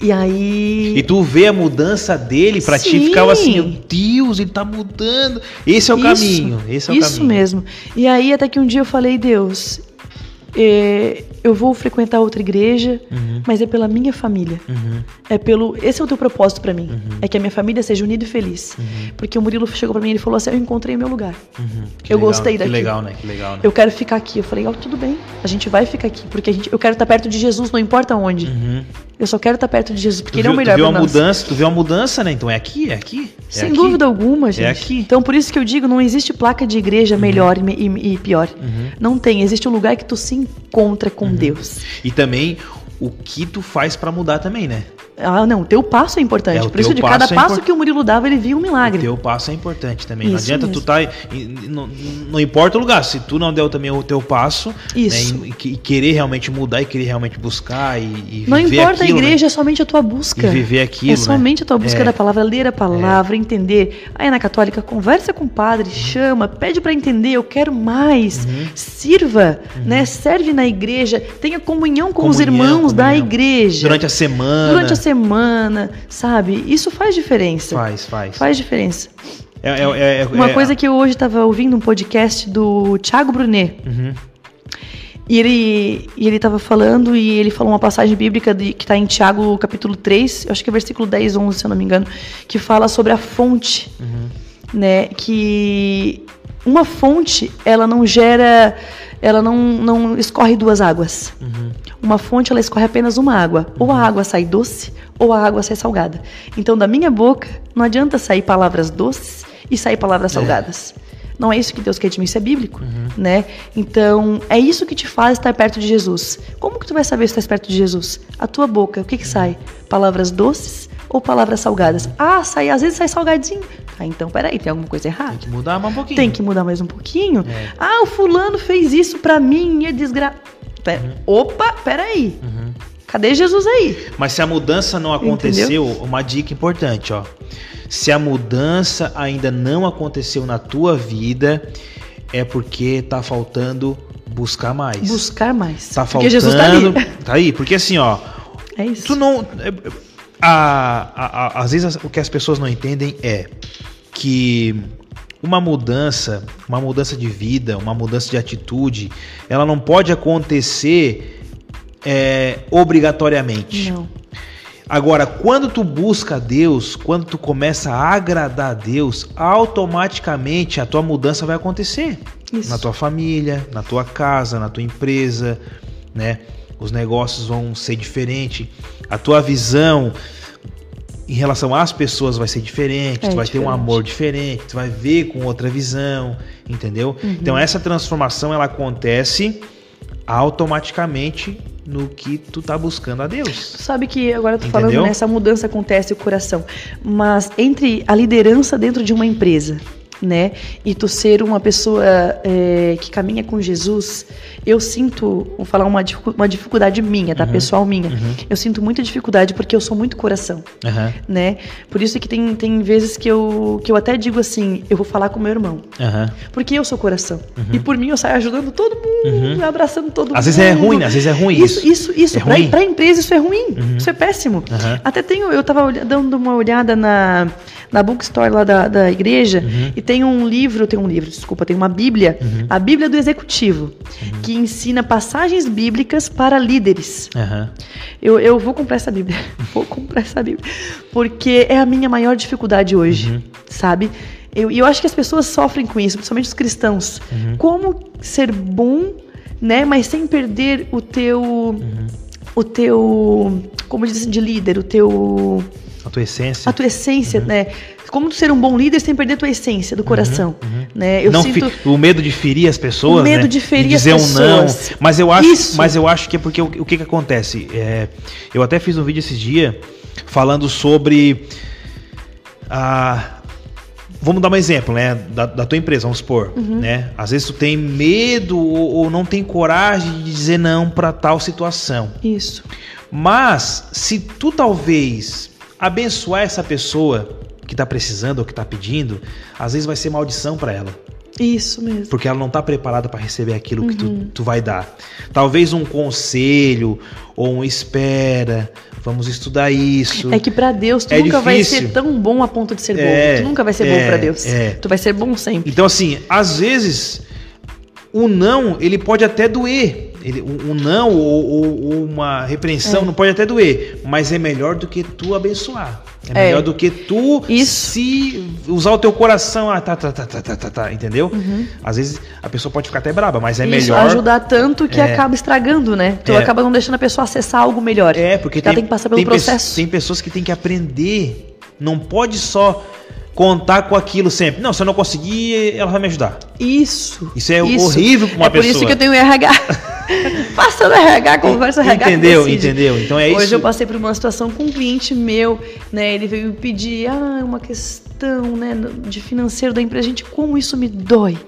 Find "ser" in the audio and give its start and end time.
177.74-177.96, 182.48-182.62, 201.08-201.42, 248.22-248.50, 258.32-258.50, 289.94-290.10, 301.88-301.92, 302.82-302.98, 303.72-303.86, 304.98-305.12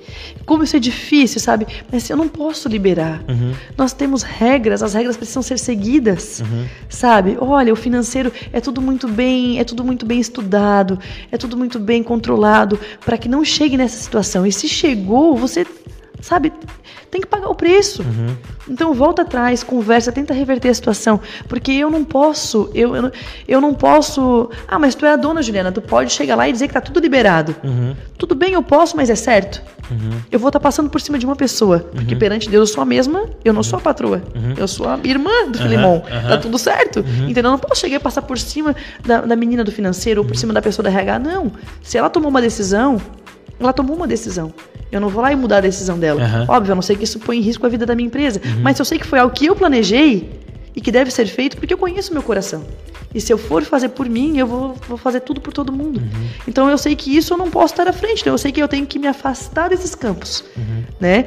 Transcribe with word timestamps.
Como 0.45 0.63
isso 0.63 0.77
é 0.77 0.79
difícil, 0.79 1.41
sabe? 1.41 1.67
Mas 1.91 2.09
eu 2.11 2.17
não 2.17 2.29
posso 2.29 2.69
liberar. 2.69 3.23
Uhum. 3.29 3.53
Nós 3.77 3.93
temos 3.93 4.23
regras, 4.23 4.83
as 4.83 4.95
regras 4.95 5.17
precisam 5.17 5.43
ser 5.43 5.59
seguidas. 5.59 6.41
Uhum. 6.41 6.67
Sabe? 6.89 7.37
Olha, 7.41 7.73
o 7.73 7.77
financeiro 7.77 8.33
é 8.53 8.61
tudo 8.61 8.81
muito 8.83 9.09
bem, 9.09 9.59
é 9.59 9.65
tudo 9.65 9.85
muito 9.85 10.05
bem 10.05 10.21
estudado, 10.21 10.99
é 11.33 11.37
tudo 11.37 11.57
muito 11.57 11.79
bem 11.79 12.03
controlado 12.03 12.79
para 13.05 13.17
que 13.17 13.29
não 13.29 13.45
chegue 13.45 13.77
nessa 13.77 13.97
situação. 13.97 14.47
E 14.47 14.53
se 14.53 14.69
chegou, 14.69 15.37
você 15.37 15.67
sabe, 16.21 16.53
tem 17.11 17.21
que 17.21 17.27
pagar 17.27 17.49
o 17.49 17.55
preço. 17.55 18.03
Uhum. 18.03 18.37
Então 18.69 18.95
volta 18.95 19.23
atrás, 19.23 19.63
conversa, 19.63 20.13
tenta 20.13 20.33
reverter 20.33 20.69
a 20.69 20.75
situação, 20.75 21.21
porque 21.49 21.73
eu 21.73 21.91
não 21.91 22.05
posso, 22.05 22.71
eu, 22.75 22.95
eu, 22.95 23.03
não- 23.03 23.13
eu 23.49 23.61
não 23.61 23.75
posso. 23.75 24.49
Ah, 24.69 24.79
mas 24.79 24.95
tu 24.95 25.05
é 25.07 25.13
a 25.13 25.17
dona, 25.17 25.43
Juliana, 25.43 25.73
tu 25.73 25.81
pode 25.83 26.13
chegar 26.13 26.37
lá 26.37 26.49
e 26.49 26.53
dizer 26.53 26.69
que 26.69 26.75
tá 26.75 26.81
tudo 26.81 27.01
liberado. 27.01 27.55
Uhum. 27.65 27.97
Tudo 28.17 28.35
bem, 28.35 28.53
eu 28.53 28.63
posso, 28.63 28.97
mas 28.97 29.11
é 29.11 29.15
certo. 29.17 29.63
Uhum. 29.91 30.21
Eu 30.31 30.39
vou 30.39 30.51
estar 30.51 30.61
passando 30.61 30.89
por 30.89 31.01
cima 31.01 31.19
de 31.19 31.27
uma 31.27 31.35
pessoa, 31.35 31.81
porque 31.93 32.15
perante 32.15 32.49
Deus 32.49 32.69
eu 32.69 32.75
sou 32.75 32.83
a 32.83 32.87
mesma, 32.87 33.25
eu 33.45 33.53
não 33.53 33.63
sou 33.63 33.79
a 33.79 33.83
patroa. 33.83 34.23
Eu 34.57 34.69
sou 34.69 34.89
a 34.89 35.01
irmã 35.03 35.49
do 35.51 35.59
Filimon. 35.59 36.01
Tá 36.01 36.39
tudo 36.39 36.57
certo. 36.59 37.01
Entendeu? 37.01 37.45
Eu 37.47 37.51
não 37.53 37.59
posso 37.59 37.81
chegar 37.81 37.97
e 37.97 37.99
passar 37.99 38.23
por 38.23 38.39
cima 38.39 38.77
da, 39.05 39.23
da 39.23 39.35
menina 39.35 39.65
do 39.65 39.73
financeiro 39.73 40.21
ou 40.21 40.27
por 40.27 40.37
cima 40.37 40.53
da 40.53 40.63
pessoa 40.63 40.85
da 40.85 40.91
RH. 40.91 41.19
Não. 41.19 41.51
Se 41.83 41.99
ela 41.99 42.09
tomou 42.09 42.31
uma 42.31 42.41
decisão, 42.41 42.99
ela 43.61 43.73
tomou 43.73 43.95
uma 43.95 44.07
decisão. 44.07 44.53
Eu 44.91 45.01
não 45.01 45.09
vou 45.09 45.23
lá 45.23 45.33
e 45.33 45.37
mudar 45.37 45.59
a 45.59 45.61
decisão 45.61 45.99
dela. 45.99 46.23
Aham. 46.23 46.47
Óbvio, 46.49 46.73
a 46.73 46.75
não 46.75 46.83
ser 46.83 46.97
que 46.97 47.05
isso 47.05 47.21
põe 47.21 47.39
em 47.39 47.41
risco 47.41 47.65
a 47.65 47.69
vida 47.69 47.87
da 47.87 47.95
minha 47.95 48.07
empresa. 48.07 48.41
Mas 48.61 48.77
se 48.77 48.83
eu 48.83 48.87
sei 48.87 48.99
que 48.99 49.07
foi 49.07 49.19
algo 49.19 49.33
que 49.33 49.47
eu 49.47 49.55
planejei 49.55 50.31
e 50.75 50.81
que 50.81 50.91
deve 50.91 51.11
ser 51.11 51.27
feito 51.27 51.57
porque 51.57 51.73
eu 51.73 51.79
conheço 51.79 52.13
meu 52.13 52.23
coração. 52.23 52.65
E 53.15 53.21
se 53.21 53.33
eu 53.33 53.39
for 53.39 53.63
fazer 53.63 53.91
por 53.91 54.09
mim, 54.09 54.39
eu 54.39 54.47
vou, 54.47 54.75
vou 54.89 54.97
fazer 54.97 55.21
tudo 55.21 55.41
por 55.41 55.53
todo 55.53 55.73
mundo. 55.73 56.01
Então 56.47 56.71
eu 56.71 56.79
sei 56.79 56.95
que 56.97 57.17
isso 57.17 57.35
eu 57.35 57.39
não 57.39 57.51
posso 57.51 57.75
estar 57.75 57.89
à 57.89 57.93
frente. 57.93 58.21
Então 58.21 58.33
eu 58.35 58.39
sei 58.39 58.51
que 58.53 58.63
eu 58.63 58.69
tenho 58.69 58.87
que 58.87 58.99
me 58.99 59.07
afastar 59.07 59.69
desses 59.69 59.95
campos, 59.95 60.45
né? 60.99 61.27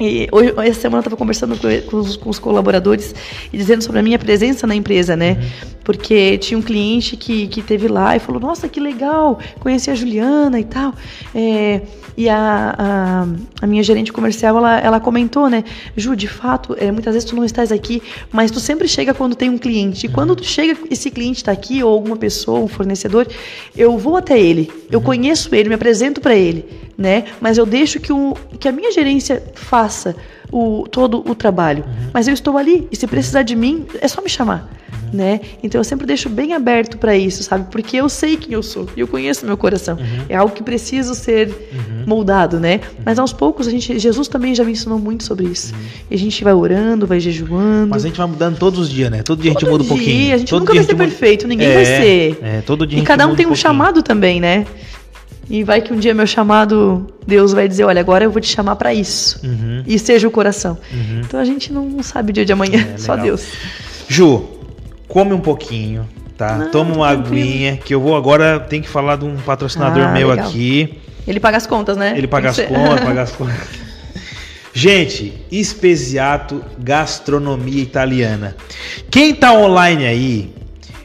E 0.00 0.28
hoje, 0.32 0.52
essa 0.58 0.80
semana 0.80 0.98
eu 0.98 1.00
estava 1.00 1.16
conversando 1.16 1.56
com, 1.56 1.68
com 1.88 1.96
os, 1.98 2.16
com 2.16 2.28
os 2.28 2.38
colaboradores 2.38 3.14
e 3.52 3.56
dizendo 3.56 3.82
sobre 3.82 4.00
a 4.00 4.02
minha 4.02 4.18
presença 4.18 4.66
na 4.66 4.74
empresa, 4.74 5.14
né? 5.14 5.38
Porque 5.84 6.38
tinha 6.38 6.58
um 6.58 6.62
cliente 6.62 7.16
que, 7.16 7.46
que 7.46 7.62
teve 7.62 7.86
lá 7.86 8.16
e 8.16 8.18
falou: 8.18 8.40
Nossa, 8.40 8.68
que 8.68 8.80
legal, 8.80 9.38
conheci 9.60 9.90
a 9.90 9.94
Juliana 9.94 10.58
e 10.58 10.64
tal. 10.64 10.94
É, 11.34 11.82
e 12.16 12.28
a, 12.28 12.74
a, 12.78 13.26
a 13.62 13.66
minha 13.66 13.82
gerente 13.82 14.12
comercial, 14.12 14.56
ela, 14.56 14.78
ela 14.78 15.00
comentou, 15.00 15.50
né? 15.50 15.64
Ju, 15.96 16.14
de 16.14 16.28
fato, 16.28 16.76
é, 16.78 16.90
muitas 16.90 17.12
vezes 17.14 17.28
tu 17.28 17.34
não 17.34 17.44
estás 17.44 17.72
aqui, 17.72 18.02
mas 18.32 18.50
tu 18.50 18.60
sempre 18.60 18.86
chega 18.86 19.12
quando 19.12 19.34
tem 19.34 19.50
um 19.50 19.58
cliente. 19.58 20.06
E 20.06 20.08
quando 20.08 20.36
tu 20.36 20.44
chega, 20.44 20.78
esse 20.90 21.10
cliente 21.10 21.38
está 21.38 21.52
aqui, 21.52 21.82
ou 21.82 21.92
alguma 21.92 22.16
pessoa, 22.16 22.60
um 22.60 22.68
fornecedor, 22.68 23.26
eu 23.76 23.98
vou 23.98 24.16
até 24.16 24.40
ele, 24.40 24.70
eu 24.90 25.00
conheço 25.00 25.54
ele, 25.54 25.68
me 25.68 25.74
apresento 25.74 26.20
para 26.20 26.36
ele, 26.36 26.64
né? 26.96 27.24
Mas 27.40 27.58
eu 27.58 27.66
deixo 27.66 27.98
que, 27.98 28.12
o, 28.12 28.34
que 28.58 28.68
a 28.68 28.72
minha 28.72 28.92
gerência 28.92 29.42
faça 29.54 30.14
o, 30.56 30.86
todo 30.88 31.22
o 31.28 31.34
trabalho. 31.34 31.84
Mas 32.12 32.28
eu 32.28 32.34
estou 32.34 32.56
ali, 32.56 32.86
e 32.92 32.96
se 32.96 33.06
precisar 33.08 33.42
de 33.42 33.56
mim, 33.56 33.86
é 34.00 34.06
só 34.08 34.22
me 34.22 34.28
chamar. 34.28 34.70
Né? 35.12 35.40
Então 35.62 35.78
eu 35.80 35.84
sempre 35.84 36.06
deixo 36.08 36.28
bem 36.28 36.54
aberto 36.54 36.98
para 36.98 37.16
isso, 37.16 37.40
sabe? 37.44 37.70
Porque 37.70 37.96
eu 37.96 38.08
sei 38.08 38.36
quem 38.36 38.54
eu 38.54 38.64
sou 38.64 38.88
e 38.96 39.00
eu 39.00 39.06
conheço 39.06 39.46
meu 39.46 39.56
coração. 39.56 39.96
É 40.28 40.34
algo 40.34 40.52
que 40.52 40.60
preciso 40.62 41.14
ser 41.14 41.54
moldado, 42.04 42.58
né? 42.58 42.80
Mas 43.04 43.16
aos 43.18 43.32
poucos 43.32 43.68
a 43.68 43.70
gente, 43.70 43.96
Jesus 43.96 44.26
também 44.26 44.56
já 44.56 44.64
me 44.64 44.72
ensinou 44.72 44.98
muito 44.98 45.22
sobre 45.22 45.46
isso. 45.46 45.72
E 46.10 46.14
a 46.16 46.18
gente 46.18 46.42
vai 46.42 46.52
orando, 46.52 47.06
vai 47.06 47.20
jejuando. 47.20 47.90
Mas 47.90 48.04
a 48.04 48.08
gente 48.08 48.16
vai 48.18 48.26
mudando 48.26 48.58
todos 48.58 48.78
os 48.80 48.90
dias, 48.90 49.08
né? 49.08 49.22
Todo 49.22 49.40
dia 49.40 49.52
a 49.52 49.54
gente 49.54 49.60
Todo 49.60 49.70
muda 49.70 49.84
um 49.84 49.88
pouquinho. 49.88 50.10
dia, 50.24 50.34
A 50.34 50.38
gente 50.38 50.50
Todo 50.50 50.60
nunca 50.60 50.72
dia 50.72 50.82
vai 50.82 50.86
ser 50.86 50.92
muda- 50.94 51.04
perfeito, 51.04 51.46
ninguém 51.46 51.68
É, 51.68 51.74
vai 51.74 51.84
ser. 51.84 52.38
É, 52.42 52.60
todo 52.62 52.84
dia 52.84 52.98
E 52.98 53.02
cada 53.02 53.24
um 53.26 53.36
tem 53.36 53.46
um 53.46 53.50
pouquinho. 53.50 53.56
chamado 53.56 54.02
também, 54.02 54.40
né? 54.40 54.66
E 55.48 55.62
vai 55.62 55.80
que 55.82 55.92
um 55.92 55.98
dia 55.98 56.14
meu 56.14 56.26
chamado, 56.26 57.06
Deus 57.26 57.52
vai 57.52 57.68
dizer, 57.68 57.84
olha, 57.84 58.00
agora 58.00 58.24
eu 58.24 58.30
vou 58.30 58.40
te 58.40 58.48
chamar 58.48 58.76
para 58.76 58.94
isso. 58.94 59.40
Uhum. 59.44 59.82
E 59.86 59.98
seja 59.98 60.26
o 60.26 60.30
coração. 60.30 60.78
Então 61.20 61.38
a 61.38 61.44
gente 61.44 61.72
não 61.72 62.02
sabe 62.02 62.30
o 62.30 62.32
dia 62.32 62.44
de 62.44 62.52
amanhã, 62.52 62.86
É, 62.94 62.96
só. 62.98 63.16
Deus. 63.16 63.46
Ju, 64.08 64.44
come 65.06 65.32
um 65.34 65.40
pouquinho, 65.40 66.08
tá? 66.36 66.56
Não, 66.56 66.70
Toma 66.70 66.94
uma 66.94 67.08
tranquilo. 67.12 67.36
aguinha, 67.44 67.76
que 67.76 67.94
eu 67.94 68.00
vou 68.00 68.16
agora, 68.16 68.58
tem 68.58 68.80
que 68.80 68.88
falar 68.88 69.16
de 69.16 69.24
um 69.26 69.36
patrocinador 69.36 70.04
Ah, 70.04 70.12
meu 70.12 70.28
legal. 70.30 70.46
aqui. 70.48 70.98
Ele 71.26 71.38
paga 71.40 71.56
as 71.58 71.66
contas, 71.66 71.96
né? 71.96 72.14
Ele 72.16 72.26
paga 72.26 72.50
as 72.50 72.60
contas, 72.60 73.00
paga 73.04 73.22
as 73.22 73.30
contas. 73.32 73.84
Gente, 74.72 75.32
Espesiato 75.52 76.62
Gastronomia 76.78 77.80
Italiana. 77.82 78.56
Quem 79.10 79.34
tá 79.34 79.52
online 79.52 80.04
aí, 80.04 80.52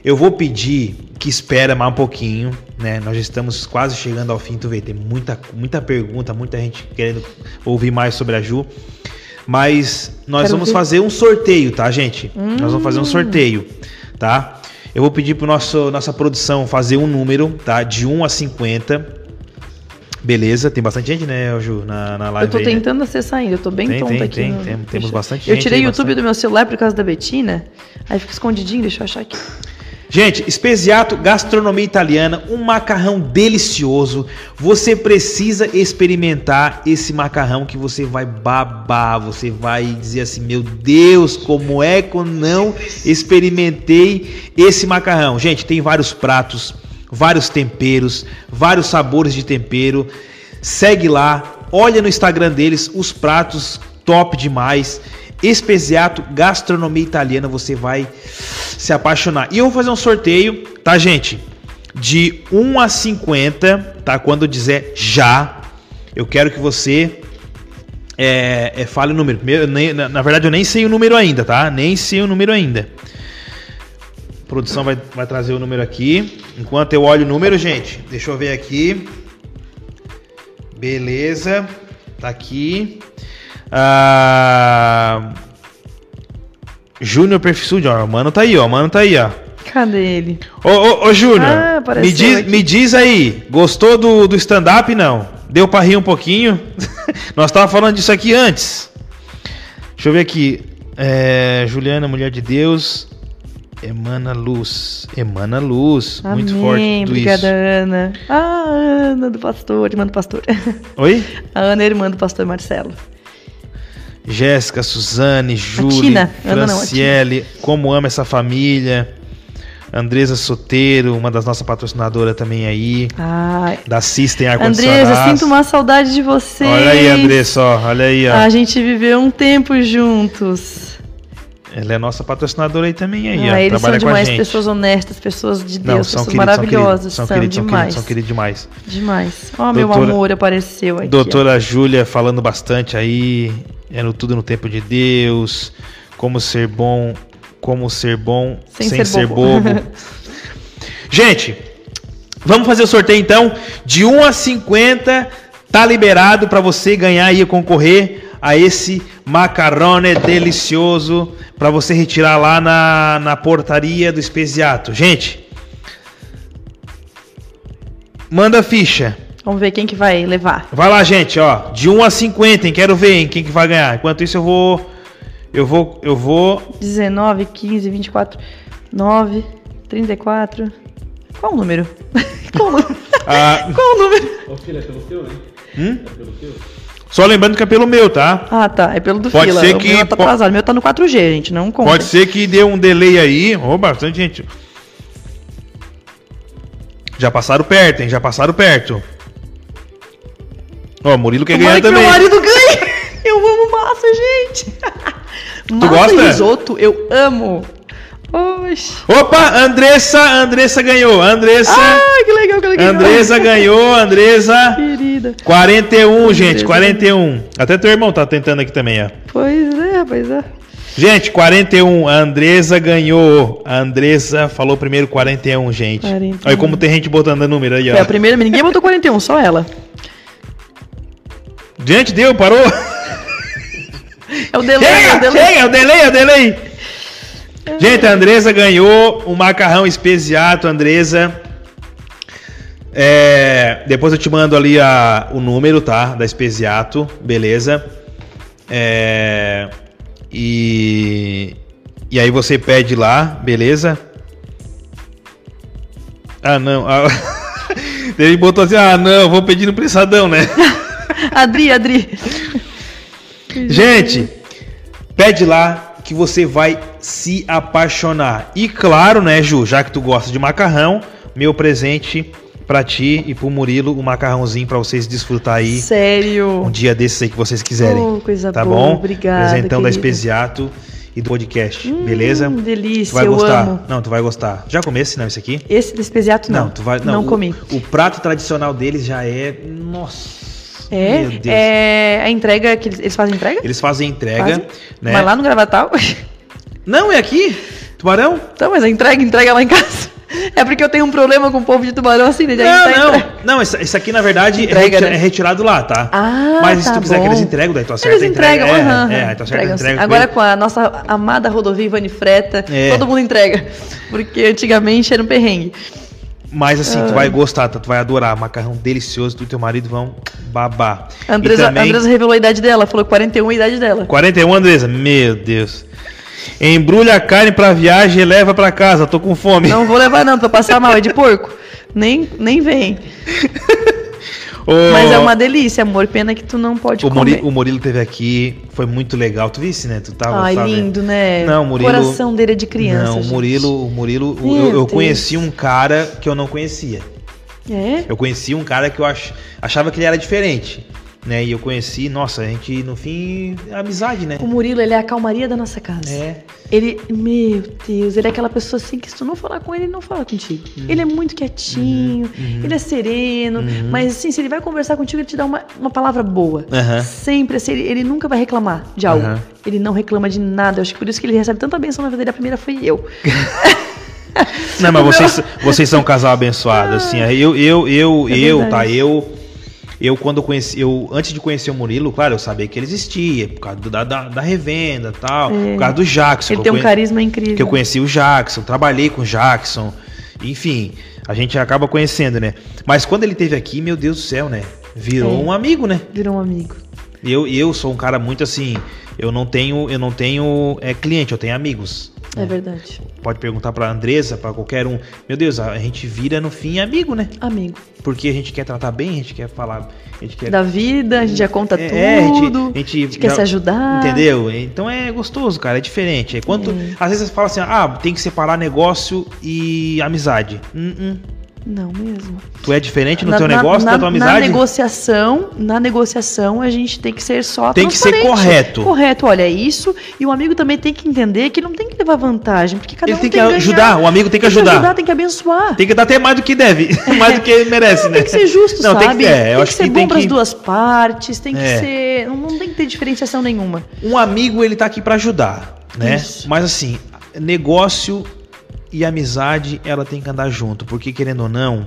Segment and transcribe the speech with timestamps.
[0.04, 3.00] eu vou pedir que espera mais um pouquinho, né?
[3.00, 7.24] Nós estamos quase chegando ao fim, tu vê, tem muita, muita pergunta, muita gente querendo
[7.66, 8.66] ouvir mais sobre a Ju.
[9.46, 10.74] Mas nós Quero vamos ver.
[10.74, 12.32] fazer um sorteio, tá, gente?
[12.36, 13.66] Nós vamos fazer um sorteio,
[14.18, 14.62] tá?
[14.94, 17.82] Eu vou pedir para nosso nossa produção fazer um número, tá?
[17.84, 19.18] De 1 a 50.
[20.22, 22.72] Beleza, tem bastante gente, né, Ju, na, na live Eu tô aí, né?
[22.80, 24.36] tentando acessar ainda, eu tô bem Tem, tonta tem, aqui.
[24.36, 26.22] tem, no- tem- temos bastante Eu gente tirei aí, o YouTube bastante.
[26.22, 27.64] do meu celular por causa da Betina,
[28.10, 29.38] aí fica escondidinho, deixa eu achar aqui.
[30.12, 34.26] Gente, Espesiato Gastronomia Italiana, um macarrão delicioso.
[34.55, 41.38] Você precisa experimentar esse macarrão que você vai babar, você vai dizer assim: "Meu Deus,
[41.38, 42.74] como é que eu não
[43.05, 45.38] experimentei esse macarrão?".
[45.38, 46.74] Gente, tem vários pratos,
[47.12, 50.07] vários temperos, vários sabores de tempero.
[50.60, 54.99] Segue lá, olha no Instagram deles os pratos top demais.
[55.42, 58.08] Espesiato Gastronomia Italiana, você vai
[58.78, 59.48] se apaixonar.
[59.52, 61.40] E eu vou fazer um sorteio, tá, gente?
[61.96, 64.20] De 1 a 50, tá?
[64.20, 65.62] Quando eu dizer já,
[66.16, 67.22] eu quero que você
[68.18, 69.40] é, é, fale o número.
[69.68, 71.72] Nem- na, na verdade, eu nem sei o número ainda, tá?
[71.72, 72.90] Nem sei o número ainda.
[74.44, 76.42] A produção vai, vai trazer o número aqui.
[76.58, 79.08] Enquanto eu olho o número, gente, deixa eu ver aqui.
[80.78, 81.68] Beleza,
[82.20, 83.00] tá aqui.
[83.72, 85.32] Ah,
[87.02, 89.30] Júnior Perfisude, ó, o mano tá aí, ó, o mano tá aí, ó.
[89.72, 90.40] Cadê ele?
[90.64, 92.50] Ô, ô, ô Júnior, Ah, me, diz, aqui.
[92.50, 95.28] me diz aí, gostou do, do stand-up, não?
[95.50, 96.60] Deu pra rir um pouquinho?
[97.36, 98.90] Nós tava falando disso aqui antes.
[99.96, 100.64] Deixa eu ver aqui.
[100.98, 103.08] É, Juliana, Mulher de Deus,
[103.82, 105.08] emana luz.
[105.16, 107.84] Emana luz, muito Amém, forte tudo obrigada, isso.
[107.84, 108.14] Ana.
[108.28, 108.66] Ah,
[109.12, 110.42] Ana do pastor, irmã do pastor.
[110.98, 111.24] Oi?
[111.56, 112.92] A Ana é irmã do pastor Marcelo.
[114.30, 116.30] Jéssica, Suzane, Júlia.
[116.46, 119.16] Ana não, Franciele, como ama essa família.
[119.92, 123.08] Andresa Soteiro, uma das nossas patrocinadoras também aí.
[123.18, 125.32] Ai, Da System Andresa, Ar-Condicionado.
[125.40, 126.70] sinto uma saudade de vocês.
[126.70, 127.80] Olha aí, Andressa, ó.
[127.88, 128.36] Olha aí, ó.
[128.36, 130.90] A gente viveu um tempo juntos.
[131.76, 133.58] Ela é nossa patrocinadora aí também aí, ah, ó.
[133.58, 137.14] eles são demais, pessoas honestas, pessoas de Deus, Não, pessoas são queridos, maravilhosas.
[137.14, 137.94] são São, queridos, são queridos, demais.
[137.94, 138.70] são queridos demais.
[138.88, 139.34] Demais.
[139.58, 141.06] Ó, meu Doutora- amor apareceu aqui.
[141.08, 141.10] ó.
[141.10, 143.52] Doutora Júlia falando bastante aí,
[143.92, 145.74] é no tudo no tempo de Deus,
[146.18, 147.14] como ser bom,
[147.60, 149.62] como ser bom sem, Sem ser, ser bobo.
[149.62, 149.88] bobo.
[151.10, 151.56] Gente,
[152.46, 153.52] vamos fazer o sorteio então,
[153.86, 155.30] de 1 a 50,
[155.72, 162.62] tá liberado para você ganhar e concorrer a esse macarrone delicioso para você retirar lá
[162.62, 164.94] na, na portaria do Espesiato.
[164.94, 165.46] Gente,
[168.30, 169.18] manda ficha.
[169.50, 170.68] Vamos ver quem que vai levar.
[170.72, 171.72] Vai lá, gente, ó.
[171.72, 172.72] De 1 a 50, hein?
[172.74, 173.28] Quero ver, hein?
[173.28, 173.95] Quem que vai ganhar.
[173.95, 174.88] Enquanto isso, eu vou.
[175.52, 176.00] Eu vou.
[176.04, 176.78] Eu vou.
[176.80, 178.39] 19, 15, 24,
[178.93, 179.43] 9,
[179.89, 180.72] 34.
[181.39, 181.88] Qual o número?
[182.56, 182.95] Qual o número?
[183.26, 184.30] ah, Qual o número?
[184.50, 185.30] Ô filho, é pelo teu, né?
[185.80, 185.97] hum?
[186.06, 186.56] É pelo teu?
[187.10, 188.45] Só lembrando que é pelo meu, tá?
[188.52, 188.93] Ah, tá.
[188.95, 189.62] É pelo do Pode fila.
[189.62, 190.50] ser o que meu tá po- atrasado.
[190.52, 191.52] O meu tá no 4G, gente.
[191.52, 191.89] Não conta.
[191.89, 193.56] Pode ser que dê um delay aí.
[193.58, 194.45] Ô, bastante gente.
[197.18, 198.10] Já passaram perto, hein?
[198.10, 199.02] Já passaram perto.
[201.04, 202.04] Ó, Murilo quer Tomara ganhar que também.
[202.04, 203.00] meu marido ganhe.
[203.24, 204.74] Eu amo massa, gente.
[205.72, 206.14] massa gosta?
[206.16, 207.66] e risoto, eu amo.
[208.32, 208.93] Oxi.
[209.08, 211.22] Opa, Andressa, Andressa ganhou.
[211.22, 212.88] Andressa, Ai, que legal, que legal.
[212.88, 214.76] Andressa ganhou, Andressa.
[214.78, 215.36] Querida.
[215.43, 216.66] 41, gente, Andressa.
[216.66, 217.43] 41.
[217.58, 219.10] Até teu irmão tá tentando aqui também, ó.
[219.34, 220.43] Pois é, pois é.
[220.97, 222.08] Gente, 41.
[222.08, 223.62] A Andressa ganhou.
[223.66, 226.02] A Andressa falou primeiro 41, gente.
[226.02, 226.39] 41.
[226.45, 227.93] Olha como tem gente botando número aí, ó.
[227.93, 229.66] Foi a primeira, ninguém botou 41, só ela.
[231.86, 232.60] Gente, deu, parou?
[234.54, 235.46] É o delay, é o Chega, delay.
[235.46, 236.60] chega, é o delay, é o delay.
[237.80, 241.42] Gente, a Andressa ganhou o macarrão especiato, Andressa.
[242.94, 246.16] É, depois eu te mando ali a, o número, tá?
[246.16, 247.86] Da especiato, beleza?
[248.70, 249.70] É,
[250.32, 251.56] e,
[252.12, 253.98] e aí você pede lá, beleza?
[256.42, 256.88] Ah, não.
[256.88, 257.08] Ah,
[258.18, 260.48] ele botou assim, ah, não, vou pedir no pressadão, né?
[261.32, 262.10] Adri, Adri.
[263.68, 264.30] Gente,
[265.16, 268.51] pede lá que você vai se apaixonar.
[268.55, 271.01] E claro, né, Ju, já que tu gosta de macarrão,
[271.36, 272.32] meu presente
[272.68, 276.70] pra ti e pro Murilo, o macarrãozinho pra vocês desfrutar aí um Sério.
[276.72, 278.01] dia desses aí que vocês quiserem.
[278.01, 278.95] Oh, coisa tá boa, bom?
[278.95, 279.89] obrigada, Presentão da.
[279.89, 280.70] Espesiato
[281.16, 282.47] e do podcast, beleza?
[282.47, 283.62] Hum, Tu delícia, vai eu gostar.
[283.64, 283.80] amo.
[283.89, 284.66] Não, tu vai gostar.
[284.70, 285.60] Já comesse não esse aqui?
[285.68, 286.66] Esse despesiato não.
[286.66, 287.53] Não, tu vai Não, o- comi.
[287.72, 290.49] O, prato tradicional deles já é, nossa.
[290.92, 291.42] É, Meu Deus.
[291.48, 293.60] é a entrega que eles, eles fazem entrega?
[293.64, 294.64] Eles fazem entrega, Fazem?
[295.02, 295.12] né?
[295.14, 295.92] Mas lá no Gravatal?
[296.86, 297.56] Não, é aqui.
[297.98, 298.40] Tubarão?
[298.56, 300.10] Então, mas a entrega, entrega lá em casa.
[300.56, 302.56] É porque eu tenho um problema com o povo de tubarão assim, né?
[302.56, 303.00] Não, tá
[303.44, 303.56] não.
[303.56, 305.16] Não, isso, isso aqui na verdade é, Entrega, reti- né?
[305.16, 306.08] é retirado lá, tá?
[306.12, 307.24] Ah, Mas se tá tu quiser bom.
[307.24, 308.90] que eles entregam, daí tua certa Eles entregam, entrega.
[308.92, 309.30] aham, é, é, aham.
[309.30, 310.02] aí tua certa Entregam entrega.
[310.04, 312.90] Agora com a nossa amada rodovia Ivani Freta, É.
[312.92, 313.66] todo mundo entrega.
[314.12, 315.74] Porque antigamente era um perrengue.
[316.52, 317.80] Mas assim, tu vai gostar, tá?
[317.80, 318.36] tu vai adorar.
[318.36, 320.16] Macarrão delicioso, tu e teu marido vão
[320.47, 321.08] babar.
[321.28, 324.06] A Andresa, também, Andresa revelou a idade dela, falou 41 é a idade dela.
[324.06, 324.88] 41, Andresa?
[324.88, 325.86] Meu Deus.
[326.60, 329.68] Embrulha a carne pra viagem e leva pra casa, tô com fome.
[329.68, 331.52] Não vou levar não, pra passar mal, é de porco.
[331.93, 332.97] Nem, nem vem.
[334.66, 336.07] Ô, Mas é uma delícia, amor.
[336.07, 337.39] Pena que tu não pode o, comer.
[337.43, 339.49] O Murilo teve aqui, foi muito legal.
[339.49, 339.99] Tu visse, né?
[339.99, 340.72] Tu tava, Ai, sabe?
[340.76, 341.45] lindo, né?
[341.45, 343.12] Não, o Murilo- O coração dele é de criança.
[343.14, 343.26] Não, o.
[343.26, 346.99] Murilo, o Murilo, o- Meu eu, eu conheci um cara que eu não conhecia.
[347.72, 348.03] É?
[348.10, 349.32] Eu conheci um cara que eu ach,
[349.62, 350.84] achava que ele era diferente,
[351.26, 351.44] né?
[351.44, 354.38] E eu conheci, nossa, a gente, no fim, é amizade, né?
[354.42, 356.10] O Murilo, ele é a calmaria da nossa casa.
[356.12, 356.44] É.
[356.72, 359.86] Ele, meu Deus, ele é aquela pessoa assim que se tu não falar com ele,
[359.86, 360.64] ele não fala contigo.
[360.78, 360.86] Uhum.
[360.88, 362.30] Ele é muito quietinho,
[362.64, 363.90] ele é sereno, Uhum.
[363.90, 366.66] mas assim, se ele vai conversar contigo, ele te dá uma, uma palavra boa.
[367.04, 369.26] Sempre, assim, ele, ele nunca vai reclamar de algo.
[369.66, 370.80] Ele não reclama de nada.
[370.80, 372.30] Eu acho que por isso que ele recebe tanta benção na vida dele.
[372.30, 373.06] A primeira foi eu.
[374.80, 377.18] Não, mas vocês, vocês são um casal abençoado, assim.
[377.20, 378.88] Eu, eu, eu, É eu, tá?
[378.88, 379.28] Eu,
[380.02, 383.47] eu quando conheci, eu antes de conhecer o Murilo, claro, eu sabia que ele existia
[383.47, 385.72] por causa do- da, da, da revenda, tal, É.
[385.74, 386.54] por causa do Jackson.
[386.54, 387.56] Ele tem um conhe- carisma incrível.
[387.56, 389.93] que eu conheci o Jackson, trabalhei com o Jackson,
[390.43, 390.93] enfim,
[391.28, 392.54] a gente acaba conhecendo, né?
[392.86, 394.64] Mas quando ele teve aqui, meu Deus do céu, né?
[394.95, 395.43] Virou É.
[395.43, 396.00] um amigo, né?
[396.14, 396.76] Virou um amigo.
[397.24, 398.78] Eu, eu sou um cara muito assim,
[399.18, 402.12] eu não tenho, eu não tenho é, cliente, eu tenho amigos.
[402.38, 403.02] É verdade.
[403.24, 405.00] Pode perguntar pra Andressa, pra qualquer um.
[405.28, 407.28] Meu Deus, a gente vira no fim amigo, né?
[407.42, 407.78] Amigo.
[408.04, 409.90] Porque a gente quer tratar bem, a gente quer falar,
[410.22, 412.72] a gente quer Da vida, a gente já conta É, é, a gente- tudo.
[412.74, 414.06] a gente quer já- se ajudar.
[414.06, 414.50] Entendeu?
[414.52, 416.38] Então é gostoso, cara, é diferente.
[416.38, 416.96] É quanto, É.
[417.00, 420.62] às vezes você fala assim: "Ah, tem que separar negócio e amizade".
[420.74, 421.18] Hum, hum.
[421.72, 422.42] Não mesmo.
[422.64, 424.48] Tu é diferente no Na- teu na- negócio, na, da tua Na amizade?
[424.48, 428.82] negociação, na negociação a gente tem que ser só Tem que ser correto.
[428.82, 429.96] Correto, olha, é isso.
[430.20, 433.12] E o amigo também tem que entender que não tem que levar vantagem, porque cada
[433.12, 433.56] Ele um tem tem que ganhar.
[433.58, 434.72] ajudar, o amigo tem que Tem que ajudar.
[434.72, 435.76] ajudar, tem que abençoar.
[435.76, 436.90] Tem que dar até mais do que deve,
[437.20, 438.16] mais do que merece, Não, né?
[438.18, 439.06] tem que ser justo, Não, sabe?
[439.06, 441.38] tem que, é, eu tem acho que ser que bom tem pras que duas partes,
[441.40, 441.80] tem que É.
[441.80, 442.28] ser.
[442.28, 443.84] Não, não tem que ter diferenciação nenhuma.
[444.02, 446.16] um amigo ele tá aqui pra ajudar, né?
[446.16, 446.50] Isso.
[446.50, 446.98] Mas assim,
[447.40, 448.24] negócio
[448.92, 451.86] e amizade ela tem que andar junto, porque querendo ou não,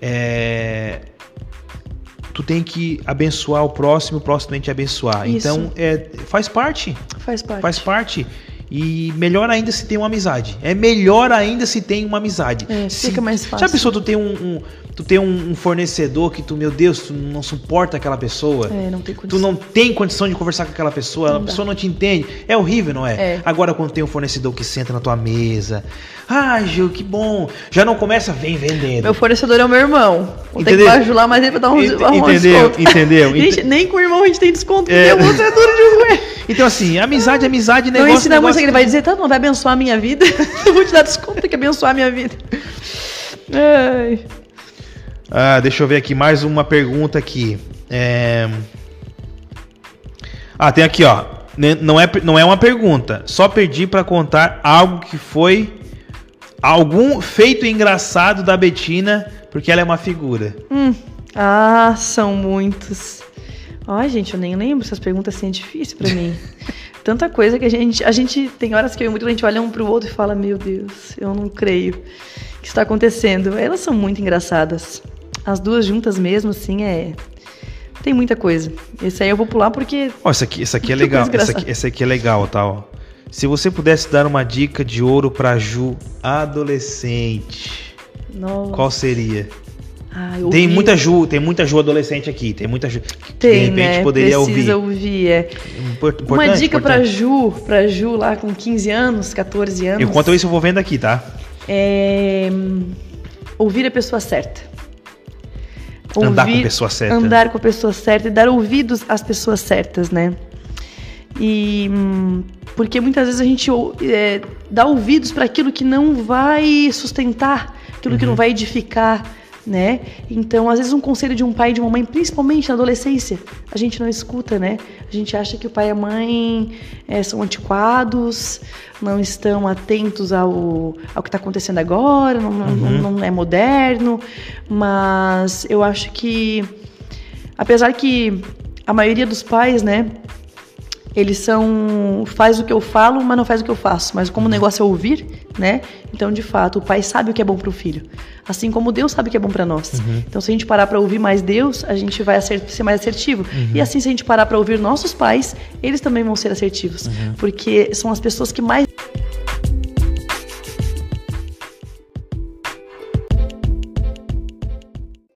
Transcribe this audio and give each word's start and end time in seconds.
é 0.00 1.00
tu 2.32 2.42
tem 2.44 2.62
que 2.62 3.00
abençoar 3.04 3.64
o 3.64 3.70
próximo, 3.70 4.18
o 4.18 4.20
próximo 4.20 4.52
tem 4.52 4.60
que 4.60 4.64
te 4.66 4.70
abençoar. 4.70 5.28
Isso. 5.28 5.36
Então, 5.48 5.72
é, 5.76 6.06
faz 6.26 6.48
parte, 6.48 6.96
Faz 7.18 7.42
parte. 7.42 7.60
faz 7.60 7.78
parte. 7.78 8.26
E 8.70 9.12
melhor 9.16 9.50
ainda 9.50 9.72
se 9.72 9.84
tem 9.84 9.98
uma 9.98 10.06
amizade. 10.06 10.56
É 10.62 10.72
melhor 10.72 11.32
ainda 11.32 11.66
se 11.66 11.80
tem 11.82 12.04
uma 12.06 12.18
amizade. 12.18 12.66
É, 12.68 12.88
Se- 12.88 13.08
fica 13.08 13.20
mais 13.20 13.44
fácil. 13.44 13.66
Já 13.66 13.72
pensou 13.72 13.90
tu 13.90 14.00
ter 14.00 14.16
um, 14.16 14.32
um- 14.32 14.62
tu 14.94 15.04
ter 15.04 15.18
um, 15.18 15.50
um 15.50 15.54
fornecedor 15.54 16.30
que 16.32 16.42
tu, 16.42 16.56
meu 16.56 16.70
Deus, 16.70 17.00
tu 17.00 17.12
não 17.12 17.42
suporta 17.42 17.96
aquela 17.96 18.16
pessoa? 18.16 18.66
É, 18.72 18.90
não 18.90 19.00
tem 19.00 19.14
condição. 19.14 19.38
Tu 19.38 19.42
não 19.42 19.54
tem 19.54 19.92
condição 19.94 20.28
de 20.28 20.34
conversar 20.34 20.64
com 20.66 20.72
aquela 20.72 20.90
pessoa, 20.90 21.30
a 21.30 21.32
Não 21.34 21.44
pessoa 21.44 21.64
não 21.64 21.74
te 21.74 21.86
entende. 21.86 22.26
É 22.48 22.56
horrível, 22.56 22.92
não 22.94 23.06
é? 23.06 23.14
É. 23.14 23.40
Agora, 23.44 23.72
quando 23.74 23.90
tem 23.92 24.02
um 24.02 24.06
fornecedor 24.06 24.52
que 24.54 24.64
senta 24.64 24.92
na 24.92 25.00
tua 25.00 25.16
mesa. 25.16 25.84
Ah, 26.28 26.62
Gil, 26.62 26.88
que 26.90 27.02
bom. 27.02 27.48
Já 27.72 27.84
não 27.84 27.96
começa, 27.96 28.32
vem 28.32 28.56
vendendo. 28.56 29.02
Meu 29.04 29.14
fornecedor 29.14 29.58
é 29.58 29.64
o 29.64 29.68
meu 29.68 29.80
irmão. 29.80 30.32
Vou 30.52 30.62
ter 30.62 30.70
que 30.70 30.74
Entendeu? 30.76 30.86
bajular 30.86 31.26
mais 31.26 31.42
ele 31.42 31.50
pra 31.52 31.60
dar 31.60 31.70
um, 31.72 31.82
Ent- 31.82 32.00
um 32.00 32.14
entendeu? 32.14 32.68
desconto. 32.70 32.80
Entendeu? 32.82 33.32
Gente, 33.36 33.62
nem 33.64 33.86
com 33.88 33.96
o 33.96 34.00
irmão 34.00 34.22
a 34.22 34.26
gente 34.28 34.38
tem 34.38 34.52
desconto, 34.52 34.90
É. 34.92 35.10
porque 35.10 35.24
o 35.24 35.26
outro 35.28 35.42
é 35.42 35.50
duro 35.50 35.66
de 35.76 35.82
ruim. 36.14 36.20
Então, 36.48 36.66
assim, 36.66 36.98
amizade, 36.98 37.44
amizade, 37.46 37.90
Não 37.90 38.00
negócio. 38.00 38.16
ensina 38.16 38.36
muito 38.36 38.42
negócio... 38.44 38.58
que 38.60 38.64
ele 38.64 38.72
vai 38.72 38.84
dizer, 38.84 39.02
tá 39.02 39.14
bom, 39.16 39.26
vai 39.26 39.36
abençoar 39.38 39.74
a 39.74 39.76
minha 39.76 39.98
vida. 39.98 40.24
Eu 40.66 40.72
vou 40.74 40.84
te 40.84 40.92
dar 40.92 41.02
desconto, 41.02 41.40
tem 41.40 41.50
que 41.50 41.56
abençoar 41.56 41.90
a 41.90 41.94
minha 41.94 42.10
vida. 42.10 42.34
Ai. 43.52 44.20
Ah, 45.30 45.60
deixa 45.60 45.84
eu 45.84 45.86
ver 45.86 45.96
aqui 45.96 46.12
mais 46.12 46.42
uma 46.42 46.64
pergunta 46.64 47.16
aqui. 47.16 47.56
É... 47.88 48.50
Ah, 50.58 50.72
tem 50.72 50.82
aqui, 50.82 51.04
ó. 51.04 51.24
Não 51.80 52.00
é, 52.00 52.10
não 52.24 52.38
é 52.38 52.44
uma 52.44 52.56
pergunta. 52.56 53.22
Só 53.26 53.48
perdi 53.48 53.86
para 53.86 54.02
contar 54.02 54.58
algo 54.64 54.98
que 55.00 55.16
foi 55.16 55.72
algum 56.60 57.20
feito 57.20 57.64
engraçado 57.64 58.42
da 58.42 58.56
Betina, 58.56 59.30
porque 59.52 59.70
ela 59.70 59.80
é 59.80 59.84
uma 59.84 59.96
figura. 59.96 60.56
Hum. 60.68 60.92
Ah, 61.34 61.94
são 61.96 62.34
muitos. 62.34 63.22
Ai, 63.86 64.08
gente, 64.08 64.34
eu 64.34 64.40
nem 64.40 64.56
lembro. 64.56 64.84
Essas 64.84 64.98
perguntas 64.98 65.36
assim 65.36 65.48
é 65.48 65.50
difícil 65.50 65.96
para 65.96 66.10
mim. 66.10 66.34
Tanta 67.04 67.28
coisa 67.28 67.56
que 67.56 67.64
a 67.64 67.70
gente. 67.70 68.02
A 68.02 68.10
gente 68.10 68.50
tem 68.58 68.74
horas 68.74 68.96
que 68.96 69.04
eu 69.04 69.06
e 69.06 69.10
muito 69.10 69.26
a 69.26 69.30
gente 69.30 69.44
olha 69.44 69.62
um 69.62 69.70
pro 69.70 69.86
outro 69.86 70.10
e 70.10 70.12
fala: 70.12 70.34
Meu 70.34 70.58
Deus, 70.58 71.16
eu 71.18 71.32
não 71.32 71.48
creio 71.48 72.02
que 72.60 72.66
está 72.66 72.82
acontecendo. 72.82 73.56
Elas 73.56 73.78
são 73.78 73.94
muito 73.94 74.20
engraçadas. 74.20 75.02
As 75.44 75.60
duas 75.60 75.84
juntas 75.86 76.18
mesmo, 76.18 76.50
assim, 76.50 76.82
é. 76.82 77.12
Tem 78.02 78.12
muita 78.14 78.34
coisa. 78.34 78.72
Esse 79.02 79.22
aí 79.22 79.28
eu 79.28 79.36
vou 79.36 79.46
pular 79.46 79.70
porque. 79.70 80.10
Ó, 80.24 80.28
oh, 80.28 80.30
esse 80.30 80.44
aqui, 80.44 80.62
esse 80.62 80.76
aqui 80.76 80.92
é 80.92 80.96
legal. 80.96 81.28
Esse 81.32 81.50
aqui, 81.50 81.70
esse 81.70 81.86
aqui 81.86 82.02
é 82.02 82.06
legal, 82.06 82.46
tal. 82.46 82.88
Tá, 82.92 82.98
Se 83.30 83.46
você 83.46 83.70
pudesse 83.70 84.10
dar 84.10 84.26
uma 84.26 84.42
dica 84.42 84.84
de 84.84 85.02
ouro 85.02 85.30
pra 85.30 85.58
Ju 85.58 85.96
adolescente, 86.22 87.94
Nossa. 88.34 88.72
qual 88.72 88.90
seria? 88.90 89.48
Ah, 90.12 90.36
tem 90.50 90.66
muita 90.66 90.96
Ju, 90.96 91.24
tem 91.26 91.38
muita 91.38 91.64
Ju 91.64 91.78
adolescente 91.78 92.28
aqui, 92.28 92.52
tem 92.52 92.66
muita 92.66 92.88
Ju 92.88 93.00
que 93.00 93.32
tem, 93.34 93.52
de 93.52 93.58
repente 93.66 93.98
né? 93.98 94.02
poderia 94.02 94.36
Precisa 94.40 94.76
ouvir. 94.76 94.96
ouvir 94.96 95.28
é. 95.28 95.50
Uma 96.26 96.48
dica 96.48 96.80
para 96.80 97.04
Ju, 97.04 97.52
para 97.64 97.86
Ju 97.86 98.16
lá 98.16 98.34
com 98.34 98.52
15 98.52 98.90
anos, 98.90 99.32
14 99.32 99.86
anos. 99.86 100.02
Enquanto 100.02 100.34
isso 100.34 100.46
eu 100.46 100.50
vou 100.50 100.60
vendo 100.60 100.78
aqui, 100.78 100.98
tá? 100.98 101.22
É 101.68 102.50
ouvir 103.60 103.84
a 103.84 103.90
pessoa 103.90 104.18
certa. 104.20 104.62
Ouvir, 106.14 106.28
andar 106.28 106.46
com 106.46 106.58
a 106.58 106.62
pessoa 106.62 106.90
certa. 106.90 107.14
Andar 107.14 107.48
com 107.50 107.58
a 107.58 107.60
pessoa 107.60 107.92
certa 107.92 108.28
e 108.28 108.30
dar 108.30 108.48
ouvidos 108.48 109.04
às 109.08 109.22
pessoas 109.22 109.60
certas, 109.60 110.10
né? 110.10 110.34
E 111.38 111.88
hum, 111.92 112.42
porque 112.76 113.00
muitas 113.00 113.26
vezes 113.26 113.40
a 113.40 113.44
gente 113.44 113.70
é, 114.02 114.40
dá 114.70 114.86
ouvidos 114.86 115.32
para 115.32 115.44
aquilo 115.44 115.70
que 115.70 115.84
não 115.84 116.14
vai 116.14 116.90
sustentar, 116.92 117.76
aquilo 117.96 118.14
uhum. 118.14 118.18
que 118.18 118.24
não 118.26 118.32
uhum. 118.32 118.36
vai 118.36 118.50
edificar 118.50 119.22
né? 119.66 120.00
Então, 120.30 120.68
às 120.70 120.78
vezes 120.78 120.92
um 120.92 121.00
conselho 121.00 121.34
de 121.34 121.44
um 121.44 121.52
pai 121.52 121.70
e 121.70 121.72
de 121.74 121.80
uma 121.80 121.90
mãe, 121.90 122.04
principalmente 122.04 122.68
na 122.68 122.74
adolescência, 122.74 123.38
a 123.70 123.76
gente 123.76 124.00
não 124.00 124.08
escuta, 124.08 124.58
né? 124.58 124.78
A 125.08 125.12
gente 125.12 125.36
acha 125.36 125.56
que 125.56 125.66
o 125.66 125.70
pai 125.70 125.88
e 125.88 125.90
a 125.90 125.94
mãe 125.94 126.72
é, 127.06 127.22
são 127.22 127.42
antiquados, 127.42 128.60
não 129.00 129.20
estão 129.20 129.66
atentos 129.68 130.32
ao, 130.32 130.94
ao 131.14 131.22
que 131.22 131.28
está 131.28 131.38
acontecendo 131.38 131.78
agora, 131.78 132.40
não, 132.40 132.50
uhum. 132.50 133.00
não, 133.00 133.10
não 133.12 133.24
é 133.24 133.30
moderno, 133.30 134.20
mas 134.68 135.66
eu 135.68 135.82
acho 135.82 136.10
que, 136.12 136.64
apesar 137.56 137.92
que 137.92 138.40
a 138.86 138.92
maioria 138.92 139.26
dos 139.26 139.42
pais, 139.42 139.82
né, 139.82 140.06
eles 141.14 141.38
são 141.38 142.24
faz 142.26 142.60
o 142.60 142.64
que 142.64 142.72
eu 142.72 142.80
falo, 142.80 143.22
mas 143.22 143.36
não 143.36 143.44
faz 143.44 143.60
o 143.60 143.64
que 143.64 143.70
eu 143.70 143.76
faço. 143.76 144.12
Mas 144.14 144.30
como 144.30 144.46
o 144.46 144.48
negócio 144.50 144.82
é 144.82 144.86
ouvir, 144.86 145.26
né? 145.58 145.80
Então, 146.12 146.30
de 146.32 146.42
fato, 146.42 146.78
o 146.78 146.82
pai 146.82 147.02
sabe 147.02 147.30
o 147.30 147.34
que 147.34 147.42
é 147.42 147.44
bom 147.44 147.56
para 147.56 147.68
o 147.68 147.72
filho, 147.72 148.02
assim 148.46 148.70
como 148.70 148.92
Deus 148.92 149.12
sabe 149.12 149.28
o 149.28 149.30
que 149.30 149.36
é 149.36 149.40
bom 149.40 149.48
para 149.48 149.66
nós. 149.66 149.94
Uhum. 149.94 150.22
Então, 150.26 150.40
se 150.40 150.50
a 150.50 150.52
gente 150.52 150.66
parar 150.66 150.86
para 150.86 150.98
ouvir 150.98 151.18
mais 151.18 151.42
Deus, 151.42 151.84
a 151.84 151.94
gente 151.94 152.22
vai 152.22 152.40
ser 152.40 152.82
mais 152.82 153.00
assertivo. 153.00 153.44
Uhum. 153.52 153.70
E 153.74 153.80
assim, 153.80 154.00
se 154.00 154.08
a 154.08 154.10
gente 154.10 154.24
parar 154.24 154.46
para 154.46 154.58
ouvir 154.58 154.78
nossos 154.78 155.12
pais, 155.12 155.56
eles 155.82 156.00
também 156.00 156.22
vão 156.22 156.36
ser 156.36 156.50
assertivos, 156.50 157.06
uhum. 157.06 157.34
porque 157.38 157.94
são 157.94 158.10
as 158.10 158.20
pessoas 158.20 158.52
que 158.52 158.62
mais 158.62 158.86